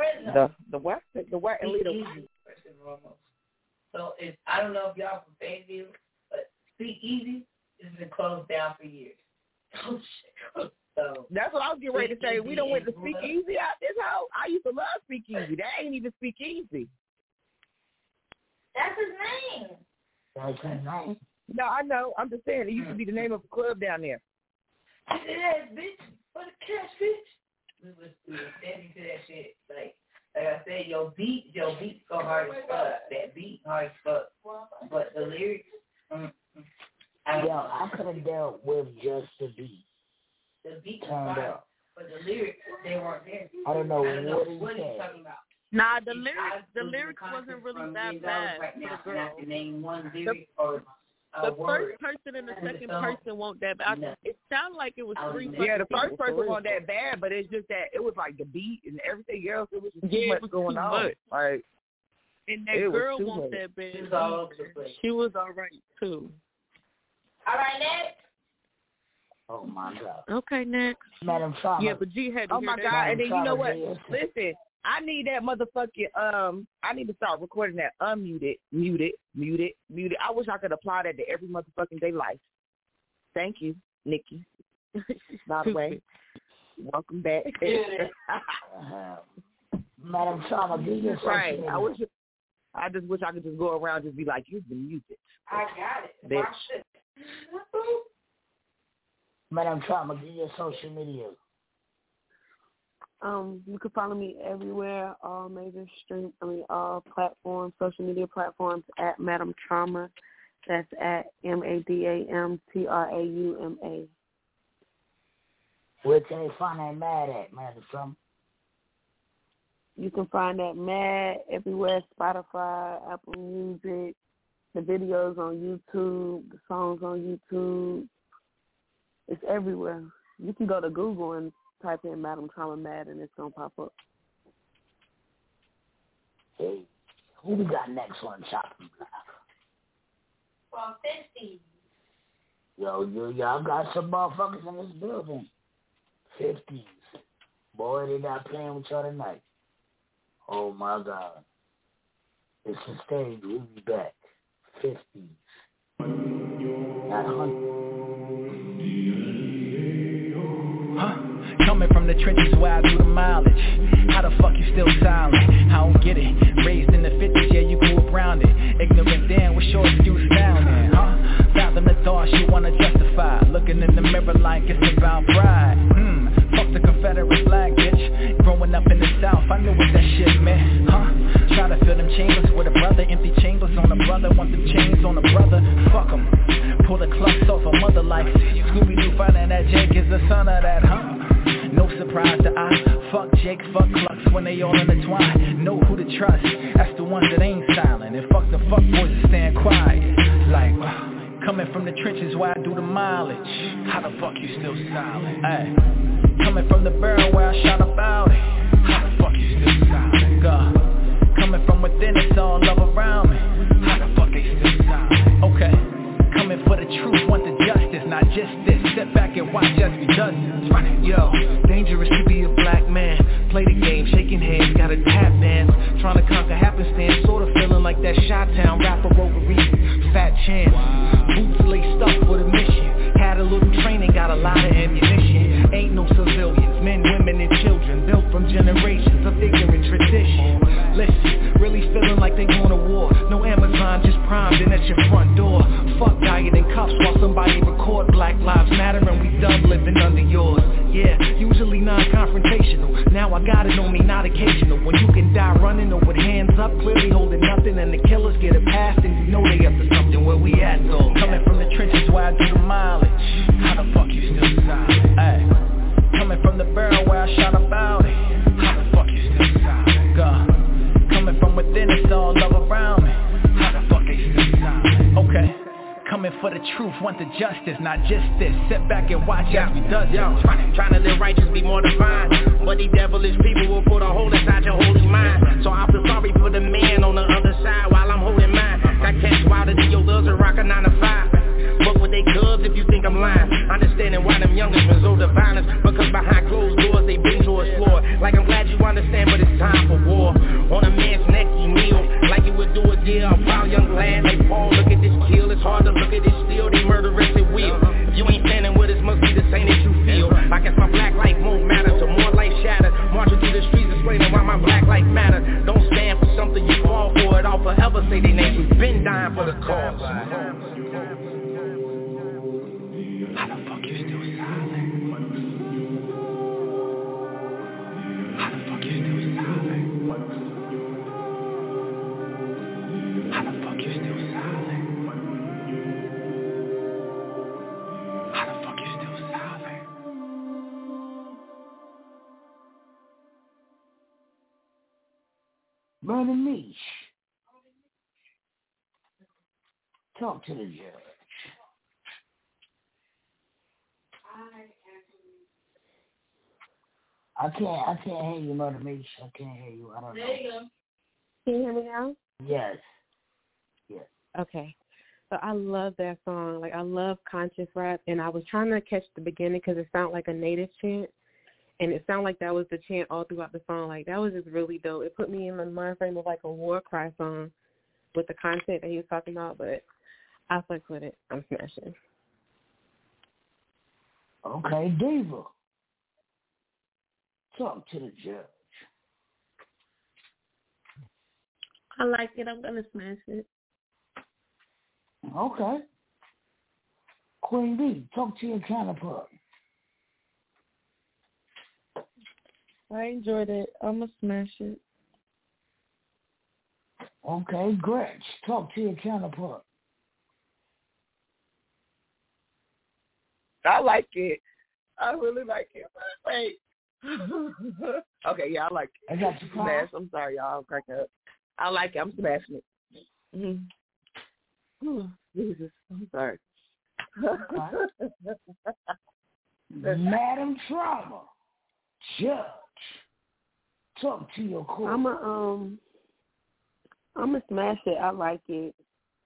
[0.00, 0.32] Prisoner.
[0.32, 1.00] The the what?
[1.14, 1.62] The what?
[1.62, 2.04] And Speak Lito.
[2.44, 3.20] First and foremost.
[3.92, 5.92] So it's, I don't know if y'all from Fayetteville,
[6.30, 7.44] but Speak Easy
[7.82, 9.16] has been closed down for years.
[9.86, 10.72] Oh shit.
[10.96, 12.40] So That's what I was getting ready to say.
[12.40, 14.26] We don't went to Speak Speak Easy Easy out this house.
[14.34, 15.54] I used to love Speak Easy.
[15.54, 16.88] That ain't even Speak Easy.
[18.74, 19.78] That's his name.
[20.36, 21.16] Okay, nice.
[21.54, 22.12] No, I know.
[22.18, 24.20] I'm just saying it used to be the name of a club down there.
[25.10, 26.02] Yes, bitch.
[26.32, 27.30] For the cash, bitch.
[27.82, 29.56] We was we was standing to that shit.
[29.68, 29.94] Like
[30.36, 32.86] like I said, your beat, your beat go hard as fuck.
[33.10, 34.68] That beat hard as fuck.
[34.90, 35.66] But the lyrics,
[36.12, 36.64] mm, mm.
[37.26, 39.84] I Yo, I could have dealt with just the beat.
[40.64, 41.58] the beat was Turned fire,
[41.96, 43.48] but the lyrics they weren't there.
[43.66, 45.42] I don't know I don't know what he what he's talking about.
[45.72, 49.36] Nah, the lyrics the lyrics wasn't really that bad right now, the and I girl.
[49.38, 50.82] can name one lyric or
[51.34, 53.78] the first person and the second person want that.
[53.78, 53.94] But I,
[54.24, 55.50] it sounded like it was three.
[55.58, 56.50] Yeah, the first person for real.
[56.50, 59.68] wasn't that bad, but it's just that it was like the beat and everything else.
[59.72, 61.04] It was just too Yeah, it much was going too on.
[61.04, 61.14] much.
[61.30, 61.64] Like
[62.48, 63.60] And that girl too wants much.
[63.60, 63.94] that bad.
[63.94, 64.90] It was all over the place.
[65.00, 65.70] She was all right
[66.02, 66.30] too.
[67.46, 68.16] All right, next.
[69.48, 70.22] Oh my God.
[70.30, 71.00] Okay, next.
[71.24, 71.84] Madam Trauma.
[71.84, 72.82] Yeah, but G had to Oh hear my that.
[72.82, 73.10] god!
[73.10, 73.76] And then you know what?
[74.08, 74.54] Listen,
[74.84, 76.66] I need that motherfucking um.
[76.82, 80.16] I need to start recording that unmuted, muted, muted, muted.
[80.26, 82.38] I wish I could apply that to every motherfucking day life.
[83.34, 84.44] Thank you, Nikki.
[85.48, 86.00] By the way,
[86.92, 87.44] welcome back.
[88.30, 89.16] Uh,
[90.02, 91.56] Madam Trauma, do your right.
[91.56, 91.70] media.
[91.70, 91.98] I wish.
[92.74, 95.16] I just wish I could just go around and just be like, you've been muted,
[95.48, 96.30] I got it.
[96.30, 96.82] bitch.
[99.50, 101.26] Madam Trauma, do your social media.
[103.22, 108.26] Um, you can follow me everywhere, all major stream, I mean, all platforms, social media
[108.26, 110.08] platforms at Madam Trauma.
[110.66, 114.04] That's at M A D A M T R A U M A.
[116.02, 118.14] Where can they find that mad at, Madam Trauma?
[120.00, 124.16] You can find that Mad everywhere, Spotify, Apple Music,
[124.74, 128.06] the videos on YouTube, the songs on YouTube.
[129.28, 130.02] It's everywhere.
[130.38, 133.72] You can go to Google and type in Madam Trauma Mad and it's gonna pop
[133.78, 133.92] up.
[136.58, 136.80] Hey,
[137.42, 139.08] who we got next on Chopping Block?
[140.70, 140.94] From
[141.38, 141.60] 50.
[142.76, 145.46] Yo, yo, y'all got some motherfuckers in this building.
[146.38, 146.84] Fifties.
[147.76, 149.42] Boy, they not playing with y'all tonight.
[150.48, 151.44] Oh my God.
[152.64, 153.40] It's the stage.
[153.42, 154.14] We'll be back.
[154.82, 155.28] Fifties.
[155.98, 157.69] Not hundred.
[161.66, 164.10] Coming from the trenches where I do the mileage.
[164.10, 165.36] How the fuck you still silent?
[165.70, 166.34] I don't get it.
[166.66, 168.80] Raised in the 50s, yeah, you grew up around it.
[168.80, 171.52] Ignorant then, what's your excuse now then, huh?
[171.54, 173.40] Fathom the thoughts you wanna justify.
[173.48, 175.76] Looking in the mirror like it's about pride.
[175.94, 178.42] Hmm, fuck the Confederate flag, bitch.
[178.42, 181.06] Growing up in the South, I knew what that shit meant, huh?
[181.54, 183.06] Try to fill them chambers with a brother.
[183.08, 184.30] Empty chambers on a brother.
[184.34, 185.60] Want them chains on a brother.
[185.92, 186.26] Fuck 'em.
[186.86, 190.62] Pull the clucks off a mother like Scooby-Doo finding that Jake is the son of
[190.62, 191.29] that, huh?
[191.80, 192.68] No surprise that I
[193.10, 195.64] fuck Jake, fuck Clucks when they all intertwine.
[195.64, 196.44] Know who to trust,
[196.76, 198.14] that's the ones that ain't silent.
[198.14, 200.04] And fuck the fuck boys that stand quiet.
[200.52, 203.48] Like, uh, coming from the trenches where I do the mileage.
[203.88, 205.42] How the fuck you still silent?
[205.42, 205.72] Ay,
[206.44, 208.36] coming from the barrel where I shot about it.
[208.84, 210.42] How the fuck you still silent?
[210.42, 210.74] God,
[211.40, 213.38] coming from within, it's all love around me.
[213.88, 215.44] How the fuck they still silent?
[215.48, 215.72] Okay.
[216.36, 217.39] Coming for the truth, want
[219.52, 220.34] watch as we does.
[221.02, 221.32] Yo,
[221.66, 223.18] dangerous to be a black man.
[223.50, 225.70] Play the game, shaking hands, got a tap dance.
[226.00, 230.12] Trying to conquer happenstance, sorta feeling like that Chi-Town rapper over Reese.
[230.12, 230.70] Fat chance,
[231.34, 233.16] boots laced up for the mission.
[233.18, 235.74] Had a little training, got a lot of ammunition.
[235.74, 238.06] Ain't no civilians, men, women, and children.
[238.06, 240.60] Built from generations of ignorant tradition.
[240.94, 243.12] Listen, really feeling like they going to war.
[243.30, 245.60] No Amazon, just primed in at your front door.
[245.98, 248.99] Fuck dying in cuffs while somebody record Black Lives Matter and
[249.70, 250.62] living under yours.
[250.90, 253.12] Yeah, usually non-confrontational.
[253.12, 254.84] Now I got it on me, not occasional.
[254.84, 258.36] When you can die running or with hands up, clearly holding nothing, and the killers
[258.42, 260.24] get it past, and you know they up to something.
[260.26, 261.14] Where we at though?
[261.14, 263.08] Coming from the trenches where I do the mileage.
[263.62, 265.18] How the fuck you still silent?
[265.18, 268.29] Ay, coming from the barrel where I shot about it.
[276.20, 278.52] Coming for the truth, want the justice, not just this.
[278.68, 281.80] Sit back and watch as we does Yo, trying, trying to live righteous, be more
[281.80, 282.60] defined.
[282.62, 285.64] But these devilish people will put a hole inside your holy mind.
[285.64, 288.82] So I feel sorry for the man on the other side while I'm holding mine.
[289.00, 291.39] Got cats wilder than your loves a 9 to 5.
[292.10, 293.48] They cubs if you think I'm lying.
[293.70, 295.66] Understanding why them youngers resort to violence.
[295.86, 298.02] Because behind closed doors they been to explore.
[298.20, 300.34] Like I'm glad you understand, but it's time for war.
[300.74, 302.02] On a man's neck he kneel.
[302.28, 303.30] Like you would do a deal.
[303.30, 304.26] I'm young lad.
[304.26, 305.50] They fall, look at this kill.
[305.50, 306.70] It's hard to look at this still.
[306.70, 307.78] They murderous at will.
[308.14, 310.28] You ain't standing with us, must be the same that you feel.
[310.34, 311.94] I guess my black life won't matter.
[312.02, 312.92] So more life shattered.
[313.14, 315.40] Marching through the streets explaining why my black life matter.
[315.64, 317.46] Don't stand for something you fall for it.
[317.46, 318.58] I'll forever say they names.
[318.58, 320.89] We've been dying for the cause.
[346.10, 346.74] Brother niche.
[350.18, 350.74] talk to the judge.
[357.38, 357.62] I can't.
[357.62, 359.04] I can't hear you, Murder Meesh.
[359.22, 359.92] I can't hear you.
[359.96, 360.26] I don't know.
[360.26, 360.58] There you go.
[361.44, 362.16] Can you hear me now?
[362.44, 362.76] Yes.
[363.88, 364.02] Yes.
[364.36, 364.74] Okay.
[365.28, 366.60] So I love that song.
[366.60, 369.86] Like I love conscious rap, and I was trying to catch the beginning because it
[369.92, 371.08] sounded like a native chant
[371.80, 373.88] and it sounded like that was the chant all throughout the song.
[373.88, 375.04] Like that was just really dope.
[375.04, 377.50] It put me in the mind frame of like a war cry song
[378.14, 379.58] with the content that he was talking about.
[379.58, 379.82] But
[380.50, 381.16] I fuck with it.
[381.30, 381.94] I'm smashing.
[384.44, 385.42] Okay, Diva.
[387.58, 388.36] Talk to the judge.
[391.98, 392.46] I like it.
[392.48, 393.46] I'm gonna smash it.
[395.36, 395.78] Okay.
[397.42, 399.28] Queen B, talk to your counterpart.
[402.94, 403.70] I enjoyed it.
[403.82, 404.78] I'ma smash it.
[407.28, 409.62] Okay, Gretch, talk to your counterpart.
[413.64, 414.40] I like it.
[414.98, 415.86] I really like it.
[416.26, 416.58] Wait.
[418.26, 419.12] okay, yeah, I like it.
[419.12, 419.48] I got you.
[419.52, 419.88] Smash.
[419.94, 420.58] I'm sorry, y'all.
[420.58, 421.10] I'm cracking up.
[421.58, 421.98] I like it.
[421.98, 422.64] I'm smashing it.
[423.36, 425.06] Mm-hmm.
[425.36, 426.38] Jesus, I'm sorry.
[429.70, 431.22] Madam Trauma,
[432.18, 432.38] Judge,
[434.00, 434.92] talk to your court.
[434.92, 435.78] I'm a um,
[437.16, 437.98] I'm a smash it.
[438.00, 438.74] I like it.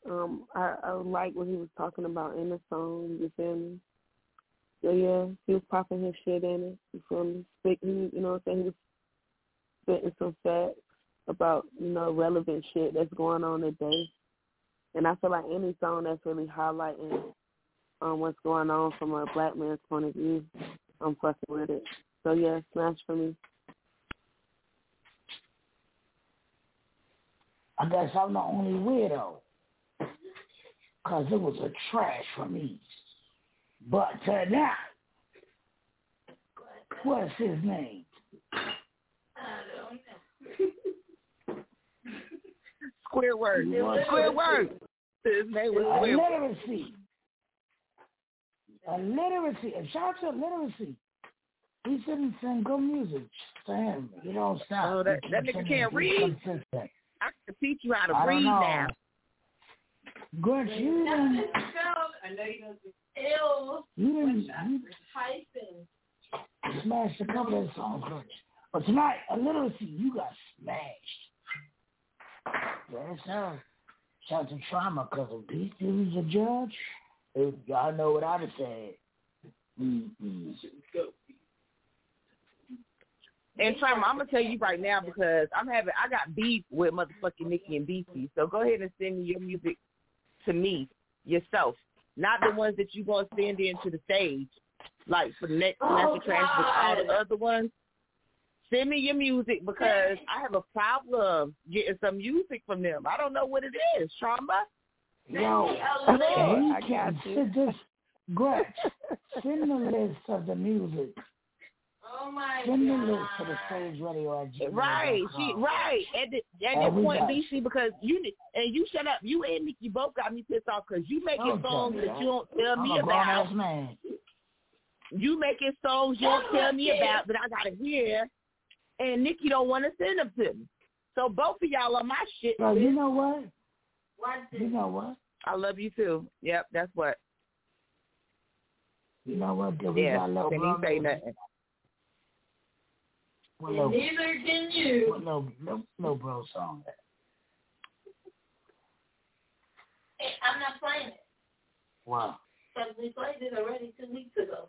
[0.08, 3.16] Um, I, I like what he was talking about in the song.
[3.20, 3.78] You feel me?
[4.82, 6.78] So yeah, he was popping his shit in it.
[6.92, 7.44] You feel me?
[7.60, 8.58] Speaking, you know what I'm saying?
[8.58, 8.74] He was
[9.82, 10.80] spitting some facts
[11.26, 14.10] about you know relevant shit that's going on today.
[14.94, 17.32] And I feel like any song that's really highlighting
[18.02, 20.44] um what's going on from a black man's point of view,
[21.00, 21.82] I'm fucking with it.
[22.22, 23.34] So yeah, smash for me.
[27.78, 29.34] I guess I'm the only weirdo.
[29.98, 32.80] Because it was a trash for me.
[33.90, 34.72] But tonight,
[37.02, 38.04] what's his name?
[43.12, 43.66] Squidward.
[43.66, 44.70] Squidward.
[45.24, 46.56] His name was Squidward.
[46.66, 46.94] Illiteracy.
[48.88, 49.74] Illiteracy.
[49.76, 50.96] And shout out to illiteracy.
[51.86, 53.22] He shouldn't sing good music
[53.66, 54.10] to him.
[54.22, 54.86] You don't stop.
[54.88, 56.36] Oh, that, that nigga can't read.
[56.42, 56.90] consistent.
[57.24, 58.86] I can teach you how to I read now.
[60.42, 61.46] Good, you didn't,
[62.24, 62.78] I know you don't
[63.16, 63.86] ill.
[63.96, 64.50] you didn't,
[65.14, 65.86] Hyphen.
[66.64, 68.24] you smashed a couple of songs, Good.
[68.72, 70.30] But tonight, illiteracy, you got
[70.60, 71.20] smashed.
[72.92, 73.62] Yes, sir.
[74.28, 76.76] Shout to trauma, because if Beastie was a judge,
[77.34, 78.94] if y'all know what I'd have said.
[79.80, 80.54] Mm-mm.
[83.58, 86.92] And Trauma, I'm gonna tell you right now because I'm having I got beef with
[86.92, 88.30] motherfucking Nicki and BC.
[88.34, 89.78] So go ahead and send me your music
[90.46, 90.88] to me
[91.24, 91.76] yourself,
[92.16, 94.48] not the ones that you gonna send into the stage,
[95.06, 97.70] like for the next Oh, semester transfer, all the other ones.
[98.70, 103.06] Send me your music because I have a problem getting some music from them.
[103.06, 104.10] I don't know what it is.
[104.18, 104.64] Trauma.
[105.28, 105.76] Yo,
[106.08, 107.74] okay, I he can send this,
[108.34, 108.66] Gretch,
[109.42, 111.14] send the list of the music.
[112.26, 114.70] Oh my Send the list to the stage radio.
[114.70, 118.22] Right, she right at the, at And that point, got- BC, because you
[118.54, 119.18] and you shut up.
[119.22, 122.18] You and Nikki both got me pissed off because you making oh, Don't songs that
[122.18, 123.54] you don't tell I'm me about.
[123.54, 123.98] man.
[125.10, 128.26] You making songs you don't tell me about that I gotta hear,
[129.00, 130.66] and Nikki don't want to send them to me.
[131.14, 132.56] So both of y'all are my shit.
[132.58, 133.44] Yo, you know what?
[134.18, 135.16] Watch You know what?
[135.44, 136.26] I love you too.
[136.42, 137.18] Yep, that's what.
[139.26, 139.74] You know what?
[139.96, 141.34] Yeah, can he say nothing?
[143.58, 145.06] What And little, neither can you.
[145.08, 146.82] what little, little, little bro song?
[150.18, 151.20] Hey, I'm not playing it.
[152.06, 152.36] Wow.
[152.74, 154.66] Because we played it already two weeks ago.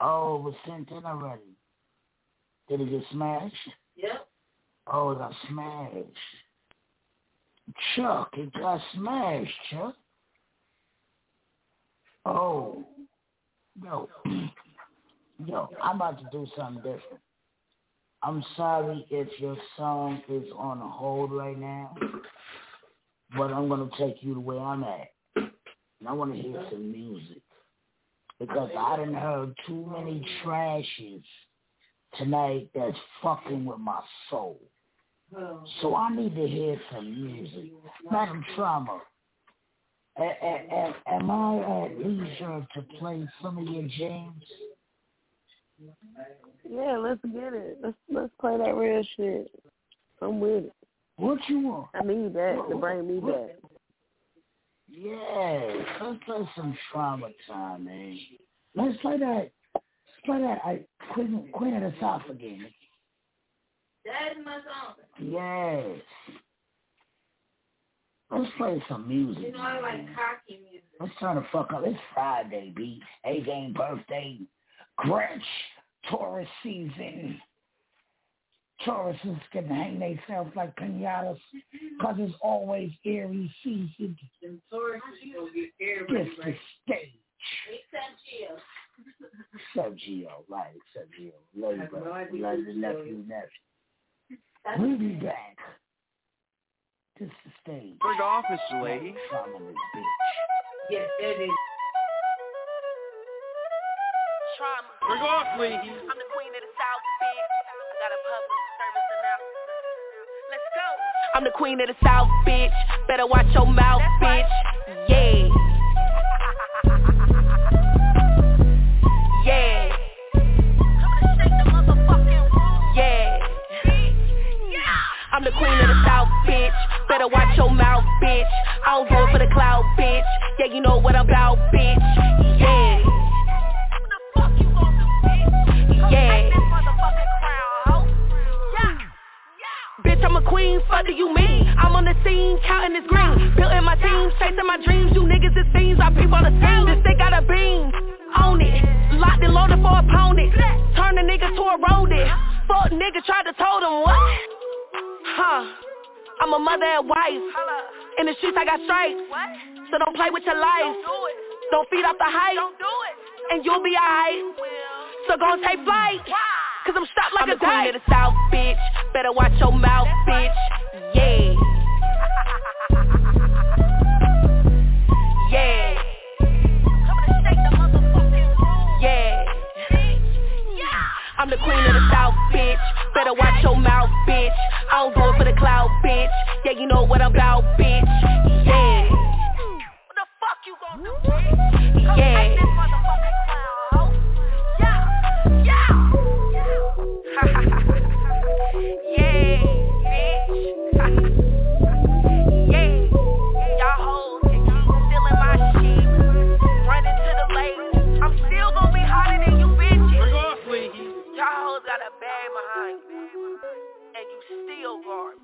[0.00, 1.56] Oh, it was sent in already.
[2.68, 3.54] Did it get smashed?
[3.96, 4.28] Yep.
[4.86, 6.06] Oh, it got smashed.
[7.96, 9.94] Chuck, it got smashed, Chuck.
[12.24, 12.84] Oh.
[13.82, 14.08] Yo.
[15.46, 17.20] Yo, I'm about to do something different.
[18.22, 21.94] I'm sorry if your song is on hold right now,
[23.36, 25.08] but I'm to take you to where I'm at.
[25.36, 27.42] And I want to hear some music.
[28.40, 31.22] Because I didn't heard too many trashes
[32.16, 34.00] tonight that's fucking with my
[34.30, 34.60] soul.
[35.82, 37.72] So I need to hear some music.
[38.10, 39.00] Madam Trauma,
[40.18, 44.44] a- am I at leisure to play some of your jams?
[46.68, 47.78] Yeah, let's get it.
[47.82, 49.50] Let's let's play that real shit.
[50.20, 50.72] I'm with it.
[51.16, 51.88] What you want?
[51.94, 53.56] I need that to bring me back.
[54.88, 58.18] Yeah, let's play some trauma time, man.
[58.74, 59.50] Let's play that.
[59.74, 60.58] Let's play that.
[60.64, 60.80] I
[61.12, 62.66] Queen, Queen of the South again.
[64.04, 64.94] That is my song.
[65.20, 66.00] Yes.
[68.30, 69.42] Let's play some music.
[69.42, 70.14] You know, I like man.
[70.14, 70.84] cocky music.
[71.00, 71.82] Let's turn the fuck up.
[71.84, 73.00] It's Friday, B.
[73.24, 74.38] A game birthday.
[75.00, 75.42] Grinch.
[76.10, 77.40] Taurus season.
[78.84, 79.16] Taurus
[79.52, 81.38] can hang themselves like pinatas
[81.98, 84.16] because it's always Aries season.
[84.40, 86.54] Them Taurus is gonna get This everybody the
[86.86, 87.20] stage.
[87.68, 88.56] Except Gio.
[89.76, 91.32] Sergio, right, Sergio.
[91.56, 92.12] Love you, I have no brother.
[92.12, 94.38] idea Love you, Sergio nephew, nephew.
[94.78, 95.56] We'll be back.
[97.18, 97.98] This the stage.
[98.00, 99.14] Bring office, lady.
[99.28, 100.02] Trauma this bitch.
[100.90, 101.50] Yes, that is.
[104.56, 104.87] Trauma.
[105.08, 105.46] Bring off.
[105.56, 107.48] I'm the queen of the South, bitch.
[107.64, 109.72] I got a public service announcement.
[110.52, 110.84] Let's go.
[111.34, 112.68] I'm the queen of the South, bitch.
[113.08, 114.44] Better watch your mouth, bitch.
[115.08, 115.48] Yeah.
[119.46, 119.96] yeah.
[122.94, 123.38] Yeah.
[125.32, 126.70] I'm the queen of the South, bitch.
[127.08, 128.44] Better watch your mouth, bitch.
[128.84, 130.22] I don't do it for the clout, bitch.
[130.58, 131.98] Yeah, you know what I'm about, bitch.
[132.60, 133.17] Yeah.
[136.10, 136.48] Yeah.
[140.04, 141.66] Bitch, I'm a queen, fuck do you mean?
[141.76, 143.52] I'm on the scene, counting this green.
[143.58, 145.10] Building my team, chasing my dreams.
[145.12, 147.90] You niggas is fiends, I peep on the scene This stick got a beam,
[148.40, 148.78] own it.
[149.18, 150.54] Locked and loaded for opponent.
[150.94, 152.30] Turn a nigga to a rodent.
[152.70, 154.16] Fuck nigga tried to told him what?
[155.34, 155.66] Huh,
[156.40, 157.44] I'm a mother and wife.
[158.22, 159.18] In the streets I got stripes.
[159.90, 160.94] So don't play with your life.
[161.74, 162.64] Don't feed off the hype.
[163.50, 164.87] And you'll be alright
[165.28, 166.20] So gon' take flight
[166.86, 168.80] Cause I'm strapped like I'm a the queen of the South, bitch.
[169.12, 170.54] Better watch your mouth, bitch.
[171.14, 171.54] Yeah.
[175.50, 175.94] Yeah.
[179.00, 179.44] Yeah.
[181.38, 182.76] I'm the queen of the South, bitch.
[183.14, 184.50] Better watch your mouth, bitch.
[184.90, 186.28] I don't do it for the cloud, bitch.
[186.64, 188.02] Yeah, you know what I'm about, bitch.
[188.66, 189.08] Yeah.
[189.10, 191.12] What the fuck you gonna do?
[192.02, 192.16] Yeah.
[192.16, 192.58] yeah,
[214.78, 215.42] you garbage.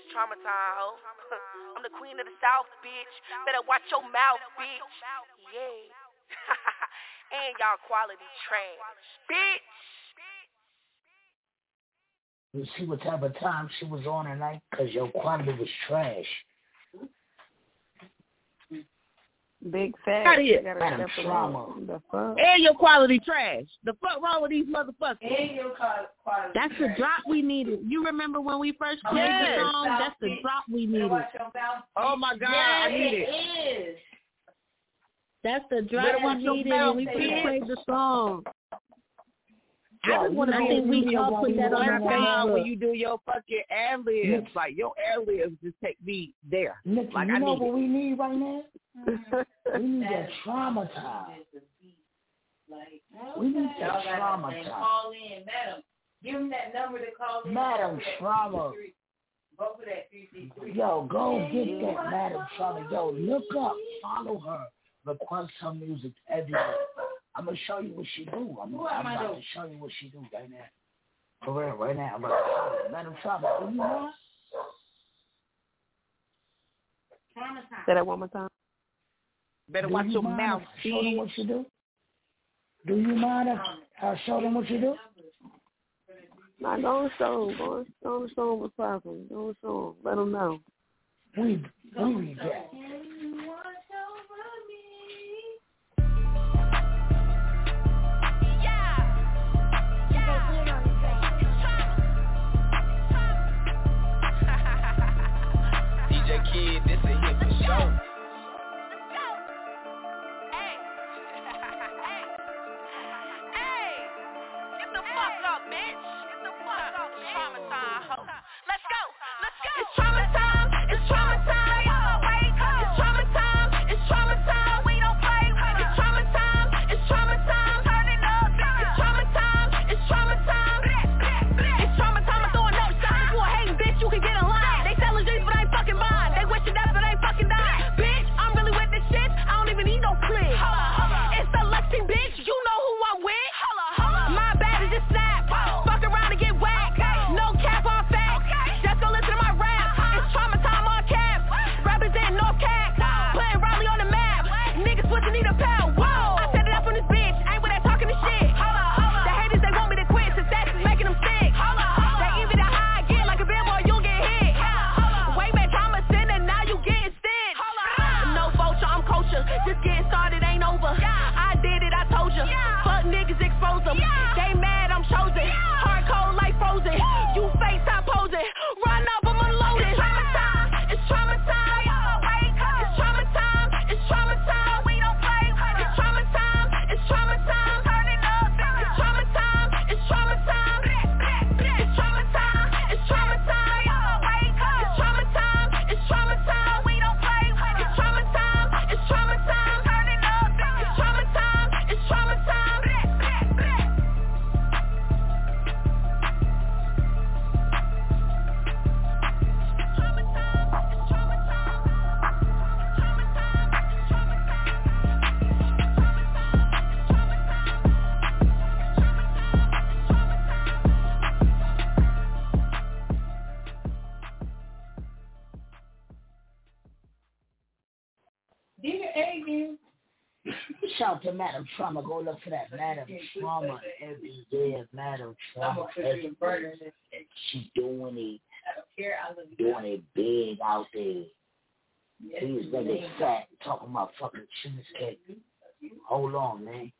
[0.00, 0.96] It's trauma time.
[1.76, 3.14] I'm the queen of the South, bitch.
[3.44, 4.80] Better watch your mouth, bitch.
[5.52, 5.92] Yeah.
[7.36, 8.80] and y'all quality trash,
[9.28, 9.68] bitch.
[12.54, 14.60] You see what type of time she was on tonight?
[14.70, 16.24] Because your quality was trash.
[19.70, 20.24] Big fat.
[20.24, 20.44] Got it.
[20.44, 21.74] You gotta Madam Trauma.
[21.86, 22.36] The fuck?
[22.38, 23.64] And your quality trash.
[23.84, 25.16] The fuck wrong with these motherfuckers?
[25.22, 27.80] And your quality That's the drop we needed.
[27.86, 29.58] You remember when we first played Yes.
[29.58, 29.84] the song?
[29.98, 31.10] That's the drop we needed.
[31.96, 33.28] Oh my God, I need it.
[33.28, 33.98] is.
[35.42, 38.44] That's the drop we needed mouth, when we first played the song.
[40.04, 42.76] I just want to be think in we all put that on our when you
[42.76, 44.48] do your fucking ad libs.
[44.54, 46.76] Like your ad libs just take me there.
[46.84, 47.74] Nikki, like you I know what it.
[47.74, 48.62] we need right now?
[49.78, 51.40] we need that trauma time.
[52.70, 53.02] Like,
[53.38, 53.66] We need okay.
[53.80, 54.62] that Y'all gotta trauma.
[54.68, 55.82] Call in, madam.
[56.24, 57.54] Give him that number to call in.
[57.54, 58.72] Madam Go for that Trauma.
[58.72, 58.94] 333.
[59.58, 60.72] Go for that 333.
[60.72, 62.88] Yo, go get that Madam Trauma.
[62.90, 64.64] Yo, look up, follow her,
[65.04, 66.74] request her music everywhere.
[67.36, 68.56] I'm gonna show you what she do.
[68.62, 69.40] I'm, Who I'm am I about doing?
[69.40, 70.56] to show you what she do right now.
[71.44, 72.12] For real, right now.
[72.14, 72.92] I'm about to show you.
[72.92, 74.10] Madam Trauma, do you know?
[77.86, 78.48] Say that one more time.
[79.68, 81.66] Better Do watch you your mind mouth, Show them what you do.
[82.86, 83.58] Do you mind if
[84.02, 84.94] I show them what you do?
[86.60, 87.82] Nah, go and show them, boy.
[88.02, 89.26] Go and show them what's popping.
[89.28, 90.04] Go and show them.
[90.04, 90.60] Let them know.
[91.36, 91.62] We
[91.98, 92.38] we be
[231.36, 232.02] Madam Trauma.
[232.02, 233.06] Go look for that Madam
[233.38, 234.84] Trauma every day.
[234.92, 236.92] Madam Trauma every day.
[237.50, 238.40] She doing it.
[239.58, 241.24] Doing it big out there.
[242.40, 245.20] These niggas fat talking about fucking cheesecake.
[246.06, 246.92] Hold on, man.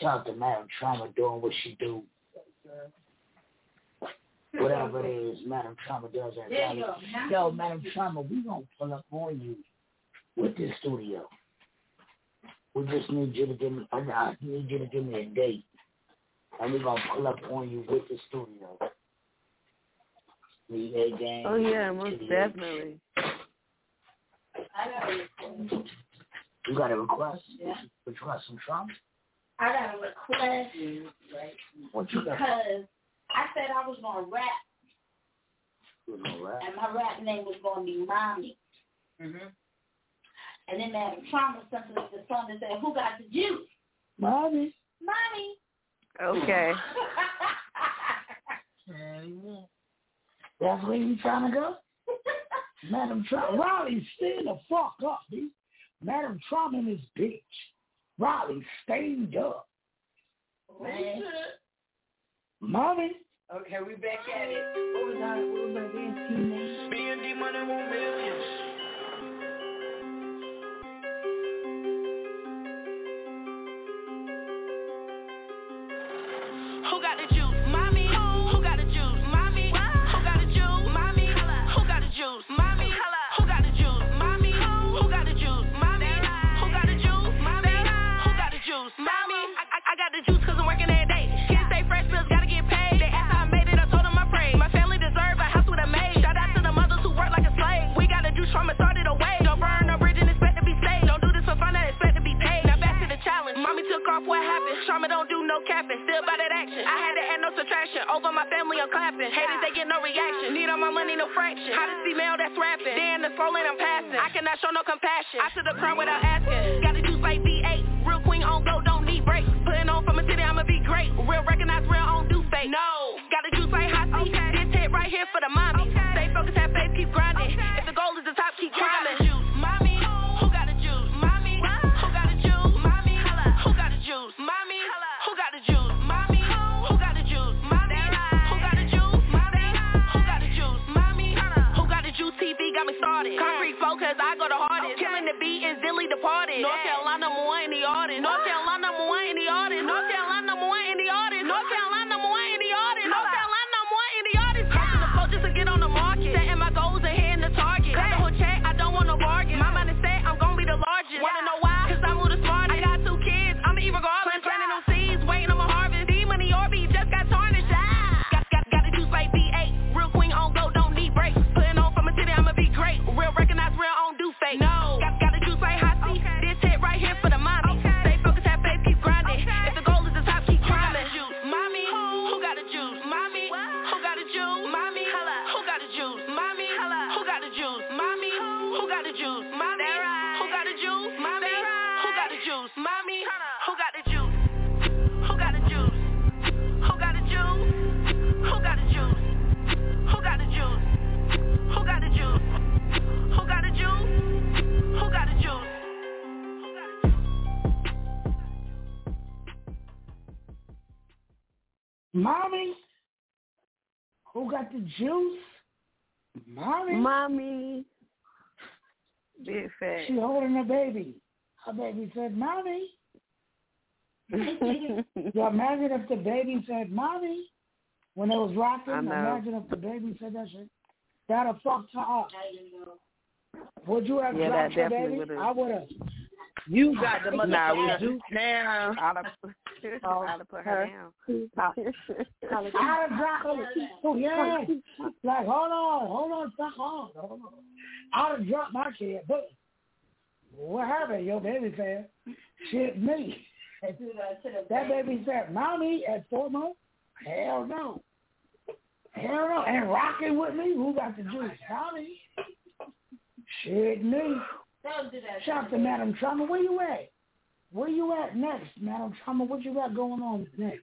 [0.00, 2.02] Shout out to Madam Trauma doing what she do.
[4.52, 6.50] Whatever it is, Madam Trauma does that.
[6.50, 6.96] There you go.
[7.30, 9.56] Yo, Madam Trauma, we gonna pull up on you
[10.36, 11.28] with this studio.
[12.76, 13.88] We just need you to give me.
[13.90, 15.64] I I need you to give me a date,
[16.60, 18.78] and we're gonna pull up on you with the studio.
[20.68, 21.46] We a game.
[21.46, 23.00] Oh yeah, most definitely.
[26.68, 27.42] You got a request?
[27.58, 27.74] Yeah.
[28.04, 28.92] What you got some trauma?
[29.58, 30.76] I got a request
[31.92, 32.38] What you got?
[32.38, 32.84] because
[33.30, 34.44] I said I was gonna rap,
[36.06, 36.62] You know, right?
[36.66, 38.58] and my rap name was gonna be Mommy.
[39.22, 39.46] Mm-hmm.
[40.68, 43.68] And then Madam Trauma sent us the song that said, "Who got the juice?"
[44.18, 44.74] Mommy.
[45.00, 45.56] Mommy.
[46.42, 46.72] Okay.
[50.60, 51.76] That's where you trying to go?
[52.90, 53.58] Madam Trauma.
[53.58, 55.50] Riley, stay the fuck up, dude.
[56.02, 57.40] Madam Trauma and his bitch.
[58.18, 59.68] Riley, stand up.
[60.82, 61.22] Man.
[62.60, 63.12] Mommy.
[63.54, 64.64] Okay, we back at it.
[64.94, 66.16] What was our, what was our dance
[105.00, 105.98] what don't do no capping.
[106.08, 106.80] Still by that action.
[106.80, 108.02] I had to add no subtraction.
[108.08, 109.28] Over my family, I'm clapping.
[109.28, 110.54] Haters, they get no reaction.
[110.56, 111.72] Need all my money, no fraction.
[111.74, 112.96] Hottest female that's rapping.
[112.96, 114.16] Then the lane, I'm passing.
[114.16, 115.40] I cannot show no compassion.
[115.42, 116.85] I to the crowd without asking.
[145.94, 146.66] Departed.
[146.66, 148.18] North Carolina number in the audience.
[148.18, 149.86] North Carolina number in the audience.
[149.86, 151.46] North Carolina number in the audience.
[151.46, 151.95] North Carolina
[212.16, 212.72] Mommy.
[214.32, 215.38] Who got the juice?
[216.48, 216.96] Mommy.
[216.96, 217.84] Mommy.
[219.44, 220.04] Big fat.
[220.06, 221.14] She holding her baby.
[221.64, 222.88] Her baby said, Mommy.
[224.32, 227.44] yeah, imagine if the baby said, Mommy,
[228.14, 228.94] when it was rocking.
[228.94, 230.68] Imagine if the baby said that shit.
[231.28, 232.28] That'd have fucked her up.
[233.86, 235.34] Would you have Yeah, that dropped your baby?
[235.38, 235.88] I would have.
[236.68, 238.94] You got the Nah, we motherfucking do- now.
[239.00, 239.26] I'd have,
[240.04, 241.12] I'd have put her down.
[241.58, 242.72] I'd
[243.10, 243.68] have dropped her.
[244.04, 244.64] Oh, yeah.
[245.22, 247.10] Like, hold on, hold on, fuck on.
[247.16, 247.48] Hold on.
[248.14, 249.48] I'd have dropped my kid, but
[250.56, 251.24] what happened?
[251.26, 252.08] Your baby said,
[252.70, 253.46] shit, me.
[253.82, 256.78] That baby said, mommy at four months?
[257.24, 258.02] Hell no.
[259.12, 259.64] Hell no.
[259.66, 260.74] And rocking with me?
[260.74, 261.50] Who got the juice?
[261.70, 262.18] Mommy.
[263.62, 264.36] Shit, me.
[264.86, 265.44] Don't do that.
[265.44, 266.44] Shout out to Madam Trauma.
[266.44, 267.10] Where you at?
[267.72, 269.44] Where you at next, Madam Trauma?
[269.44, 270.82] What you got going on next?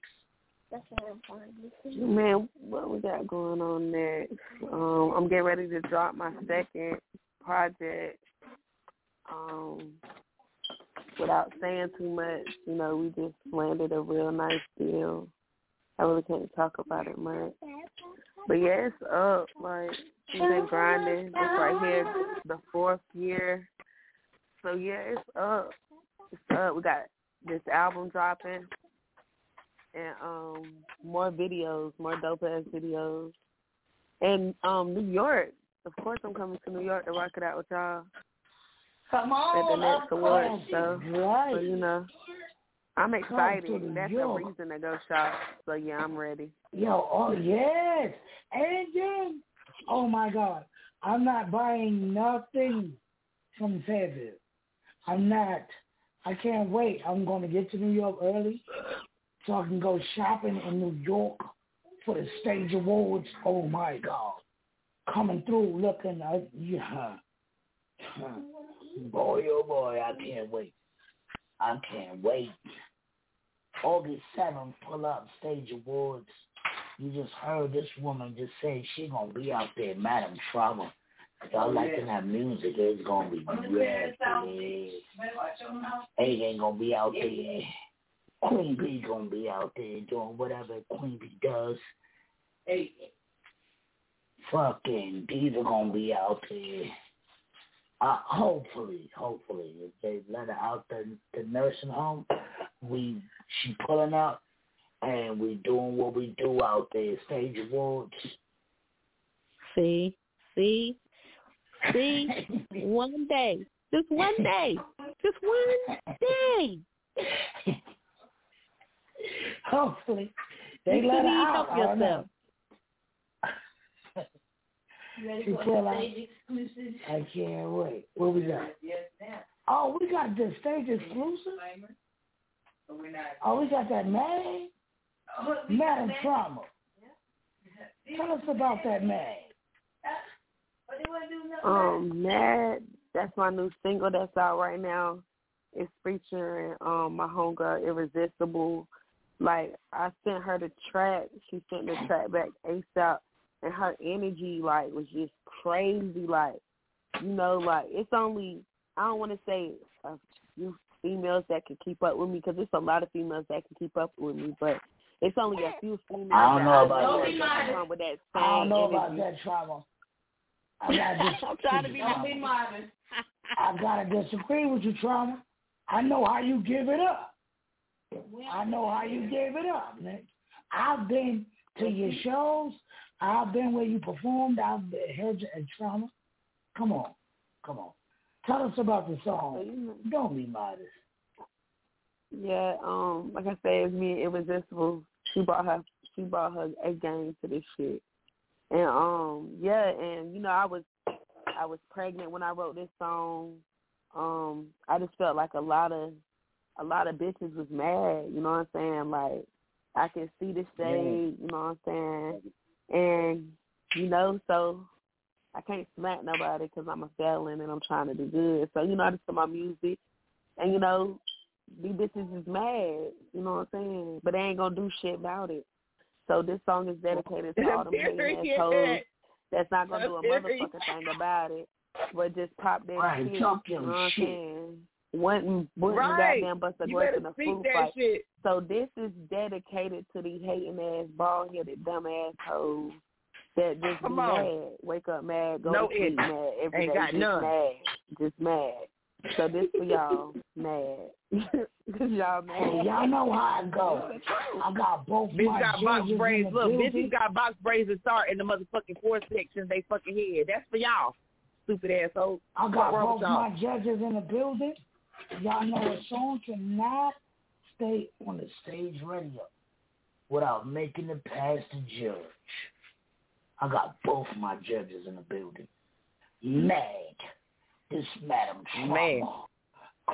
[0.70, 2.14] That's what I'm.
[2.14, 4.34] Man, what we got going on next?
[4.72, 6.98] Um, I'm getting ready to drop my second
[7.42, 8.18] project.
[9.32, 9.92] Um,
[11.18, 15.28] without saying too much, you know, we just landed a real nice deal.
[15.98, 17.52] I really can't talk about it much.
[18.48, 19.46] But yeah, it's up.
[19.60, 19.90] Like
[20.32, 21.26] we've been grinding.
[21.26, 22.14] It's right here,
[22.46, 23.66] the fourth year.
[24.64, 25.70] So yeah, it's up.
[26.32, 26.74] It's up.
[26.74, 27.04] We got
[27.46, 28.64] this album dropping
[29.94, 30.62] and um
[31.04, 33.30] more videos, more dope ass videos.
[34.22, 35.52] And um New York.
[35.84, 38.04] Of course I'm coming to New York to rock it out with y'all.
[39.10, 41.00] Come At the on, next award show.
[41.12, 41.54] Right.
[41.54, 42.06] So you know.
[42.96, 43.94] I'm excited.
[43.94, 44.40] That's York.
[44.40, 45.34] a reason to go shop.
[45.66, 46.48] So yeah, I'm ready.
[46.72, 48.14] Yo, oh yes.
[48.52, 49.42] And then,
[49.88, 50.64] oh my God,
[51.02, 52.92] I'm not buying nothing
[53.58, 54.38] from Fayetteville.
[55.06, 55.66] I'm not.
[56.24, 57.00] I can't wait.
[57.06, 58.62] I'm going to get to New York early
[59.46, 61.38] so I can go shopping in New York
[62.04, 63.26] for the stage awards.
[63.44, 64.34] Oh my God.
[65.12, 67.16] Coming through looking, uh, yeah.
[69.12, 70.72] Boy, oh boy, I can't wait.
[71.60, 72.50] I can't wait.
[73.82, 76.26] August 7th, pull up stage awards.
[76.98, 80.36] You just heard this woman just say she gonna be out there, Madam
[81.50, 81.66] Trauma.
[81.66, 84.14] Y'all liking that music, it's gonna be red.
[86.18, 87.60] Egg ain't gonna be out there.
[88.48, 91.76] Queen B gonna be out there doing whatever Queen B does.
[92.66, 92.92] Hey.
[94.52, 96.84] Fucking Diva gonna be out there.
[98.00, 102.26] Uh, hopefully, hopefully, if they let her out the, the nursing home,
[102.82, 103.22] we
[103.62, 104.42] she pulling up
[105.00, 108.12] and we doing what we do out there, stage awards.
[109.74, 110.14] See,
[110.54, 110.96] see,
[111.92, 112.28] see.
[112.72, 113.58] one day,
[113.92, 114.76] just one day,
[115.22, 116.78] just one day.
[119.66, 120.32] Hopefully,
[120.86, 121.54] they You let her out.
[121.54, 122.06] help I don't know.
[122.06, 122.26] yourself.
[125.16, 125.96] You ready for the out.
[125.98, 126.94] stage exclusive?
[127.08, 128.06] I can't wait.
[128.14, 128.74] What we got?
[128.82, 129.38] Yes, ma'am.
[129.68, 131.52] Oh, we got the stage exclusive.
[132.88, 133.22] But we're not.
[133.44, 134.68] Oh, we got that man,
[135.38, 136.16] Oh, we Madam that.
[136.20, 136.60] Trauma.
[138.16, 139.36] Tell us about that man.
[141.64, 142.82] Um, Mad,
[143.14, 145.18] that's my new single that's out right now.
[145.74, 148.86] It's featuring um my homegirl Irresistible.
[149.40, 153.18] Like I sent her the track, she sent the track back ASAP,
[153.62, 156.26] and her energy like was just crazy.
[156.28, 156.54] Like
[157.20, 158.60] you know, like it's only
[158.96, 159.72] I don't want to say
[160.04, 160.18] a
[160.54, 163.64] few females that can keep up with me because there's a lot of females that
[163.66, 164.78] can keep up with me, but
[165.20, 167.72] it's only a few females I don't that know I about that.
[167.72, 168.96] that with that same I don't know energy.
[168.96, 169.84] about that trauma.
[170.88, 172.88] I gotta dis- I'm trying to be modest.
[173.58, 175.42] I gotta disagree with you, trauma.
[175.88, 177.34] I know how you give it up.
[178.52, 180.24] I know how you gave it up, Nick.
[180.72, 181.46] I've been
[181.78, 182.72] to your shows.
[183.20, 184.58] I've been where you performed.
[184.58, 186.08] I've been, heard you at trauma.
[186.76, 187.10] Come on,
[187.64, 187.90] come on.
[188.46, 189.94] Tell us about the song.
[190.10, 190.82] Don't be modest.
[192.30, 195.02] Yeah, um, like I said, it's me Irresistible.
[195.32, 195.82] She brought her
[196.14, 198.02] she brought her A game to this shit.
[198.74, 202.88] And um, yeah, and you know, I was I was pregnant when I wrote this
[202.98, 203.54] song.
[204.16, 206.12] Um, I just felt like a lot of
[206.80, 209.10] a lot of bitches was mad, you know what I'm saying?
[209.10, 209.44] Like
[209.94, 212.42] I can see the shade, you know what I'm saying?
[212.92, 213.52] And
[213.94, 214.84] you know, so
[215.54, 218.70] I can't smack nobody because I'm a felon and I'm trying to do good.
[218.74, 220.00] So you know, I just put my music,
[220.58, 221.20] and you know,
[221.80, 224.20] these bitches is mad, you know what I'm saying?
[224.24, 225.64] But they ain't gonna do shit about it.
[226.28, 228.98] So this song is dedicated to all them hating ass hoes
[229.52, 231.68] that's not gonna do a motherfucking thing about it,
[232.14, 233.38] but just pop their Right, shit.
[233.40, 234.24] talk You your know what I'm shit.
[234.28, 234.86] saying?
[235.12, 236.40] Wouldn't wouldn't Right.
[236.40, 237.92] goddamn bust a You grape better in a food fight.
[237.94, 238.24] shit.
[238.42, 242.92] So this is dedicated to these hating ass, bald headed, dumb ass hoes
[243.56, 244.44] that just Come be on.
[244.44, 246.18] mad, wake up mad, go No to sleep edit.
[246.18, 247.42] mad every Ain't day, got just none.
[247.42, 247.72] mad,
[248.18, 248.72] just mad.
[249.36, 250.98] So this for y'all, mad,
[251.98, 252.56] cause y'all mad.
[252.62, 254.10] Hey, y'all know how I go.
[254.62, 256.48] I got both Bitch my got box judges in braids.
[256.50, 256.92] the Look, building.
[256.92, 260.46] bitches got box braids that start in the motherfucking four sections they fucking head.
[260.48, 261.14] That's for y'all,
[261.64, 262.40] stupid assholes.
[262.56, 263.50] I got What both y'all?
[263.50, 264.74] my judges in the building.
[265.40, 267.14] Y'all know a song cannot
[267.76, 269.40] stay on the stage radio
[270.28, 272.16] without making it past the judge.
[273.60, 275.66] I got both my judges in the building.
[276.42, 276.82] Mad.
[277.94, 278.92] This Madam Trauma.
[278.92, 279.22] Mad.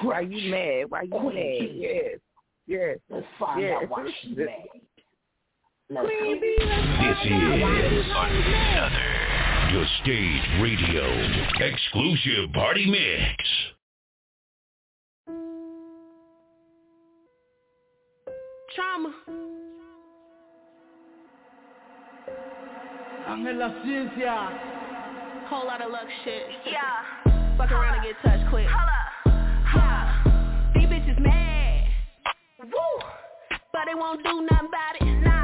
[0.03, 0.91] Why you mad?
[0.91, 1.77] Why you Queen mad?
[1.77, 2.19] Yes.
[2.67, 2.99] Yes.
[3.09, 3.79] Let's find yes.
[3.83, 4.49] out why she's mad.
[5.89, 6.47] Let's Queen go.
[6.47, 8.93] This find out why is she's mad.
[8.93, 9.21] another
[9.73, 11.07] your stage radio
[11.59, 13.45] exclusive party mix.
[18.77, 19.15] Trauma.
[23.27, 25.47] Angela Ciencia.
[25.49, 26.43] Whole lot of luck shit.
[26.67, 27.30] Yeah.
[27.61, 28.67] Fuck around and get touched quick.
[28.67, 28.97] Holla.
[30.75, 31.89] These bitches mad.
[32.59, 32.71] Woo.
[33.71, 35.05] But they won't do nothing about it.
[35.23, 35.40] Nah.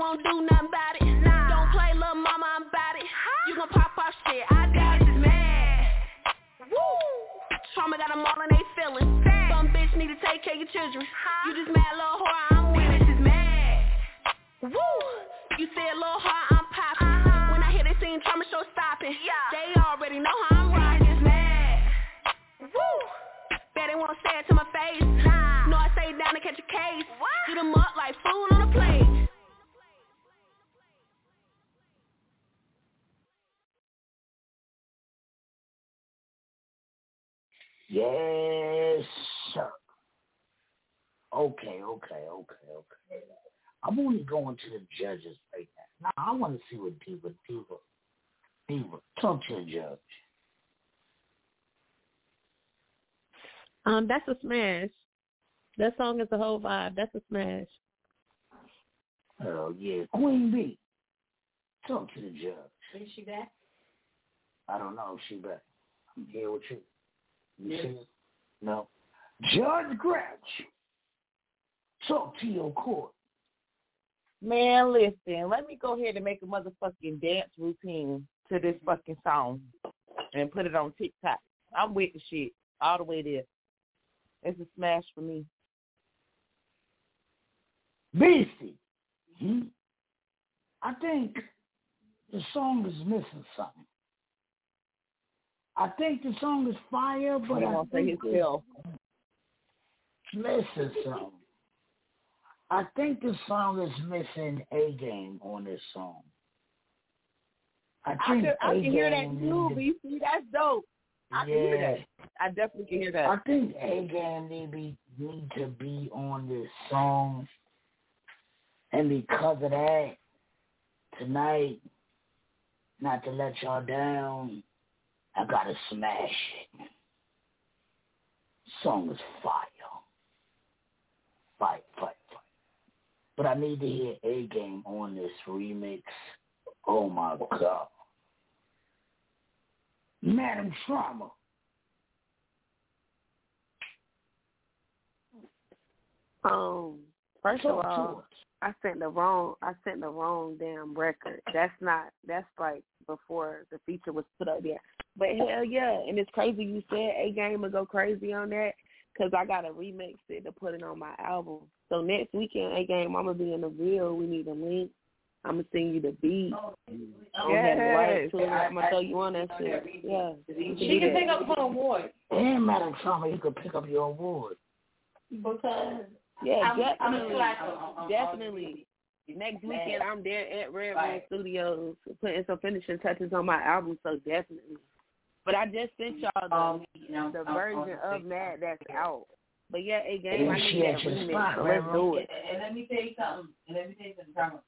[0.00, 1.04] won't do nothing about it.
[1.20, 1.52] Nah.
[1.52, 3.04] Don't play little mama, I'm about it.
[3.04, 3.44] Huh?
[3.48, 5.92] You gon' pop off shit, I got it's mad.
[6.72, 6.80] Woo!
[7.76, 9.12] Trauma got them all in they feelings.
[9.52, 11.04] Some bitch need to take care of your children.
[11.04, 11.52] Huh?
[11.52, 11.79] You just
[37.90, 39.04] Yes,
[39.52, 39.68] sir.
[41.34, 43.24] Okay, okay, okay, okay.
[43.82, 45.68] I'm only going to the judges right
[46.00, 46.10] now.
[46.16, 47.74] Now I want to see what Diva, Diva,
[48.68, 48.96] Diva.
[49.20, 49.98] Talk to the judge.
[53.86, 54.90] Um, that's a smash.
[55.78, 56.94] That song is the whole vibe.
[56.94, 57.66] That's a smash.
[59.44, 60.78] Oh yeah, Queen B.
[61.88, 63.02] Talk to the judge.
[63.02, 63.50] Is she back?
[64.68, 65.62] I don't know if she back.
[66.16, 66.76] I'm here with you.
[68.62, 68.88] No.
[69.54, 70.24] Judge Gretch
[72.06, 73.12] talk to your court.
[74.42, 79.16] Man, listen, let me go ahead and make a motherfucking dance routine to this fucking
[79.22, 79.60] song
[80.32, 81.38] and put it on TikTok.
[81.76, 83.42] I'm with the shit all the way there.
[84.42, 85.44] It's a smash for me.
[88.18, 88.76] Beastie,
[89.38, 89.60] hmm?
[90.82, 91.36] I think
[92.32, 93.84] the song is missing something.
[95.80, 98.62] I think the song is fire, but I, I think it's ill.
[100.34, 101.32] Listen, some.
[102.70, 106.20] I think the song is missing a game on this song.
[108.04, 109.70] I, think I, can, I can hear that too.
[109.70, 110.84] But see, that's dope.
[111.32, 111.54] I yeah.
[111.54, 112.26] can hear that.
[112.44, 113.26] I definitely can hear that.
[113.26, 117.48] I think A Game need need to be on this song,
[118.92, 120.14] and because of that,
[121.18, 121.80] tonight,
[123.00, 124.62] not to let y'all down,
[125.36, 126.30] I gotta smash
[126.80, 126.88] it.
[128.82, 129.64] Song is fire.
[131.58, 132.40] Fight, fight, fight.
[133.36, 136.02] But I need to hear A game on this remix.
[136.86, 137.86] Oh my god.
[140.22, 141.30] Madam Trauma.
[146.42, 146.98] Um,
[147.42, 148.24] first of all,
[148.62, 151.40] I sent the wrong I sent the wrong damn record.
[151.52, 154.80] That's not that's like before the feature was put up there.
[155.20, 158.72] But hell yeah, and it's crazy you said A Game will go crazy on that
[159.12, 161.58] because I got to remix it to put it on my album.
[161.90, 164.16] So next weekend, A Game, I'm gonna be in the real.
[164.16, 164.90] We need a link.
[165.44, 166.52] I'm gonna send you the beat.
[166.54, 166.74] Oh,
[167.52, 167.78] yes.
[167.96, 168.48] Right to it.
[168.48, 169.84] I'm gonna throw you on that shit.
[170.04, 171.20] Yeah, She can that.
[171.20, 174.56] pick up her award And Madam Trauma, you can pick up your award.
[175.30, 175.58] because
[176.42, 178.08] Yeah, I'm, I'm a definitely, slacker.
[178.08, 178.86] definitely.
[179.28, 181.22] Next weekend, I'm there at Red Room Right.
[181.26, 184.76] Studios putting some finishing touches on my album, so definitely.
[185.50, 189.26] But I just sent y'all the the version of that that's out.
[189.68, 192.28] But yeah, a game I And she need that your remix, spot, let's do it.
[192.30, 193.54] And, and let me tell you something.
[193.66, 194.34] And let me tell you something.
[194.34, 194.60] Drama.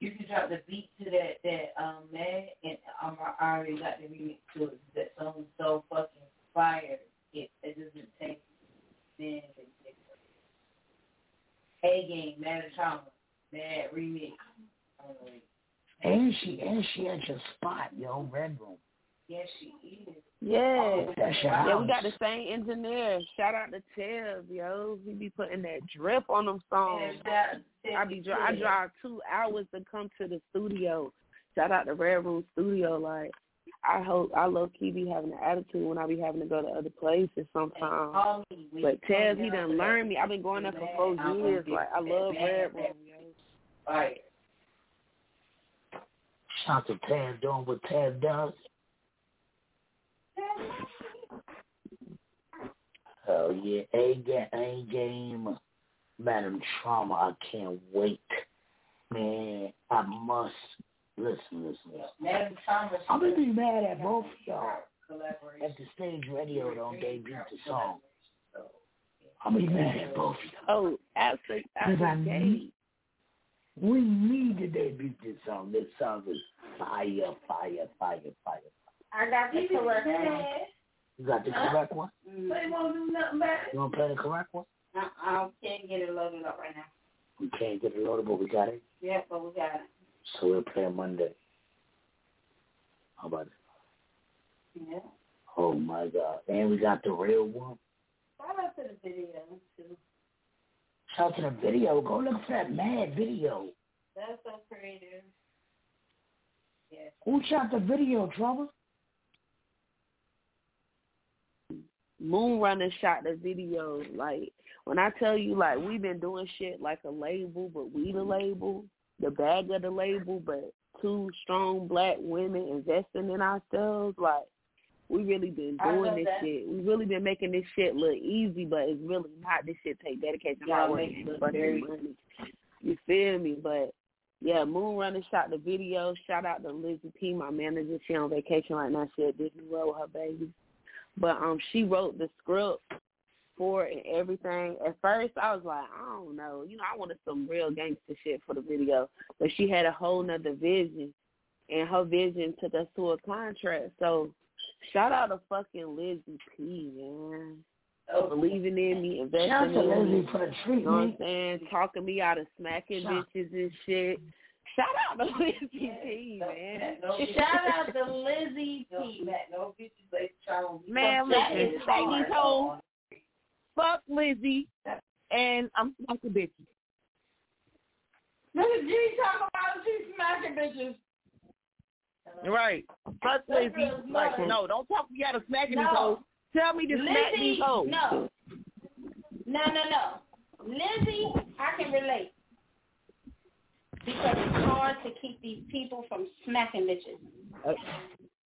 [0.00, 4.00] You can drop the beat to that that um man, and um, I already got
[4.00, 4.80] the remix to it.
[4.94, 6.98] That song is so fucking fire.
[7.32, 8.42] It it doesn't take
[9.18, 9.40] then
[11.84, 13.02] A game, mad trauma,
[13.52, 14.32] mad remix.
[15.02, 15.14] Um,
[16.02, 18.76] And she and she at your spot, yo, Red Room.
[19.30, 20.16] Yes, she is.
[20.42, 23.20] Yeah, That's yeah, we got the same engineer.
[23.36, 24.98] Shout out to Tev, yo.
[25.04, 27.16] He be putting that drip on them songs.
[27.96, 31.12] I be dri- I drive two hours to come to the studio.
[31.54, 32.98] Shout out to Red Room Studio.
[32.98, 33.32] Like
[33.84, 36.62] I hope I low key be having an attitude when I be having to go
[36.62, 38.12] to other places sometimes.
[38.12, 40.16] Call me when But Tev, he done learned me.
[40.16, 41.66] I've been going there for four years.
[41.68, 42.84] Like I love Red Room.
[43.06, 43.14] Yo.
[43.84, 44.14] Fire.
[46.66, 48.52] Shout to Tab doing what Tab does.
[53.26, 55.58] Hell yeah, A game, A game,
[56.18, 57.14] Madam Trauma.
[57.14, 58.20] I can't wait,
[59.12, 59.72] man.
[59.90, 60.54] I must
[61.16, 62.08] listen, listen, listen.
[62.20, 62.98] Madam Trauma.
[63.08, 65.62] I'm gonna be mad at both of y'all Collaboration.
[65.70, 68.00] if the stage radio don't debut the song.
[69.44, 70.62] I'm gonna be mad at both of y'all.
[70.68, 71.70] Oh, absolutely.
[71.74, 72.72] Because I need,
[73.80, 75.72] we need to debut this song.
[75.72, 76.36] This song is
[76.78, 78.60] fire, fire, fire, fire.
[79.12, 80.44] I got the correct one.
[81.18, 81.94] You got the correct uh-huh.
[81.94, 82.10] one?
[82.26, 83.72] They won't do nothing about it.
[83.72, 84.64] You want to play the correct one?
[84.96, 86.84] Uh-uh, I, I can't get it loaded up right now.
[87.40, 88.82] We can't get it loaded, but we got it.
[89.00, 89.80] Yeah, but we got it.
[90.40, 91.32] So we'll play it Monday.
[93.16, 93.52] How about it?
[94.88, 94.98] Yeah.
[95.56, 96.38] Oh my God.
[96.48, 97.76] And we got the real one.
[98.38, 99.42] Shout out to the video
[99.76, 99.96] too.
[101.16, 102.00] Shout out to the video.
[102.00, 103.66] Go look for that mad video.
[104.14, 105.24] That's so creative.
[106.90, 107.10] Yeah.
[107.24, 108.30] Who shot the video,
[112.20, 112.58] Trouble?
[112.58, 114.02] Moonrunner shot the video.
[114.14, 114.52] Like
[114.84, 118.22] when I tell you, like we've been doing shit like a label, but we the
[118.22, 118.84] label,
[119.20, 124.16] the bag of the label, but two strong black women investing in ourselves.
[124.18, 124.44] Like
[125.08, 126.40] we really been doing this that.
[126.40, 126.68] shit.
[126.68, 129.66] We really been making this shit look easy, but it's really not.
[129.66, 132.14] This shit take dedication, Y'all hard work, make it and look fucking very- money.
[132.82, 133.56] You feel me?
[133.62, 133.92] But
[134.40, 136.14] yeah, Moonrunner shot the video.
[136.26, 137.98] Shout out to Lizzie P, my manager.
[138.06, 139.06] She on vacation right now.
[139.14, 140.48] She at Disney World with her baby.
[141.18, 142.82] But um, she wrote the script
[143.58, 144.76] for it and everything.
[144.86, 146.64] At first, I was like, I don't know.
[146.66, 149.08] You know, I wanted some real gangster shit for the video.
[149.38, 151.12] But she had a whole nother vision,
[151.68, 153.90] and her vision took us to a contract.
[153.98, 154.30] So
[154.92, 157.56] shout out to fucking Lizzie P, man.
[158.28, 160.16] Believing in me, investing Shout out to in me.
[160.16, 161.60] Lizzie for the You know what I'm saying?
[161.70, 164.18] Talking me out of smacking Shout- bitches and shit.
[164.80, 165.68] Shout out to Lizzie
[166.02, 166.96] P, man.
[167.34, 169.26] Shout out to Lizzie P.
[169.52, 170.82] No bitches like Charles.
[170.88, 172.24] Man, That listen, is say hard.
[172.24, 172.78] these hoes.
[173.76, 174.68] Fuck Lizzie,
[175.30, 176.50] and I'm fucking bitches.
[178.54, 180.94] Look at G talking about she smacking bitches.
[182.50, 182.84] Right.
[183.22, 183.90] Fuck Lizzie.
[184.10, 185.82] Like, no, don't talk me out of smacking No.
[185.82, 186.18] these hoes.
[186.56, 187.86] Tell me to smack these hoes.
[187.90, 188.28] no.
[189.46, 190.66] No, no, no.
[190.66, 191.26] Lizzie,
[191.58, 192.32] I can relate.
[194.06, 197.18] Because it's hard to keep these people from smacking bitches.
[197.66, 197.74] Uh,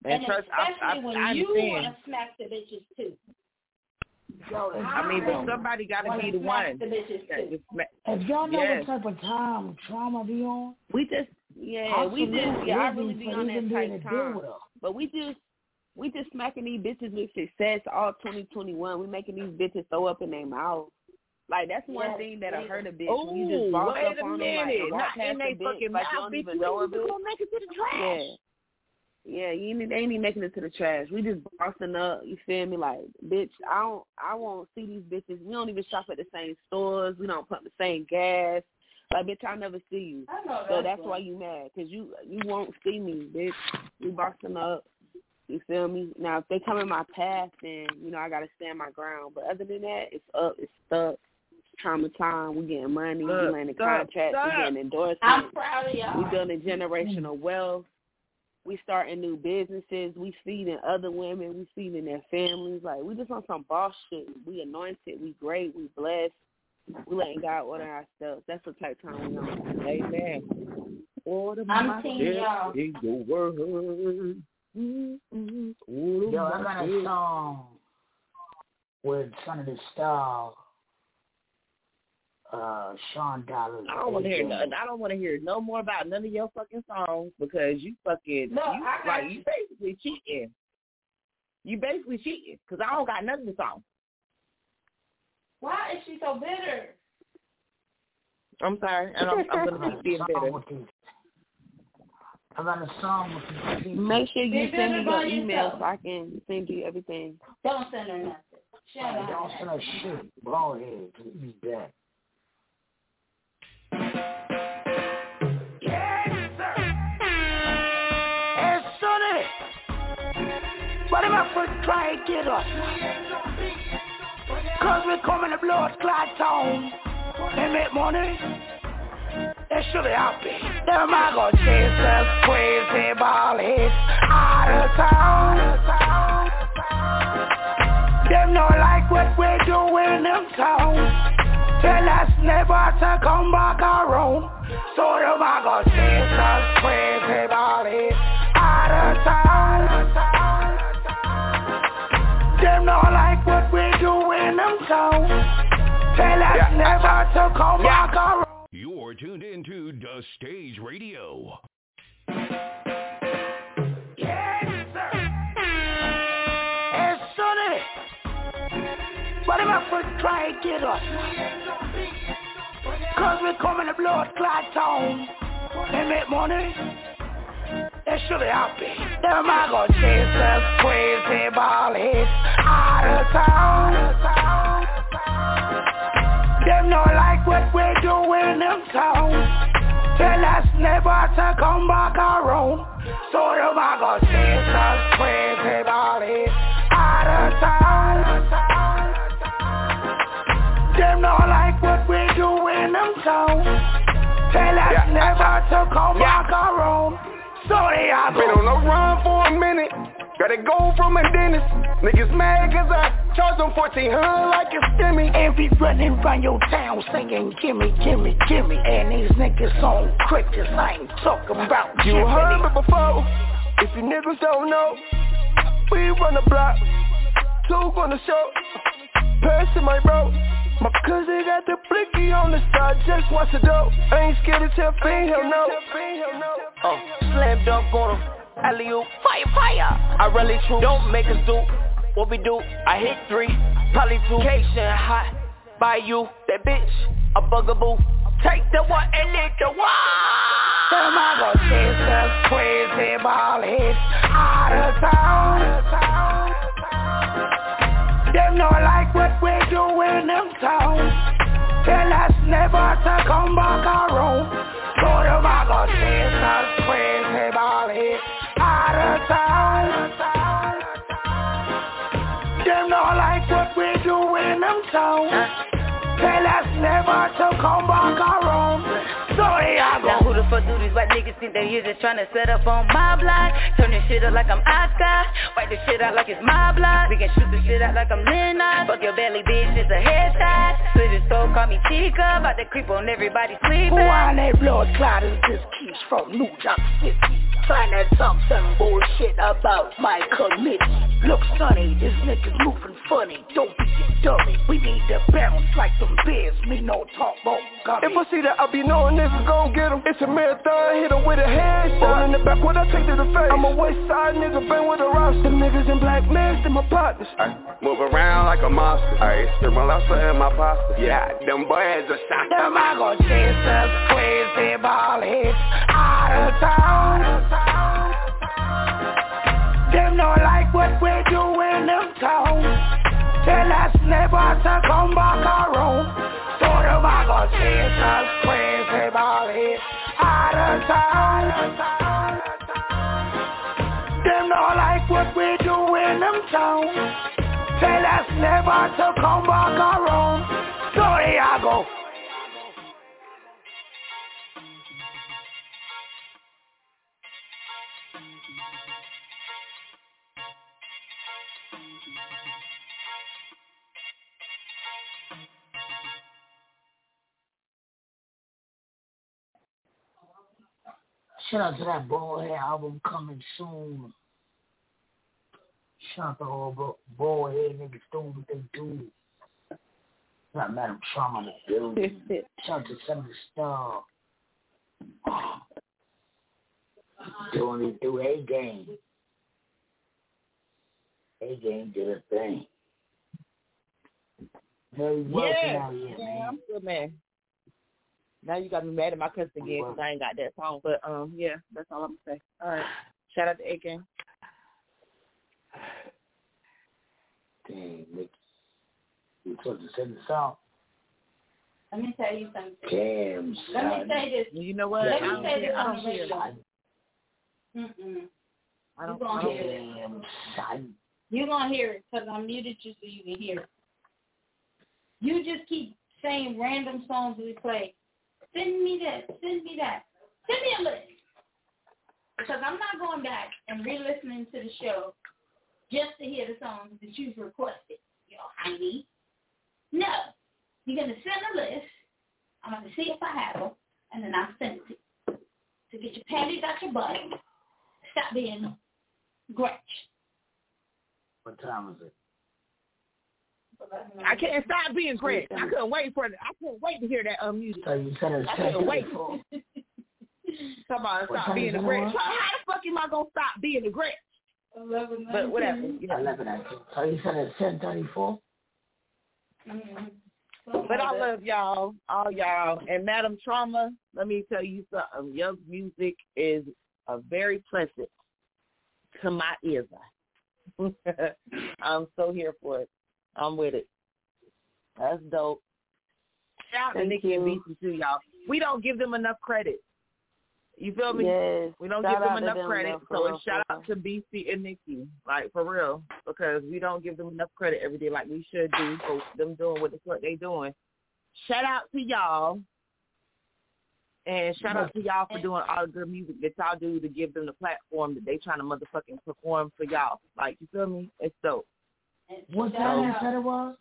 [0.04, 3.12] And, and trust, especially I, when I you want to smack the bitches too.
[4.54, 6.78] I mean, but somebody got to be the one.
[6.78, 7.56] The bitches that too.
[7.56, 8.86] just smack- If y'all know Yes.
[8.86, 13.14] what type of time trauma be on, We just yeah, we just yeah, I really
[13.14, 14.40] be on that being type a time.
[14.82, 15.38] But we just
[15.96, 19.00] we just smacking these bitches with success all 2021.
[19.00, 20.88] We making these bitches throw up in their mouth.
[21.54, 22.68] Like that's one Yes, thing that'll yes.
[22.68, 24.82] hurt a bitch when you just Ooh, boss wait up a on them like oh,
[24.82, 26.38] and walk Not past in the they bitch fucking like mouth, you don't bitch.
[26.40, 27.06] even know a bitch.
[27.06, 28.00] gonna make it to the trash.
[28.02, 28.34] Yeah.
[29.26, 31.06] Yeah, you ain't, they ain't even making it to the trash.
[31.12, 32.22] We just bossing up.
[32.24, 32.76] You feel me?
[32.76, 35.42] Like, bitch, I don't, I won't see these bitches.
[35.46, 37.16] We don't even shop at the same stores.
[37.18, 38.62] We don't pump the same gas.
[39.12, 40.26] Like, bitch, I'll never see you.
[40.28, 43.52] I know So that's that's why you mad, cause you, you won't see me, bitch.
[44.00, 44.84] We bossing up.
[45.14, 45.20] You
[45.54, 46.10] You feel me?
[46.18, 49.32] Now, if they come in my path, then you know I gotta stand my ground.
[49.34, 51.16] But other than that, it's up, it's stuck.
[51.74, 52.56] It's trauma time.
[52.56, 53.24] We getting money.
[53.24, 54.34] Look, we landing stop, contracts.
[54.34, 54.46] stop.
[54.46, 55.18] We getting endorsements.
[55.22, 56.22] I'm proud of y'all.
[56.22, 57.84] We building generational wealth.
[58.64, 60.14] We starting new businesses.
[60.16, 61.54] We feeding other women.
[61.54, 62.80] We feeding their families.
[62.82, 64.26] Like we just on some boss shit.
[64.46, 65.20] We anointed.
[65.20, 65.74] We great.
[65.76, 66.32] We blessed.
[67.06, 68.42] We letting God order our steps.
[68.46, 69.86] That's the type of time we on.
[69.86, 70.42] Amen.
[71.24, 72.72] Order I'm my team steps y'all.
[72.72, 73.58] in your word.
[73.58, 74.36] Order
[76.30, 77.06] Yo, I got a mm-hmm.
[77.06, 77.66] song
[79.02, 80.52] with Son of the Star,
[82.54, 83.82] uh, Sean Dollar.
[83.90, 84.72] I don't want to hear nothing.
[84.72, 87.94] I don't want to hear no more about none of your fucking songs because you
[88.04, 89.38] fucking No, you, I got like you.
[89.38, 90.50] you basically cheating.
[91.64, 93.82] You basically cheating because I don't got nothing to the songs.
[95.60, 96.94] Why is she so bitter?
[98.62, 100.84] I'm sorry, and I'm, I'm gonna keep being bitter.
[102.56, 105.56] I got a song with the Make sure you Be send me bitter your email
[105.64, 105.78] yourself.
[105.80, 107.34] so I can send you everything.
[107.64, 108.34] Don't send her nothing.
[108.94, 109.28] Shut up.
[109.28, 110.44] don't send her shit.
[110.44, 111.08] Ball head.
[111.40, 111.90] He's back.
[118.56, 119.44] Hey, Sonny.
[121.10, 122.66] What am I for try and get us?
[124.80, 126.92] Cause we coming to blood clot town
[127.56, 128.38] and make money.
[129.70, 130.58] They should be happy.
[130.86, 133.94] Them I go chase us crazy ball hits
[134.28, 135.56] out of town.
[138.28, 140.24] Them not like what we do in
[140.56, 141.43] town.
[141.84, 144.48] Tell us never to come back around.
[144.96, 147.84] So them I go chase us crazy ball
[148.56, 149.84] out of town.
[152.62, 155.28] Them not like what we do in them town.
[156.16, 158.66] Tell us never to come back around.
[158.72, 161.60] You're tuned into The Stage Radio.
[169.54, 170.98] What am I for try to get us?
[173.16, 175.28] Cause we coming to blood clot town
[175.94, 176.74] and make money.
[178.04, 178.90] They should be happy.
[179.22, 182.26] Them I go chase us crazy ball hits
[182.66, 183.94] out of town.
[186.66, 189.30] Them not like what we do in them town.
[190.18, 192.82] Tell us never to come back around.
[193.30, 196.50] So them I go chase us crazy ball hits
[196.90, 197.83] out of town.
[201.14, 203.62] Them not like what we do in them town.
[204.50, 207.22] Tell us never to come back around.
[207.70, 209.94] So they are Been on the run for a minute.
[210.42, 211.70] Gotta go from a dentist.
[212.02, 214.10] Niggas mad cause I charge them 1400
[214.50, 215.30] like it's stimmy.
[215.30, 218.74] And we running round your town singing gimme, gimme, gimme.
[218.74, 222.26] And these niggas on crickets, I ain't talking about You Jiminy.
[222.26, 223.22] heard me before.
[223.86, 224.96] If you niggas don't know,
[225.92, 226.74] we run the block.
[227.70, 228.50] Two gonna show.
[229.42, 230.34] Passing my bro.
[230.80, 233.92] My cousin got the blicky on the side, just watch it dope.
[234.10, 235.68] I ain't scared to tell fiend, hell no.
[236.84, 238.28] Oh, slam dunk on him.
[238.62, 239.92] Alley oop, fire, fire.
[240.18, 240.80] I rally true.
[240.80, 241.60] Don't make us do
[242.14, 242.60] what we do.
[242.86, 243.48] I hit three,
[243.92, 244.38] probably two.
[244.38, 245.34] Cation hot
[245.80, 246.28] by you.
[246.48, 246.90] That bitch,
[247.36, 247.96] a bugaboo.
[248.42, 249.78] Take the one and lick the one.
[250.96, 256.73] I go crazy ball hits out of town.
[258.34, 260.98] Them not like what we do in them town.
[261.86, 264.50] Tell us never to come back around.
[264.98, 265.06] So
[265.70, 267.14] go chase us crazy
[267.94, 268.22] hits
[268.58, 269.86] out of town.
[272.66, 275.30] Them not like what we do in them town.
[276.18, 278.82] Tell us never to come back around.
[279.38, 279.93] So the
[280.62, 283.52] fuck these white niggas think they here just tryna set up on my block?
[283.76, 285.18] Turn this shit up like I'm Oscar.
[285.56, 287.10] Wipe this shit out like it's my block.
[287.10, 288.86] We can shoot this shit out like I'm Lennox.
[288.86, 290.90] Fuck your belly, bitch, it's a headshot.
[290.94, 292.38] Split his soul, call me Chica.
[292.38, 293.90] About to creep on everybody sleeping.
[293.90, 297.43] Who on that blood clot is this keys from New York City?
[297.66, 300.78] Trying to talk some bullshit about my committee.
[301.26, 303.38] Look, Sonny, this nigga's moving funny.
[303.54, 304.58] Don't be a dummy.
[304.68, 306.54] We need to bounce like some bears.
[306.68, 308.08] Me no talk about gummy.
[308.08, 310.02] If I see that, I be knowing niggas gon' get him.
[310.04, 312.02] It's a marathon, hit him with a headshot.
[312.02, 313.48] Roll in the back, what I take to the face.
[313.48, 315.42] I'm a west side nigga, bang with a roster.
[315.42, 317.28] Them niggas in black masks, them my partners.
[317.38, 319.16] I Move around like a monster.
[319.24, 320.96] Ayy, stick my lobster in my pasta.
[321.00, 322.48] Yeah, them boys are shot.
[322.52, 325.58] Them I go chase us crazy ball hits
[325.88, 327.43] out of town.
[329.92, 332.62] Them not like what we do in them town.
[333.44, 336.06] Tell us never to come back around.
[336.60, 339.82] So them I go chase us crazy ball hits
[340.18, 341.44] out of town.
[344.24, 346.86] Them not like what we do in them town.
[347.80, 350.42] Tell us never to come back around.
[350.94, 352.03] So here I go.
[371.50, 374.12] Shout out to that Bald Head album coming soon.
[376.14, 379.06] Shout out to all Bald Head niggas doing what they do.
[380.54, 382.22] Got Madam Trauma in the building.
[382.66, 384.02] Shout out to Seven Star.
[387.52, 388.86] Doing it through A game.
[391.42, 392.66] A game did a thing.
[394.96, 396.42] Very welcome Yeah, out here, yeah, man.
[396.48, 397.12] I'm good, man.
[398.46, 400.80] Now you got me mad at my cousin again because I ain't got that song.
[400.82, 402.40] But um, yeah, that's all I'm gonna say.
[402.62, 402.84] All right,
[403.34, 404.06] shout out to A Game.
[407.68, 408.30] Dang, Nick.
[409.44, 410.56] You told to send the song.
[411.92, 412.72] Let me tell you something.
[412.90, 414.08] Damn, Let me son.
[414.08, 414.46] say this.
[414.52, 415.06] You know what?
[415.06, 415.70] Let me don't say this.
[415.76, 416.22] I on don't the care.
[416.22, 416.54] radio.
[417.76, 418.28] Mm-mm.
[418.98, 419.94] I don't, You gonna I don't hear it.
[419.96, 420.22] Damn,
[420.56, 420.94] son.
[421.30, 423.66] You're gonna hear it because I muted you so you can hear it.
[425.20, 427.94] You just keep saying random songs we play.
[428.54, 429.26] Send me that.
[429.40, 430.04] Send me that.
[430.46, 431.10] Send me a list.
[432.38, 435.14] Because I'm not going back and re-listening to the show
[435.92, 437.98] just to hear the songs that you've requested.
[438.28, 439.06] You know, honey.
[439.92, 440.34] No.
[440.86, 441.86] You're gonna send a list.
[442.62, 443.70] I'm gonna see if I have them,
[444.12, 444.94] and then I'll send it to
[445.32, 445.38] you.
[445.92, 447.16] So get your panties out your butt.
[448.12, 448.74] Stop being
[449.54, 449.70] Grinch.
[451.44, 452.12] What time is it?
[454.24, 455.48] I can't stop being great.
[455.52, 456.32] I couldn't wait for it.
[456.40, 457.82] I couldn't wait to hear that um music.
[457.84, 459.06] So you said it's I couldn't wait.
[459.12, 459.40] 10:34.
[460.88, 462.06] Come on, What stop being is a it Grinch.
[462.06, 462.12] on?
[462.12, 464.12] How, how the fuck am I gonna stop being a Grinch?
[465.32, 465.80] But whatever.
[465.80, 466.18] You know.
[466.18, 466.64] 11 at
[466.94, 468.38] So you said it's 1034?
[470.66, 473.90] But I love y'all, all y'all, and Madam Trauma.
[474.14, 475.34] Let me tell you something.
[475.36, 476.64] Your music is
[477.08, 478.08] a very pleasant
[479.22, 479.86] to my ears.
[481.82, 482.88] I'm so here for it.
[483.36, 483.86] I'm with it.
[484.98, 485.62] That's dope.
[486.72, 487.44] Shout out Nikki and.
[487.44, 488.18] BC too, y'all.
[488.48, 489.80] We don't give them enough credit.
[490.76, 491.26] You feel me?
[491.26, 491.72] Yes.
[491.78, 492.96] We don't Shout give them enough them, credit.
[493.08, 496.78] for So real, it's shout out to BC and Nikki, like for real, because we
[496.78, 499.92] don't give them enough credit every day like we should do for them doing what
[499.92, 500.74] the fuck they doing.
[501.46, 502.60] Shout out to y'all.
[504.26, 507.08] And shout out to y'all for doing all the good music that y'all do to
[507.08, 510.18] give them the platform that they trying to motherfucking perform for y'all.
[510.36, 511.10] Like, you feel me?
[511.20, 511.66] It's dope.
[512.52, 513.76] What Shout time out- said it was?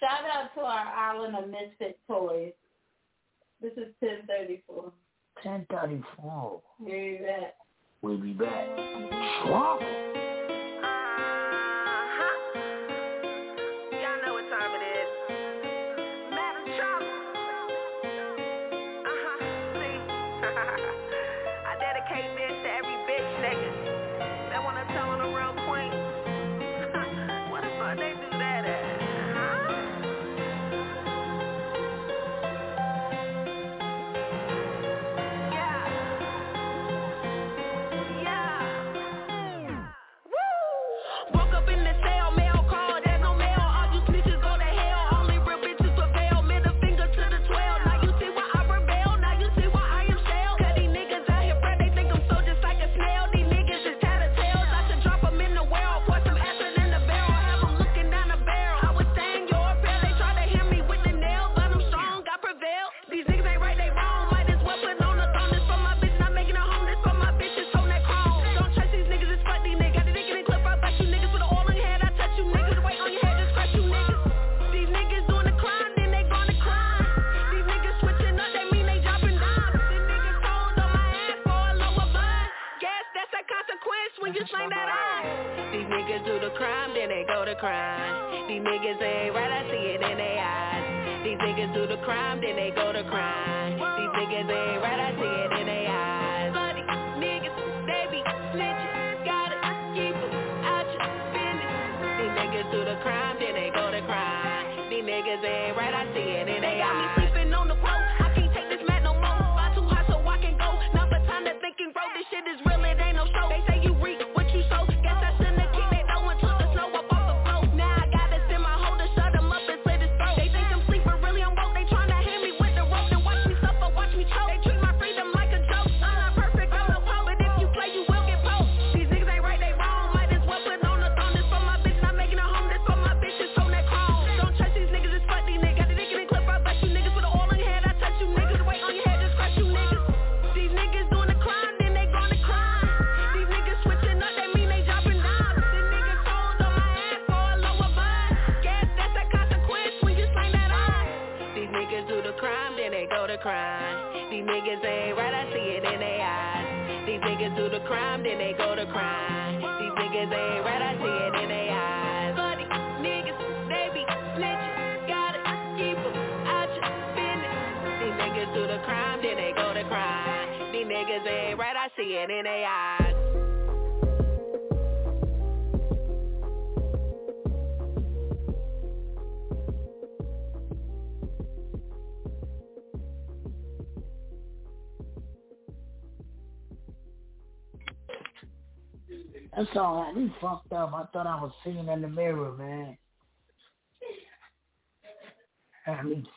[0.00, 2.52] Shout out to our island of misfit toys.
[3.60, 4.92] This is ten thirty four.
[5.42, 6.60] 1034.
[6.78, 7.56] Where you at?
[8.02, 8.66] We'll be back.
[9.44, 9.80] Trump.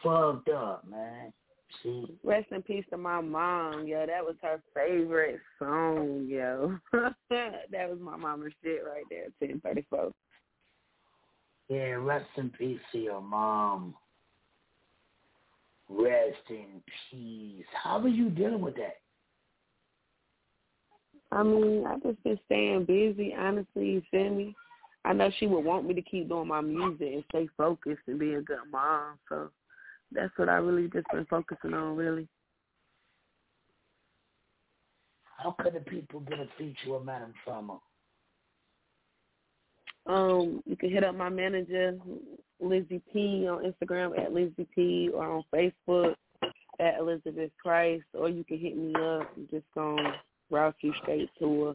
[0.06, 1.34] Fucked up, man.
[1.84, 2.06] See?
[2.24, 4.06] Rest in peace to my mom, yo.
[4.06, 6.78] That was her favorite song, yo.
[7.30, 10.12] that was my mama's shit right there, ten thirty four.
[11.68, 13.96] Yeah, rest in peace to your mom.
[15.90, 17.66] Rest in peace.
[17.84, 18.98] How are you dealing with that?
[21.32, 24.56] I mean, I just been staying busy, honestly, you feel me?
[25.04, 28.18] I know she would want me to keep doing my music and stay focused and
[28.18, 29.50] be a good mom, so
[30.12, 32.28] that's what I really just been focusing on really.
[35.38, 37.80] How could the people get a feature with Madam Trauma?
[40.08, 41.98] Um, you can hit up my manager,
[42.60, 46.16] Lizzie P on Instagram at Lizzie P or on Facebook
[46.80, 49.98] at Elizabeth Christ or you can hit me up and just go
[50.50, 51.74] route you straight to her.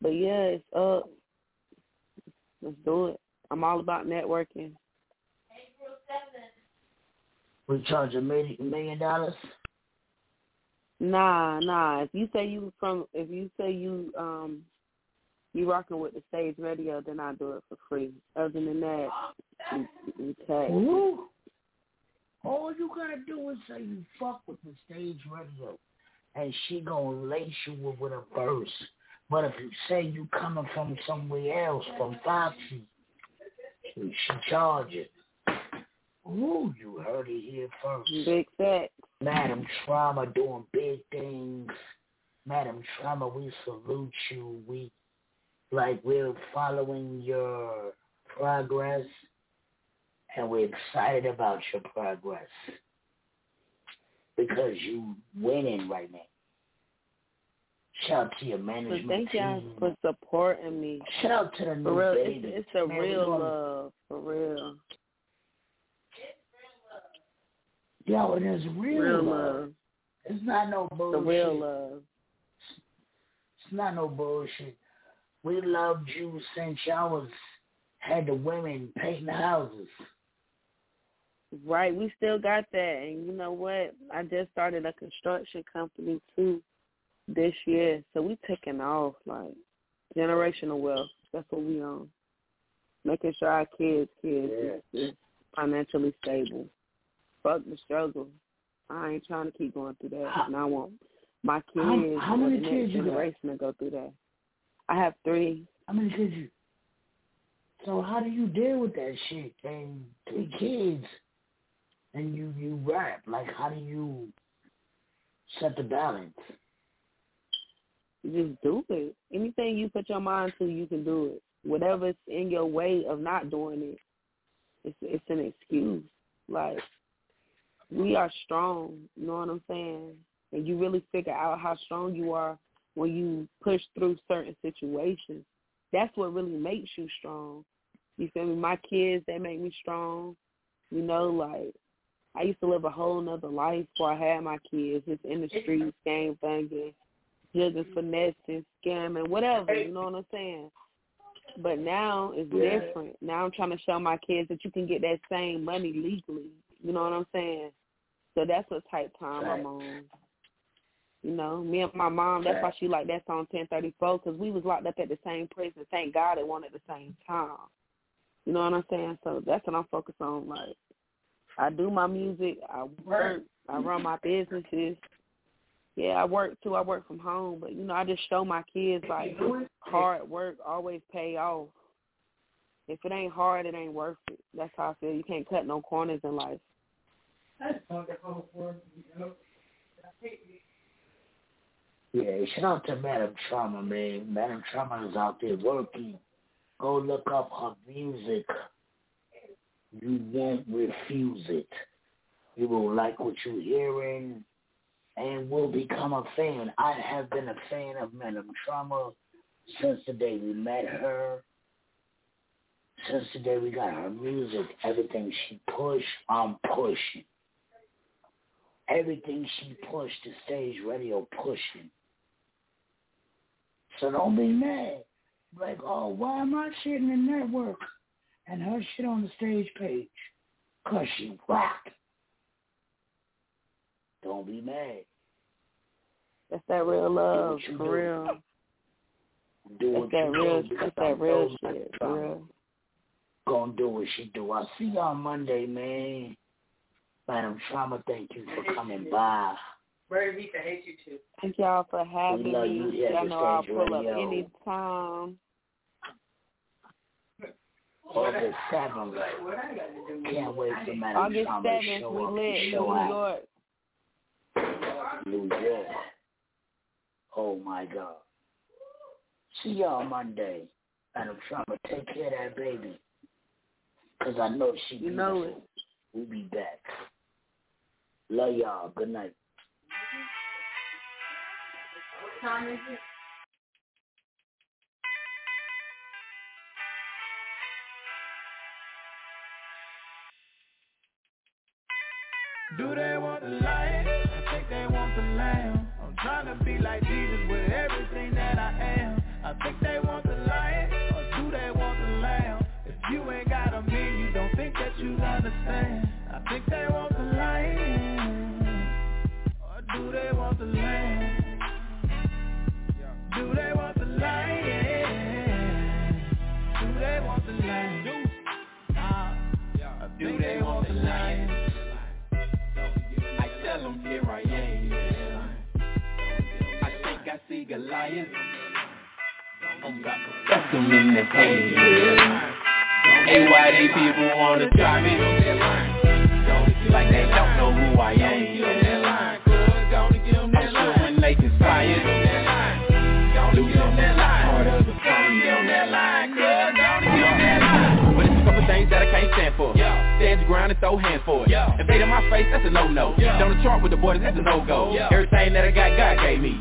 [0.00, 1.08] But yeah, it's up.
[2.62, 3.20] Let's do it.
[3.50, 4.72] I'm all about networking.
[7.66, 9.34] We charge a million, million dollars?
[11.00, 12.02] Nah, nah.
[12.02, 14.62] If you say you from, if you say you um,
[15.52, 18.12] you rocking with the stage radio, then I do it for free.
[18.36, 19.08] Other than that,
[19.72, 20.68] you, you pay.
[20.70, 21.28] Ooh.
[22.44, 25.78] All you gotta do is say you fuck with the stage radio,
[26.34, 28.68] and she gonna lace you with, with a verse.
[29.30, 32.82] But if you say you coming from somewhere else, from Foxy,
[33.94, 34.10] she
[34.50, 35.10] charge it.
[36.26, 38.10] Ooh, you heard it here first.
[38.24, 38.92] Big facts.
[39.20, 41.70] Madam Trauma doing big things.
[42.46, 44.62] Madam Trauma, we salute you.
[44.66, 44.90] We
[45.72, 47.92] like we're following your
[48.28, 49.04] progress
[50.36, 52.46] and we're excited about your progress
[54.36, 56.18] because you winning right now.
[58.08, 61.00] Shout out to your But management thank y'all for supporting me.
[61.22, 62.48] Shout out to the new For real, baby.
[62.48, 64.76] it's, it's a Man, real gonna- love, for real.
[68.06, 69.54] Yo, it is real, Real love.
[69.54, 69.70] love.
[70.26, 71.20] It's not no bullshit.
[71.20, 72.02] The real love.
[73.64, 74.76] It's not no bullshit.
[75.42, 77.28] We loved you since y'all was
[77.98, 79.88] had the women painting the houses.
[81.64, 83.94] Right, we still got that, and you know what?
[84.12, 86.60] I just started a construction company too
[87.28, 89.54] this year, so we taking off like
[90.16, 91.08] generational wealth.
[91.32, 92.08] That's what we on.
[93.04, 95.10] Making sure our kids, kids, is, is
[95.54, 96.66] financially stable.
[97.44, 98.26] Fuck the struggle.
[98.90, 100.92] I ain't trying to keep going through that, and I want
[101.44, 104.12] my kids, How- how many the kids you generation to go through that.
[104.88, 105.66] I have three.
[105.86, 106.50] How many kids you?
[107.84, 109.54] So how do you deal with that shit?
[109.62, 111.06] And three kids,
[112.14, 113.22] and you you rap.
[113.26, 114.32] Like how do you
[115.60, 116.38] set the balance?
[118.22, 119.14] You Just do it.
[119.32, 121.42] Anything you put your mind to, you can do it.
[121.62, 123.98] Whatever's in your way of not doing it,
[124.84, 126.02] it's it's an excuse.
[126.48, 126.78] Like
[127.94, 128.98] we are strong.
[129.16, 130.12] You know what I'm saying?
[130.52, 132.58] And you really figure out how strong you are
[132.94, 135.44] when you push through certain situations.
[135.92, 137.64] That's what really makes you strong.
[138.16, 138.54] You feel me?
[138.56, 140.36] My kids, they make me strong.
[140.90, 141.74] You know, like
[142.36, 145.40] I used to live a whole nother life before I had my kids, just in
[145.40, 146.92] the streets, game banging,
[147.54, 147.94] just mm-hmm.
[147.94, 149.74] finessing, scamming, whatever.
[149.74, 150.70] You know what I'm saying?
[151.58, 152.80] But now it's Yeah.
[152.80, 153.16] different.
[153.22, 156.50] Now I'm trying to show my kids that you can get that same money legally.
[156.82, 157.70] You know what I'm saying?
[158.34, 160.04] So that's what type time I'm on.
[161.22, 162.44] You know, me and my mom.
[162.44, 165.48] That's why she like that song 1034 because we was locked up at the same
[165.48, 165.86] prison.
[165.90, 167.56] Thank God it wasn't at the same time.
[168.44, 169.18] You know what I'm saying?
[169.24, 170.48] So that's what I'm focused on.
[170.48, 170.76] Like,
[171.56, 172.58] I do my music.
[172.68, 173.42] I work.
[173.68, 174.96] I run my businesses.
[175.96, 176.74] Yeah, I work too.
[176.74, 179.38] I work from home, but you know, I just show my kids like
[179.78, 181.68] hard work always pay off.
[182.88, 184.38] If it ain't hard, it ain't worth it.
[184.54, 185.14] That's how I feel.
[185.14, 186.58] You can't cut no corners in life.
[192.12, 194.32] Yeah, shout out to Madam Trauma, man.
[194.32, 196.18] Madam Trauma is out there working.
[196.80, 198.46] Go look up her music.
[199.92, 201.68] You won't refuse it.
[202.56, 204.44] You will like what you're hearing
[205.16, 206.72] and will become a fan.
[206.78, 209.10] I have been a fan of Madam Trauma
[209.80, 211.42] since the day we met her,
[213.10, 217.24] since the day we got her music, everything she pushed, I'm pushing.
[218.88, 221.90] Everything she pushed, the stage radio pushing.
[224.00, 225.04] So don't be mad.
[225.58, 227.78] Like, oh, why am I shitting in the network
[228.46, 230.08] and her shit on the stage page?
[230.86, 231.76] Cause she rock.
[234.22, 235.04] Don't be mad.
[236.50, 238.28] That's that real love, for real.
[239.80, 242.48] Do That's what that you real, do because that's that real shit, for real.
[243.46, 244.50] Gonna do what she do.
[244.52, 246.36] I'll see y'all Monday, man.
[247.28, 249.54] Madam Trauma, thank you for coming by.
[250.08, 251.18] Brother Vika hate you too.
[251.40, 252.96] Thank y'all for having love you me.
[252.96, 254.26] here at Y'all the know I'll Stage pull up Radio.
[254.28, 255.38] anytime.
[258.14, 259.14] August 7th.
[260.30, 262.84] Can't wait for Madam August Trauma to 7th, show we up lit and in show
[262.86, 263.08] New out.
[264.56, 265.26] York.
[265.26, 265.86] New York.
[267.36, 268.14] Oh my God.
[269.62, 270.64] See y'all Monday.
[271.16, 272.98] Madam Trauma, take care of that baby.
[274.22, 275.62] Cause I know she You know beautiful.
[276.12, 276.80] We'll be back.
[278.30, 278.92] Love y'all.
[278.96, 279.32] Good night.
[282.22, 282.98] What time is it?
[292.78, 294.06] Do they want the lion?
[294.08, 295.88] I think they want the lamb.
[296.02, 299.22] I'm trying to be like Jesus with everything that I am.
[299.44, 302.66] I think they want the lion, or do they want the lamb?
[302.86, 306.08] If you ain't got a mean, you don't think that you understand.
[306.32, 307.13] I think they want
[327.74, 328.28] See Goliath.
[329.84, 331.58] I'm about to fuck them in the head.
[333.26, 335.10] Hey, why they people wanna try me?
[336.90, 339.42] Like they don't know who I am.
[339.90, 341.96] I'm sure when they conspire,
[343.54, 345.40] losing their heart of the phone.
[348.14, 349.74] But it's a couple things that I can't stand for.
[349.74, 351.50] Stand your ground and throw hands for it.
[351.50, 351.80] Yeah.
[351.80, 353.16] Invade in my face, that's a no-no.
[353.18, 354.92] Don't chart with the boys, that's a no-go.
[354.94, 355.08] Yeah.
[355.10, 356.58] Everything that I got, God gave me.